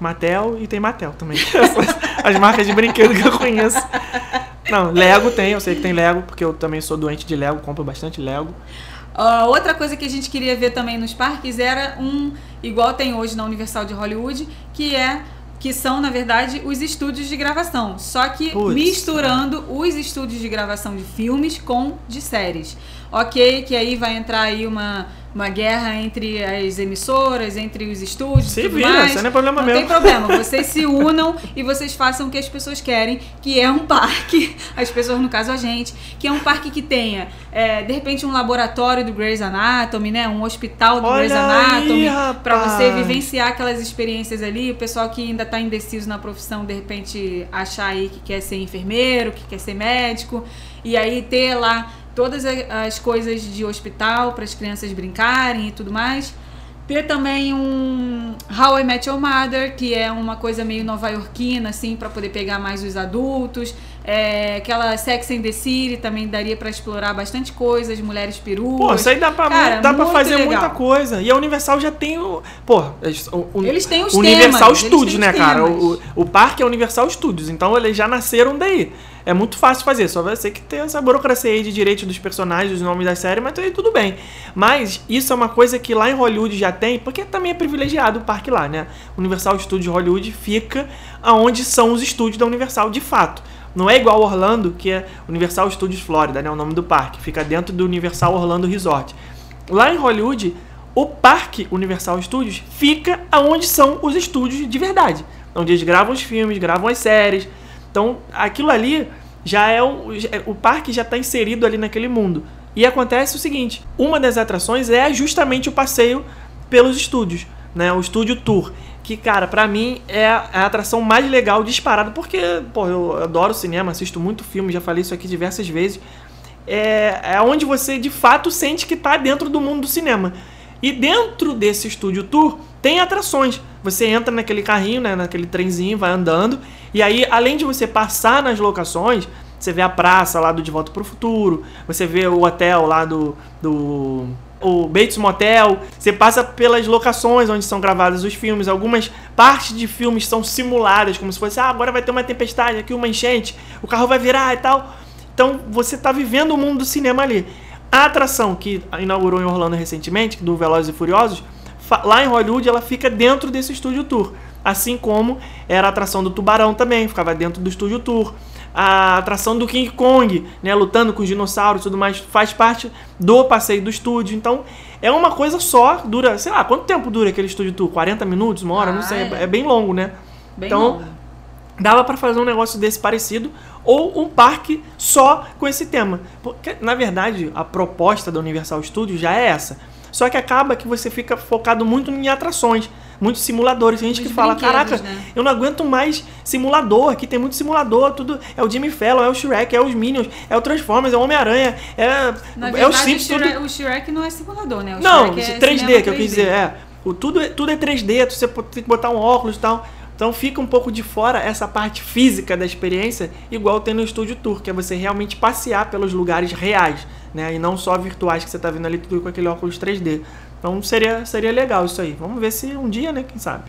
Mattel 0.01 0.59
e 0.61 0.67
tem 0.67 0.81
Mattel 0.81 1.13
também. 1.13 1.39
As 2.25 2.39
marcas 2.39 2.67
de 2.67 2.73
brinquedo 2.73 3.15
que 3.15 3.27
eu 3.27 3.33
conheço. 3.39 3.79
Não, 4.71 4.91
Lego 4.93 5.31
tem, 5.31 5.53
eu 5.53 5.61
sei 5.61 5.75
que 5.75 5.83
tem 5.83 5.93
Lego, 5.93 6.23
porque 6.23 6.45
eu 6.45 6.55
também 6.55 6.81
sou 6.81 6.97
doente 6.97 7.27
de 7.27 7.37
Lego, 7.37 7.61
compro 7.61 7.85
bastante 7.85 8.21
Lego. 8.21 8.55
Uh, 9.17 9.49
outra 9.49 9.75
coisa 9.75 9.97
que 9.97 10.05
a 10.05 10.09
gente 10.09 10.31
queria 10.31 10.57
ver 10.57 10.71
também 10.71 10.97
nos 10.97 11.13
parques 11.13 11.59
era 11.59 11.97
um, 12.01 12.33
igual 12.63 12.95
tem 12.95 13.15
hoje 13.15 13.37
na 13.37 13.45
Universal 13.45 13.85
de 13.85 13.93
Hollywood, 13.93 14.49
que 14.73 14.95
é 14.95 15.23
que 15.59 15.75
são, 15.75 16.01
na 16.01 16.09
verdade, 16.09 16.63
os 16.65 16.81
estúdios 16.81 17.29
de 17.29 17.37
gravação. 17.37 17.99
Só 17.99 18.27
que 18.31 18.51
Puts, 18.51 18.75
misturando 18.75 19.59
é. 19.59 19.63
os 19.69 19.95
estúdios 19.95 20.41
de 20.41 20.49
gravação 20.49 20.97
de 20.97 21.05
filmes 21.05 21.59
com 21.59 21.99
de 22.09 22.23
séries. 22.23 22.79
Ok, 23.13 23.63
que 23.63 23.75
aí 23.75 23.97
vai 23.97 24.17
entrar 24.17 24.43
aí 24.43 24.67
uma 24.67 25.07
uma 25.35 25.49
guerra 25.49 25.95
entre 25.95 26.43
as 26.43 26.79
emissoras, 26.79 27.57
entre 27.57 27.85
os 27.91 28.03
estúdios 28.03 28.51
se 28.51 28.67
vira, 28.67 28.89
mais. 28.89 29.11
Isso 29.11 29.23
não 29.23 29.29
é 29.29 29.31
problema 29.31 29.61
não 29.61 29.67
meu. 29.67 29.77
tem 29.77 29.87
problema. 29.87 30.27
Vocês 30.37 30.67
se 30.67 30.85
unam 30.85 31.37
e 31.55 31.63
vocês 31.63 31.95
façam 31.95 32.27
o 32.27 32.31
que 32.31 32.39
as 32.39 32.49
pessoas 32.49 32.81
querem, 32.81 33.21
que 33.41 33.61
é 33.61 33.71
um 33.71 33.81
parque, 33.81 34.57
as 34.77 34.91
pessoas, 34.91 35.21
no 35.21 35.29
caso 35.29 35.53
a 35.53 35.57
gente, 35.57 35.95
que 36.19 36.27
é 36.27 36.33
um 36.33 36.41
parque 36.41 36.71
que 36.71 36.83
tenha, 36.83 37.29
é, 37.53 37.83
de 37.83 37.93
repente, 37.93 38.27
um 38.27 38.33
laboratório 38.33 39.05
do 39.05 39.13
Grey's 39.13 39.41
Anatomy, 39.41 40.11
né? 40.11 40.29
Um 40.29 40.43
hospital 40.43 41.01
do 41.01 41.07
Olha 41.07 41.29
Grey's 41.29 41.33
Anatomy, 41.33 42.09
para 42.43 42.69
você 42.69 42.91
vivenciar 42.93 43.49
aquelas 43.49 43.81
experiências 43.81 44.43
ali. 44.43 44.73
O 44.73 44.75
pessoal 44.75 45.09
que 45.11 45.23
ainda 45.23 45.45
está 45.45 45.61
indeciso 45.61 46.09
na 46.09 46.19
profissão, 46.19 46.65
de 46.65 46.75
repente, 46.75 47.47
achar 47.53 47.87
aí 47.87 48.09
que 48.09 48.19
quer 48.21 48.41
ser 48.41 48.57
enfermeiro, 48.57 49.31
que 49.31 49.45
quer 49.45 49.59
ser 49.59 49.75
médico, 49.75 50.45
e 50.85 50.97
aí 50.97 51.23
ter 51.23 51.55
lá 51.55 51.93
todas 52.15 52.45
as 52.45 52.99
coisas 52.99 53.43
de 53.43 53.65
hospital 53.65 54.33
para 54.33 54.45
as 54.45 54.55
crianças 54.55 54.93
brincarem 54.93 55.69
e 55.69 55.73
tudo 55.73 55.93
mais. 55.93 56.35
Ter 56.87 57.07
também 57.07 57.55
um 57.55 58.35
How 58.51 58.81
I 58.81 58.83
Met 58.83 59.09
Your 59.09 59.21
Mother, 59.21 59.77
que 59.77 59.95
é 59.95 60.11
uma 60.11 60.35
coisa 60.35 60.65
meio 60.65 60.85
nova-iorquina, 60.85 61.69
assim, 61.69 61.95
para 61.95 62.09
poder 62.09 62.31
pegar 62.31 62.59
mais 62.59 62.83
os 62.83 62.97
adultos. 62.97 63.73
É, 64.03 64.57
aquela 64.57 64.97
Sex 64.97 65.31
and 65.31 65.41
the 65.41 65.53
City 65.53 65.99
também 65.99 66.27
daria 66.27 66.57
para 66.57 66.69
explorar 66.69 67.15
bastante 67.15 67.53
coisas, 67.53 68.01
mulheres 68.01 68.39
peruas. 68.39 68.79
Pô, 68.79 68.95
isso 68.95 69.09
aí 69.09 69.21
dá 69.21 69.31
pra, 69.31 69.49
Cara, 69.49 69.77
dá 69.77 69.95
pra 69.95 70.07
fazer 70.07 70.35
legal. 70.35 70.47
muita 70.51 70.71
coisa. 70.71 71.23
E 71.23 71.31
a 71.31 71.37
Universal 71.37 71.79
já 71.79 71.93
tem 71.93 72.19
o. 72.19 72.43
Pô, 72.67 72.83
o, 73.55 73.63
eles 73.63 73.87
têm 73.87 74.05
os 74.05 74.13
Universal 74.15 74.75
temas, 74.75 74.79
Studios, 74.81 75.19
né, 75.19 75.33
cara? 75.33 75.65
O, 75.65 76.01
o 76.17 76.25
parque 76.27 76.61
é 76.61 76.67
Universal 76.67 77.09
Studios, 77.09 77.49
então 77.49 77.77
eles 77.77 77.97
já 77.97 78.09
nasceram 78.09 78.59
daí. 78.59 78.93
É 79.25 79.35
muito 79.35 79.59
fácil 79.59 79.85
fazer, 79.85 80.09
só 80.09 80.23
vai 80.23 80.35
ser 80.37 80.51
que 80.51 80.63
ter 80.63 80.77
essa 80.77 81.01
burocracia 81.01 81.51
aí 81.51 81.63
de 81.63 81.73
direito 81.73 82.07
dos 82.07 82.19
personagens, 82.19 82.73
dos 82.73 82.81
nomes 82.81 83.07
da 83.07 83.15
série, 83.15 83.41
mas 83.41 83.59
aí 83.59 83.71
tudo 83.71 83.93
bem. 83.93 84.17
Mas 84.55 85.03
isso 85.09 85.33
é 85.33 85.37
uma 85.37 85.49
coisa 85.49 85.79
que 85.79 85.95
lá 85.95 86.11
em 86.11 86.15
Hollywood 86.15 86.57
já 86.57 86.73
tem, 86.73 86.99
porque 86.99 87.25
também 87.25 87.53
é 87.53 87.55
privilegiado 87.55 88.21
o 88.21 88.23
parque 88.23 88.51
lá, 88.51 88.69
né? 88.69 88.87
Universal 89.17 89.59
Studios 89.59 89.93
Hollywood 89.93 90.33
fica 90.33 90.89
aonde 91.23 91.65
são 91.65 91.93
os 91.93 92.03
estúdios 92.03 92.39
da 92.39 92.47
Universal 92.47 92.91
de 92.91 93.01
fato. 93.01 93.43
Não 93.75 93.89
é 93.89 93.97
igual 93.97 94.21
Orlando, 94.21 94.75
que 94.77 94.91
é 94.91 95.07
Universal 95.29 95.71
Studios 95.71 96.01
Florida, 96.01 96.43
né? 96.43 96.51
O 96.51 96.57
nome 96.57 96.75
do 96.75 96.83
parque. 96.83 97.21
Fica 97.21 97.45
dentro 97.45 97.75
do 97.75 97.85
Universal 97.85 98.35
Orlando 98.35 98.67
Resort. 98.67 99.15
Lá 99.69 99.95
em 99.95 99.97
Hollywood, 99.97 100.57
o 100.95 101.07
parque 101.07 101.69
Universal 101.71 102.21
Studios 102.21 102.63
fica 102.71 103.21
aonde 103.31 103.67
são 103.67 104.01
os 104.03 104.17
estúdios 104.17 104.69
de 104.69 104.79
verdade. 104.79 105.25
Onde 105.55 105.73
eles 105.73 105.83
gravam 105.83 106.13
os 106.13 106.21
filmes, 106.21 106.59
gravam 106.59 106.89
as 106.89 106.99
séries, 106.99 107.49
então, 107.91 108.19
aquilo 108.33 108.71
ali 108.71 109.09
já 109.45 109.69
é 109.69 109.83
o, 109.83 110.09
o 110.47 110.55
parque 110.55 110.93
já 110.93 111.03
está 111.03 111.17
inserido 111.19 111.67
ali 111.67 111.77
naquele 111.77 112.09
mundo. 112.09 112.45
E 112.75 112.87
acontece 112.87 113.37
o 113.37 113.39
seguinte: 113.39 113.85
uma 113.99 114.21
das 114.21 114.39
atrações 114.39 114.91
é 114.91 115.13
justamente 115.13 115.69
o 115.69 115.73
passeio 115.73 116.25
pelos 116.69 116.97
estúdios, 116.97 117.47
né? 117.75 117.93
O 117.93 118.01
estúdio 118.01 118.37
tour, 118.37 118.73
que 119.03 119.17
cara, 119.17 119.47
para 119.47 119.67
mim 119.67 120.01
é 120.07 120.29
a 120.29 120.67
atração 120.67 121.01
mais 121.01 121.29
legal 121.29 121.65
disparada, 121.65 122.11
porque 122.13 122.63
pô, 122.73 122.87
eu 122.87 123.23
adoro 123.23 123.53
cinema, 123.53 123.91
assisto 123.91 124.21
muito 124.21 124.45
filme, 124.45 124.73
já 124.73 124.81
falei 124.81 125.03
isso 125.03 125.15
aqui 125.15 125.27
diversas 125.27 125.69
vezes. 125.69 126.01
É, 126.67 127.21
é 127.35 127.43
onde 127.43 127.65
você 127.65 127.99
de 127.99 128.11
fato 128.11 128.51
sente 128.51 128.87
que 128.87 128.95
está 128.95 129.17
dentro 129.17 129.49
do 129.49 129.61
mundo 129.61 129.83
do 129.83 129.87
cinema. 129.89 130.35
E 130.83 130.93
dentro 130.93 131.53
desse 131.55 131.89
estúdio 131.89 132.25
tour 132.25 132.59
tem 132.81 133.01
atrações. 133.01 133.61
Você 133.83 134.07
entra 134.07 134.35
naquele 134.35 134.63
carrinho, 134.63 135.01
né, 135.01 135.15
naquele 135.15 135.47
trenzinho, 135.47 135.99
vai 135.99 136.11
andando, 136.11 136.59
e 136.93 137.03
aí 137.03 137.27
além 137.31 137.57
de 137.57 137.65
você 137.65 137.87
passar 137.87 138.43
nas 138.43 138.59
locações, 138.59 139.27
você 139.59 139.73
vê 139.73 139.83
a 139.83 139.89
praça 139.89 140.41
lá 140.41 140.53
do 140.53 140.63
De 140.63 140.71
Volta 140.71 140.91
para 140.91 141.03
o 141.03 141.05
Futuro, 141.05 141.63
você 141.87 142.07
vê 142.07 142.27
o 142.27 142.43
hotel 142.45 142.87
lá 142.87 143.05
do, 143.05 143.37
do 143.61 144.27
o 144.61 144.87
Bates 144.87 145.17
Motel, 145.17 145.79
você 145.99 146.13
passa 146.13 146.45
pelas 146.45 146.87
locações 146.87 147.49
onde 147.49 147.65
são 147.65 147.81
gravados 147.81 148.25
os 148.25 148.35
filmes, 148.35 148.69
algumas 148.69 149.11
partes 149.35 149.77
de 149.77 149.87
filmes 149.87 150.27
são 150.27 150.45
simuladas, 150.45 151.17
como 151.17 151.33
se 151.33 151.39
fosse, 151.39 151.59
ah, 151.59 151.71
agora 151.71 151.91
vai 151.91 152.03
ter 152.03 152.11
uma 152.11 152.23
tempestade, 152.23 152.79
aqui 152.79 152.93
uma 152.93 153.09
enchente, 153.09 153.57
o 153.83 153.87
carro 153.87 154.07
vai 154.07 154.19
virar 154.19 154.53
e 154.55 154.59
tal. 154.59 154.95
Então 155.35 155.61
você 155.71 155.95
está 155.95 156.13
vivendo 156.13 156.53
o 156.53 156.59
mundo 156.59 156.81
do 156.81 156.85
cinema 156.85 157.23
ali. 157.23 157.47
A 157.91 158.05
atração 158.05 158.55
que 158.55 158.83
inaugurou 159.01 159.41
em 159.41 159.45
Orlando 159.45 159.77
recentemente, 159.77 160.43
do 160.43 160.57
Velozes 160.57 160.95
e 160.95 160.97
Furiosos, 160.97 161.43
lá 162.05 162.25
em 162.25 162.29
Hollywood 162.29 162.69
ela 162.69 162.81
fica 162.81 163.11
dentro 163.11 163.51
desse 163.51 163.73
estúdio 163.73 164.05
tour. 164.05 164.33
Assim 164.65 164.97
como 164.97 165.39
era 165.69 165.89
a 165.89 165.91
atração 165.91 166.23
do 166.23 166.31
Tubarão 166.31 166.75
também, 166.75 167.09
ficava 167.09 167.35
dentro 167.35 167.61
do 167.63 167.69
estúdio 167.69 167.99
tour. 167.99 168.35
A 168.73 169.19
atração 169.19 169.59
do 169.59 169.67
King 169.67 169.91
Kong, 169.91 170.47
né, 170.63 170.73
lutando 170.75 171.13
com 171.13 171.23
os 171.23 171.29
dinossauros 171.29 171.83
e 171.83 171.85
tudo 171.85 171.99
mais, 171.99 172.19
faz 172.19 172.53
parte 172.53 172.93
do 173.19 173.45
passeio 173.45 173.83
do 173.83 173.91
estúdio. 173.91 174.37
Então, 174.37 174.63
é 175.03 175.11
uma 175.11 175.33
coisa 175.33 175.59
só, 175.59 176.03
dura, 176.05 176.39
sei 176.39 176.53
lá, 176.53 176.63
quanto 176.63 176.85
tempo 176.85 177.11
dura 177.11 177.31
aquele 177.31 177.49
estúdio 177.49 177.73
tour? 177.73 177.89
40 177.89 178.25
minutos, 178.25 178.63
uma 178.63 178.75
hora? 178.75 178.91
Ah, 178.91 178.95
não 178.95 179.03
sei, 179.03 179.23
é. 179.23 179.43
é. 179.43 179.47
bem 179.47 179.65
longo, 179.65 179.93
né? 179.93 180.13
Bem 180.57 180.69
então, 180.69 180.83
longo. 180.83 181.05
Dava 181.81 182.05
para 182.05 182.17
fazer 182.17 182.39
um 182.39 182.45
negócio 182.45 182.79
desse 182.79 182.99
parecido 182.99 183.51
ou 183.85 184.21
um 184.23 184.29
parque 184.29 184.83
só 184.99 185.47
com 185.59 185.67
esse 185.67 185.87
tema. 185.87 186.21
Porque, 186.43 186.77
na 186.81 186.95
verdade, 186.95 187.51
a 187.55 187.65
proposta 187.65 188.31
da 188.31 188.39
Universal 188.39 188.83
Studios 188.83 189.21
já 189.21 189.33
é 189.35 189.47
essa. 189.47 189.79
Só 190.13 190.29
que 190.29 190.37
acaba 190.37 190.75
que 190.77 190.89
você 190.89 191.09
fica 191.09 191.37
focado 191.37 191.85
muito 191.85 192.11
em 192.11 192.29
atrações, 192.29 192.91
muitos 193.21 193.43
simuladores. 193.43 194.01
Tem 194.01 194.09
gente 194.09 194.23
Os 194.23 194.29
que 194.29 194.35
fala, 194.35 194.57
caraca, 194.57 194.97
né? 194.97 195.25
eu 195.35 195.43
não 195.43 195.51
aguento 195.51 195.85
mais 195.85 196.25
simulador, 196.43 197.13
aqui 197.13 197.27
tem 197.27 197.39
muito 197.39 197.55
simulador, 197.55 198.13
tudo 198.13 198.41
é 198.57 198.63
o 198.63 198.69
Jimmy 198.69 198.91
Fallon, 198.91 199.23
é 199.23 199.29
o 199.29 199.35
Shrek, 199.35 199.75
é 199.75 199.81
os 199.81 199.95
Minions, 199.95 200.29
é 200.49 200.57
o 200.57 200.61
Transformers, 200.61 201.15
é 201.15 201.17
o 201.17 201.21
Homem-Aranha, 201.21 201.77
é, 201.97 202.35
Na 202.57 202.71
é 202.71 202.87
o 202.87 202.93
Simpsons. 202.93 203.31
O 203.31 203.39
Shrek, 203.39 203.55
tudo... 203.55 203.65
o 203.65 203.69
Shrek 203.69 204.11
não 204.11 204.25
é 204.25 204.31
simulador, 204.31 204.83
né? 204.83 204.97
O 204.97 205.01
não, 205.01 205.33
Shrek 205.33 205.53
é 205.53 205.59
3D, 205.59 206.03
que 206.03 206.11
eu 206.11 206.15
quis 206.15 206.31
dizer, 206.31 206.49
é. 206.49 206.75
O, 207.05 207.15
tudo, 207.15 207.41
é, 207.41 207.49
tudo 207.49 207.71
é 207.71 207.77
3D, 207.77 208.29
você 208.29 208.47
tem 208.47 208.83
que 208.83 208.89
botar 208.89 209.11
um 209.11 209.17
óculos 209.17 209.57
e 209.57 209.59
tal. 209.59 209.87
Então 210.21 210.35
fica 210.35 210.61
um 210.61 210.67
pouco 210.67 210.93
de 210.93 211.03
fora 211.03 211.39
essa 211.39 211.67
parte 211.67 212.03
física 212.03 212.55
da 212.55 212.67
experiência, 212.67 213.31
igual 213.51 213.81
tem 213.81 213.95
no 213.95 214.03
Estúdio 214.03 214.37
Tour, 214.37 214.61
que 214.61 214.69
é 214.69 214.73
você 214.73 214.95
realmente 214.95 215.35
passear 215.35 215.91
pelos 215.91 216.13
lugares 216.13 216.53
reais, 216.53 217.07
né? 217.33 217.55
E 217.55 217.59
não 217.59 217.75
só 217.75 217.97
virtuais 217.97 218.45
que 218.45 218.51
você 218.51 218.59
está 218.59 218.71
vendo 218.71 218.85
ali 218.85 218.99
tudo 218.99 219.23
com 219.23 219.29
aquele 219.29 219.49
óculos 219.49 219.79
3D. 219.79 220.21
Então 220.59 220.83
seria, 220.83 221.25
seria 221.25 221.51
legal 221.51 221.87
isso 221.87 222.03
aí. 222.03 222.15
Vamos 222.21 222.39
ver 222.39 222.51
se 222.51 222.67
um 222.77 222.91
dia, 222.91 223.13
né? 223.13 223.25
Quem 223.27 223.39
sabe. 223.39 223.65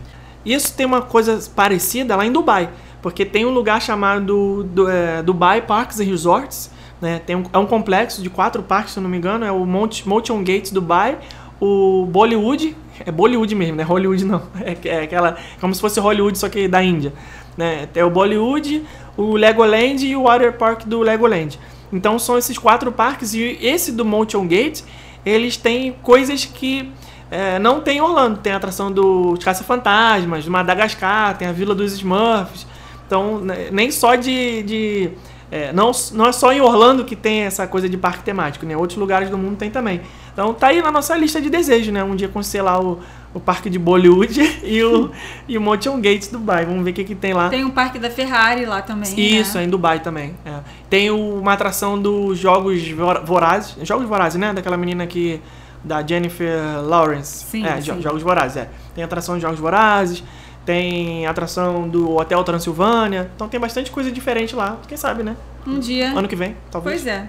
Isso 0.45 0.75
tem 0.75 0.85
uma 0.85 1.01
coisa 1.01 1.39
parecida 1.55 2.17
lá 2.17 2.25
em 2.25 2.33
Dubai, 2.33 2.69
porque 3.01 3.25
tem 3.25 3.45
um 3.45 3.51
lugar 3.51 3.81
chamado 3.81 4.61
do, 4.65 4.89
é, 4.89 5.23
Dubai 5.23 5.61
Parks 5.61 6.01
and 6.01 6.03
Resorts, 6.03 6.69
né? 6.99 7.19
Tem 7.25 7.37
um, 7.37 7.43
é 7.53 7.57
um 7.59 7.65
complexo 7.65 8.21
de 8.21 8.29
quatro 8.29 8.61
parques, 8.61 8.93
se 8.95 8.99
não 8.99 9.09
me 9.09 9.15
engano, 9.15 9.45
é 9.45 9.51
o 9.53 9.65
Motion 9.65 10.43
Gates 10.43 10.69
Dubai, 10.69 11.17
o 11.61 12.05
Bollywood, 12.07 12.75
é 12.99 13.11
Bollywood 13.11 13.53
mesmo, 13.55 13.75
né? 13.75 13.83
Hollywood 13.83 14.25
não. 14.25 14.41
É, 14.63 14.77
é 14.87 15.03
aquela. 15.03 15.37
Como 15.59 15.73
se 15.73 15.81
fosse 15.81 15.99
Hollywood, 15.99 16.37
só 16.37 16.49
que 16.49 16.67
da 16.67 16.83
Índia. 16.83 17.13
Né? 17.57 17.87
Tem 17.91 18.03
o 18.03 18.09
Bollywood, 18.09 18.83
o 19.17 19.35
Legoland 19.35 20.05
e 20.05 20.15
o 20.15 20.23
Water 20.23 20.53
Park 20.53 20.83
do 20.85 21.01
Legoland. 21.01 21.59
Então 21.91 22.17
são 22.17 22.37
esses 22.37 22.57
quatro 22.57 22.91
parques. 22.91 23.33
E 23.33 23.57
esse 23.61 23.91
do 23.91 24.05
Mountain 24.05 24.47
Gate, 24.47 24.81
eles 25.25 25.57
têm 25.57 25.93
coisas 26.01 26.45
que 26.45 26.91
é, 27.29 27.57
não 27.59 27.81
tem 27.81 27.97
em 27.97 28.01
Orlando. 28.01 28.39
Tem 28.39 28.53
a 28.53 28.57
atração 28.57 28.91
dos 28.91 29.43
Caça-Fantasmas, 29.43 30.45
do 30.45 30.51
Madagascar, 30.51 31.37
tem 31.37 31.47
a 31.47 31.51
Vila 31.51 31.73
dos 31.73 31.93
Smurfs. 31.93 32.67
Então, 33.07 33.39
né, 33.39 33.69
nem 33.71 33.91
só 33.91 34.15
de. 34.15 34.63
de 34.63 35.11
é, 35.51 35.73
não, 35.73 35.91
não 36.13 36.27
é 36.27 36.31
só 36.31 36.53
em 36.53 36.61
Orlando 36.61 37.03
que 37.03 37.15
tem 37.15 37.41
essa 37.41 37.67
coisa 37.67 37.89
de 37.89 37.97
parque 37.97 38.23
temático, 38.23 38.65
né? 38.65 38.75
Outros 38.77 38.97
lugares 38.97 39.29
do 39.29 39.37
mundo 39.37 39.57
tem 39.57 39.69
também. 39.69 40.01
Então 40.33 40.53
tá 40.53 40.67
aí 40.67 40.81
na 40.81 40.91
nossa 40.91 41.15
lista 41.17 41.41
de 41.41 41.49
desejos, 41.49 41.93
né? 41.93 42.03
Um 42.03 42.15
dia 42.15 42.27
conhecer 42.27 42.61
lá 42.61 42.81
o, 42.81 42.99
o 43.33 43.39
parque 43.39 43.69
de 43.69 43.77
Bollywood 43.77 44.39
e 44.63 44.83
o, 44.83 45.11
e 45.47 45.57
o 45.57 45.61
Motion 45.61 45.97
Gates 45.97 46.29
Dubai. 46.29 46.65
Vamos 46.65 46.83
ver 46.83 46.91
o 46.91 46.93
que, 46.93 47.03
que 47.03 47.15
tem 47.15 47.33
lá. 47.33 47.49
Tem 47.49 47.65
o 47.65 47.71
parque 47.71 47.99
da 47.99 48.09
Ferrari 48.09 48.65
lá 48.65 48.81
também. 48.81 49.19
Isso, 49.19 49.57
né? 49.57 49.63
é 49.63 49.67
em 49.67 49.69
Dubai 49.69 49.99
também. 49.99 50.35
É. 50.45 50.59
Tem 50.89 51.11
uma 51.11 51.53
atração 51.53 52.01
dos 52.01 52.37
Jogos 52.37 52.81
Vorazes. 53.25 53.75
Jogos 53.83 54.07
Vorazes, 54.07 54.39
né? 54.39 54.53
Daquela 54.53 54.77
menina 54.77 55.05
que. 55.05 55.41
Da 55.83 56.05
Jennifer 56.05 56.79
Lawrence. 56.83 57.45
Sim, 57.45 57.65
é, 57.65 57.81
sim. 57.81 57.99
Jogos 57.99 58.21
Vorazes, 58.21 58.55
é. 58.55 58.69
Tem 58.93 59.03
atração 59.03 59.35
de 59.35 59.41
Jogos 59.41 59.59
Vorazes. 59.59 60.23
Tem 60.63 61.25
atração 61.25 61.89
do 61.89 62.15
Hotel 62.15 62.43
Transilvânia. 62.43 63.31
Então 63.35 63.49
tem 63.49 63.59
bastante 63.59 63.89
coisa 63.89 64.11
diferente 64.11 64.55
lá. 64.55 64.77
Quem 64.87 64.95
sabe, 64.95 65.23
né? 65.23 65.35
Um 65.65 65.79
dia. 65.79 66.11
Ano 66.11 66.27
que 66.27 66.35
vem, 66.35 66.55
talvez. 66.69 67.01
Pois 67.01 67.07
é. 67.07 67.27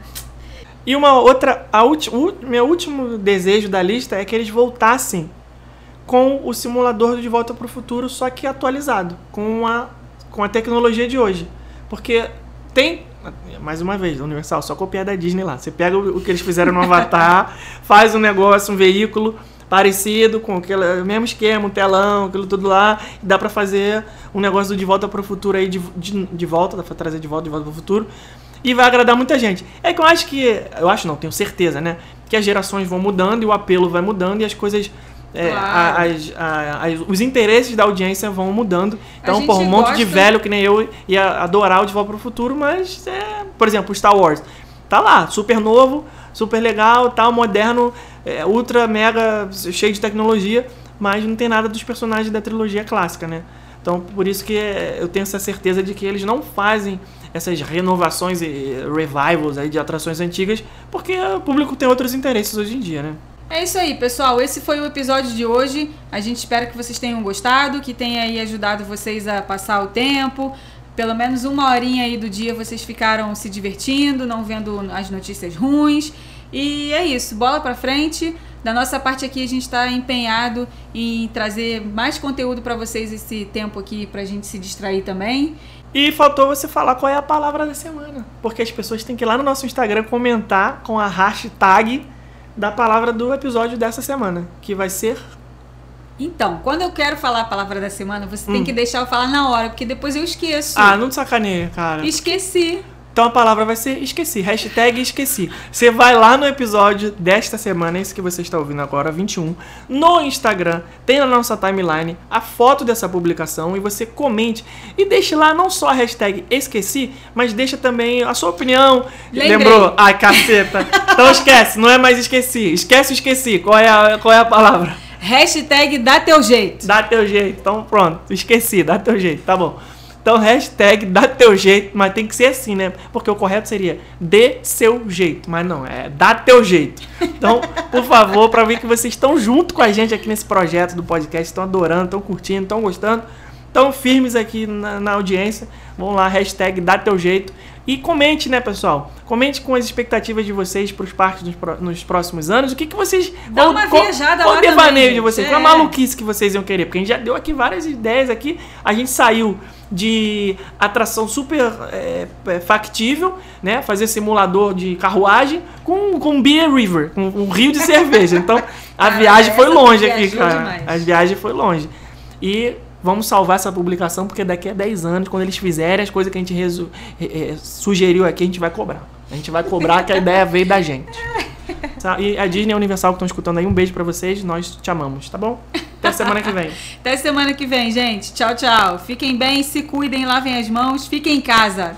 E 0.84 0.96
uma 0.96 1.12
outra, 1.20 1.66
a 1.72 1.84
ulti, 1.84 2.10
o 2.10 2.34
meu 2.42 2.66
último 2.66 3.16
desejo 3.16 3.68
da 3.68 3.80
lista 3.80 4.16
é 4.16 4.24
que 4.24 4.34
eles 4.34 4.48
voltassem 4.48 5.30
com 6.06 6.40
o 6.44 6.52
simulador 6.52 7.16
do 7.16 7.22
De 7.22 7.28
Volta 7.28 7.54
para 7.54 7.64
o 7.64 7.68
Futuro, 7.68 8.08
só 8.08 8.28
que 8.28 8.46
atualizado, 8.46 9.16
com 9.30 9.66
a, 9.66 9.88
com 10.30 10.42
a 10.42 10.48
tecnologia 10.48 11.06
de 11.06 11.16
hoje. 11.16 11.48
Porque 11.88 12.28
tem, 12.74 13.04
mais 13.60 13.80
uma 13.80 13.96
vez, 13.96 14.20
Universal, 14.20 14.60
só 14.62 14.74
copiar 14.74 15.04
da 15.04 15.14
Disney 15.14 15.44
lá. 15.44 15.56
Você 15.56 15.70
pega 15.70 15.96
o, 15.96 16.16
o 16.16 16.20
que 16.20 16.30
eles 16.30 16.40
fizeram 16.40 16.72
no 16.72 16.80
Avatar, 16.82 17.56
faz 17.82 18.14
um 18.14 18.18
negócio, 18.18 18.74
um 18.74 18.76
veículo 18.76 19.36
parecido 19.70 20.38
com 20.38 20.56
aquele 20.56 21.02
mesmo 21.02 21.24
esquema, 21.24 21.66
um 21.66 21.70
telão, 21.70 22.26
aquilo 22.26 22.46
tudo 22.46 22.68
lá, 22.68 23.00
e 23.22 23.26
dá 23.26 23.38
para 23.38 23.48
fazer 23.48 24.04
um 24.34 24.40
negócio 24.40 24.74
do 24.74 24.78
De 24.78 24.84
Volta 24.84 25.08
para 25.08 25.20
o 25.20 25.24
Futuro 25.24 25.56
aí 25.56 25.66
de, 25.66 25.78
de, 25.96 26.26
de 26.26 26.44
volta, 26.44 26.76
dá 26.76 26.82
pra 26.82 26.94
trazer 26.94 27.18
de 27.20 27.26
volta, 27.26 27.44
de 27.44 27.50
volta 27.50 27.64
para 27.64 27.72
o 27.72 27.74
futuro, 27.74 28.06
e 28.64 28.74
vai 28.74 28.86
agradar 28.86 29.16
muita 29.16 29.38
gente. 29.38 29.64
É 29.82 29.92
que 29.92 30.00
eu 30.00 30.04
acho 30.04 30.26
que, 30.26 30.60
eu 30.80 30.88
acho 30.88 31.06
não, 31.06 31.16
tenho 31.16 31.32
certeza, 31.32 31.80
né, 31.80 31.96
que 32.28 32.36
as 32.36 32.44
gerações 32.44 32.86
vão 32.88 32.98
mudando 32.98 33.42
e 33.42 33.46
o 33.46 33.52
apelo 33.52 33.88
vai 33.88 34.02
mudando 34.02 34.40
e 34.40 34.44
as 34.44 34.54
coisas 34.54 34.90
é, 35.34 35.48
Claro. 35.48 36.02
as- 36.10 36.32
as- 36.36 37.00
os 37.08 37.20
interesses 37.22 37.74
da 37.74 37.84
audiência 37.84 38.30
vão 38.30 38.52
mudando. 38.52 38.98
Então, 39.22 39.46
pô, 39.46 39.54
um 39.56 39.64
monte 39.64 39.94
de 39.96 40.04
gosta- 40.04 40.14
velho 40.20 40.38
que 40.40 40.46
nem 40.48 40.60
eu 40.60 40.90
ia 41.08 41.26
adorar 41.42 41.82
o 41.82 41.86
De 41.86 41.92
Volta 41.94 42.08
para 42.08 42.16
o 42.16 42.18
Futuro, 42.18 42.54
mas, 42.54 43.06
é, 43.06 43.44
por 43.56 43.66
exemplo, 43.66 43.94
Star 43.94 44.14
Wars. 44.14 44.42
Tá 44.90 45.00
lá, 45.00 45.26
super 45.28 45.58
novo, 45.58 46.04
super 46.34 46.60
legal, 46.60 47.08
tal, 47.12 47.32
moderno, 47.32 47.94
é, 48.26 48.44
ultra, 48.44 48.86
mega, 48.86 49.48
cheio 49.72 49.94
de 49.94 50.00
tecnologia, 50.02 50.66
mas 51.00 51.24
não 51.24 51.34
tem 51.34 51.48
nada 51.48 51.66
dos 51.66 51.82
personagens 51.82 52.30
da 52.30 52.42
trilogia 52.42 52.84
clássica, 52.84 53.26
né? 53.26 53.40
Então, 53.80 54.00
por 54.00 54.28
isso 54.28 54.44
que 54.44 54.54
é, 54.58 54.98
eu 55.00 55.08
tenho 55.08 55.22
essa 55.22 55.38
certeza 55.38 55.82
de 55.82 55.94
que 55.94 56.04
eles 56.04 56.24
não 56.24 56.42
fazem 56.42 57.00
essas 57.32 57.60
renovações 57.60 58.42
e 58.42 58.76
revivals 58.94 59.58
aí 59.58 59.68
de 59.68 59.78
atrações 59.78 60.20
antigas, 60.20 60.62
porque 60.90 61.18
o 61.18 61.40
público 61.40 61.74
tem 61.74 61.88
outros 61.88 62.14
interesses 62.14 62.56
hoje 62.56 62.76
em 62.76 62.80
dia, 62.80 63.02
né? 63.02 63.14
É 63.48 63.62
isso 63.62 63.76
aí, 63.78 63.94
pessoal. 63.94 64.40
Esse 64.40 64.62
foi 64.62 64.80
o 64.80 64.86
episódio 64.86 65.30
de 65.32 65.44
hoje. 65.44 65.90
A 66.10 66.20
gente 66.20 66.38
espera 66.38 66.64
que 66.64 66.76
vocês 66.76 66.98
tenham 66.98 67.22
gostado, 67.22 67.80
que 67.80 67.92
tenha 67.92 68.22
aí 68.22 68.40
ajudado 68.40 68.82
vocês 68.82 69.28
a 69.28 69.42
passar 69.42 69.82
o 69.82 69.88
tempo. 69.88 70.56
Pelo 70.96 71.14
menos 71.14 71.44
uma 71.44 71.70
horinha 71.70 72.04
aí 72.04 72.16
do 72.16 72.30
dia 72.30 72.54
vocês 72.54 72.82
ficaram 72.82 73.34
se 73.34 73.50
divertindo, 73.50 74.26
não 74.26 74.42
vendo 74.42 74.80
as 74.90 75.10
notícias 75.10 75.54
ruins. 75.54 76.12
E 76.52 76.92
é 76.92 77.04
isso, 77.04 77.34
bola 77.34 77.60
pra 77.60 77.74
frente. 77.74 78.34
Da 78.62 78.72
nossa 78.72 79.00
parte 79.00 79.24
aqui, 79.24 79.42
a 79.42 79.48
gente 79.48 79.62
está 79.62 79.88
empenhado 79.88 80.68
em 80.94 81.28
trazer 81.28 81.80
mais 81.80 82.18
conteúdo 82.18 82.62
para 82.62 82.76
vocês 82.76 83.12
esse 83.12 83.44
tempo 83.52 83.80
aqui 83.80 84.06
pra 84.06 84.24
gente 84.24 84.46
se 84.46 84.58
distrair 84.58 85.02
também. 85.02 85.56
E 85.94 86.10
faltou 86.12 86.46
você 86.46 86.66
falar 86.66 86.94
qual 86.94 87.10
é 87.12 87.16
a 87.16 87.22
palavra 87.22 87.66
da 87.66 87.74
semana. 87.74 88.24
Porque 88.40 88.62
as 88.62 88.70
pessoas 88.70 89.04
têm 89.04 89.14
que 89.14 89.24
ir 89.24 89.26
lá 89.26 89.36
no 89.36 89.42
nosso 89.42 89.66
Instagram 89.66 90.04
comentar 90.04 90.80
com 90.84 90.98
a 90.98 91.06
hashtag 91.06 92.06
da 92.56 92.70
palavra 92.72 93.12
do 93.12 93.32
episódio 93.32 93.76
dessa 93.76 94.00
semana. 94.00 94.46
Que 94.62 94.74
vai 94.74 94.88
ser. 94.88 95.18
Então, 96.18 96.60
quando 96.62 96.82
eu 96.82 96.92
quero 96.92 97.16
falar 97.16 97.40
a 97.40 97.44
palavra 97.44 97.80
da 97.80 97.90
semana, 97.90 98.26
você 98.26 98.46
tem 98.50 98.60
Hum. 98.60 98.64
que 98.64 98.72
deixar 98.72 99.00
eu 99.00 99.06
falar 99.06 99.26
na 99.28 99.48
hora, 99.50 99.68
porque 99.70 99.84
depois 99.84 100.14
eu 100.14 100.22
esqueço. 100.22 100.78
Ah, 100.78 100.96
não 100.96 101.08
te 101.08 101.14
sacaneia, 101.14 101.70
cara. 101.74 102.06
Esqueci. 102.06 102.84
Então 103.12 103.26
a 103.26 103.30
palavra 103.30 103.66
vai 103.66 103.76
ser 103.76 103.98
esqueci. 103.98 104.40
Hashtag 104.40 105.00
esqueci. 105.00 105.50
Você 105.70 105.90
vai 105.90 106.14
lá 106.16 106.36
no 106.36 106.46
episódio 106.46 107.10
desta 107.10 107.58
semana, 107.58 107.98
esse 107.98 108.14
que 108.14 108.22
você 108.22 108.40
está 108.40 108.58
ouvindo 108.58 108.80
agora, 108.80 109.12
21, 109.12 109.54
no 109.86 110.20
Instagram, 110.22 110.80
tem 111.04 111.18
na 111.18 111.26
nossa 111.26 111.54
timeline 111.54 112.16
a 112.30 112.40
foto 112.40 112.84
dessa 112.84 113.06
publicação 113.08 113.76
e 113.76 113.80
você 113.80 114.06
comente. 114.06 114.64
E 114.96 115.04
deixe 115.04 115.36
lá 115.36 115.52
não 115.52 115.68
só 115.68 115.90
a 115.90 115.92
hashtag 115.92 116.44
esqueci, 116.50 117.12
mas 117.34 117.52
deixa 117.52 117.76
também 117.76 118.22
a 118.22 118.32
sua 118.32 118.48
opinião. 118.48 119.04
Lembrei. 119.30 119.58
Lembrou? 119.58 119.94
Ai, 119.98 120.16
caceta. 120.16 120.86
Então 121.12 121.30
esquece, 121.30 121.78
não 121.78 121.90
é 121.90 121.98
mais 121.98 122.18
esqueci. 122.18 122.72
Esquece 122.72 123.12
esqueci. 123.12 123.58
Qual 123.58 123.78
é 123.78 123.88
a, 123.88 124.18
qual 124.18 124.32
é 124.32 124.38
a 124.38 124.44
palavra? 124.44 124.96
Hashtag 125.20 125.98
dá 125.98 126.18
teu 126.18 126.42
jeito. 126.42 126.86
Dá 126.86 127.02
teu 127.02 127.26
jeito. 127.26 127.60
Então 127.60 127.84
pronto, 127.84 128.32
esqueci, 128.32 128.82
dá 128.82 128.98
teu 128.98 129.18
jeito, 129.18 129.42
tá 129.42 129.56
bom. 129.56 129.78
Então 130.22 130.38
hashtag 130.38 131.04
dá 131.06 131.26
teu 131.26 131.56
jeito, 131.56 131.90
mas 131.94 132.14
tem 132.14 132.26
que 132.26 132.34
ser 132.34 132.46
assim, 132.46 132.76
né? 132.76 132.92
Porque 133.12 133.28
o 133.28 133.34
correto 133.34 133.68
seria 133.68 133.98
dê 134.20 134.58
seu 134.62 135.02
jeito, 135.10 135.50
mas 135.50 135.66
não, 135.66 135.84
é 135.84 136.08
dá 136.08 136.32
teu 136.32 136.62
jeito. 136.62 137.02
Então, 137.20 137.60
por 137.90 138.04
favor, 138.04 138.48
para 138.48 138.62
ver 138.62 138.78
que 138.78 138.86
vocês 138.86 139.12
estão 139.12 139.36
junto 139.36 139.74
com 139.74 139.82
a 139.82 139.90
gente 139.90 140.14
aqui 140.14 140.28
nesse 140.28 140.44
projeto 140.44 140.94
do 140.94 141.02
podcast, 141.02 141.46
estão 141.46 141.64
adorando, 141.64 142.04
estão 142.04 142.20
curtindo, 142.20 142.62
estão 142.62 142.80
gostando, 142.80 143.24
estão 143.66 143.92
firmes 143.92 144.36
aqui 144.36 144.64
na, 144.64 145.00
na 145.00 145.12
audiência, 145.12 145.66
vão 145.98 146.12
lá, 146.12 146.28
hashtag 146.28 146.80
dá 146.80 146.96
teu 146.96 147.18
jeito. 147.18 147.52
E 147.86 147.96
comente, 147.96 148.48
né, 148.48 148.60
pessoal? 148.60 149.10
Comente 149.26 149.60
com 149.60 149.74
as 149.74 149.84
expectativas 149.84 150.46
de 150.46 150.52
vocês 150.52 150.92
para 150.92 151.04
os 151.04 151.12
parques 151.12 151.42
nos, 151.42 151.56
nos 151.80 152.04
próximos 152.04 152.48
anos. 152.48 152.72
O 152.72 152.76
que, 152.76 152.86
que 152.86 152.94
vocês. 152.94 153.32
Dá 153.48 153.68
uma 153.68 153.86
viajada 153.86 154.44
qual 154.44 154.54
lá 154.54 154.58
o 154.60 154.62
devaneio 154.62 155.06
também, 155.08 155.14
de 155.14 155.20
vocês? 155.20 155.48
Qual 155.48 155.56
a 155.56 155.60
É. 155.60 155.62
maluquice 155.62 156.16
que 156.16 156.22
vocês 156.22 156.54
iam 156.54 156.62
querer? 156.62 156.84
Porque 156.86 156.98
a 156.98 157.00
gente 157.00 157.08
já 157.08 157.16
deu 157.16 157.34
aqui 157.34 157.52
várias 157.52 157.84
ideias 157.86 158.30
aqui. 158.30 158.60
A 158.84 158.92
gente 158.92 159.10
saiu 159.10 159.58
de 159.90 160.56
atração 160.78 161.26
super 161.26 161.72
é, 161.92 162.26
é, 162.46 162.60
factível, 162.60 163.36
né? 163.62 163.82
Fazer 163.82 164.06
simulador 164.06 164.74
de 164.74 164.94
carruagem 164.94 165.60
com, 165.82 166.18
com 166.20 166.40
Beer 166.40 166.72
River, 166.72 167.10
com 167.10 167.22
um 167.26 167.48
rio 167.50 167.72
de 167.72 167.80
cerveja. 167.80 168.36
Então, 168.36 168.56
a 168.96 169.04
Cara, 169.04 169.16
viagem 169.16 169.54
foi 169.54 169.66
longe 169.68 170.08
aqui, 170.08 170.30
cara. 170.30 170.54
demais. 170.54 170.82
A 170.86 170.96
viagem 170.98 171.36
foi 171.36 171.52
longe. 171.52 171.90
E 172.40 172.74
vamos 173.02 173.26
salvar 173.26 173.56
essa 173.56 173.70
publicação, 173.72 174.26
porque 174.26 174.44
daqui 174.44 174.68
a 174.68 174.72
10 174.72 175.04
anos, 175.04 175.28
quando 175.28 175.42
eles 175.42 175.56
fizerem 175.56 176.02
as 176.02 176.10
coisas 176.10 176.30
que 176.32 176.38
a 176.38 176.40
gente 176.40 176.54
resu- 176.54 176.90
eh, 177.20 177.54
sugeriu 177.58 178.24
aqui, 178.26 178.44
a 178.44 178.46
gente 178.46 178.60
vai 178.60 178.70
cobrar. 178.70 179.08
A 179.30 179.34
gente 179.36 179.50
vai 179.50 179.62
cobrar 179.62 180.04
que 180.04 180.12
a 180.12 180.16
ideia 180.16 180.44
veio 180.44 180.66
da 180.66 180.80
gente. 180.80 181.08
E 182.18 182.36
a 182.36 182.46
Disney 182.48 182.72
e 182.72 182.74
a 182.74 182.76
Universal 182.76 183.12
que 183.12 183.16
estão 183.16 183.26
escutando 183.26 183.58
aí, 183.58 183.66
um 183.66 183.72
beijo 183.72 183.92
pra 183.92 184.02
vocês. 184.02 184.42
Nós 184.42 184.76
te 184.82 184.90
amamos, 184.90 185.28
tá 185.30 185.38
bom? 185.38 185.60
Até 186.00 186.10
semana 186.10 186.42
que 186.42 186.50
vem. 186.50 186.68
Até 186.98 187.16
semana 187.16 187.54
que 187.54 187.64
vem, 187.64 187.92
gente. 187.92 188.34
Tchau, 188.34 188.56
tchau. 188.56 188.98
Fiquem 188.98 189.38
bem, 189.38 189.62
se 189.62 189.82
cuidem, 189.82 190.26
lavem 190.26 190.58
as 190.58 190.68
mãos, 190.68 191.06
fiquem 191.06 191.36
em 191.36 191.40
casa. 191.40 191.96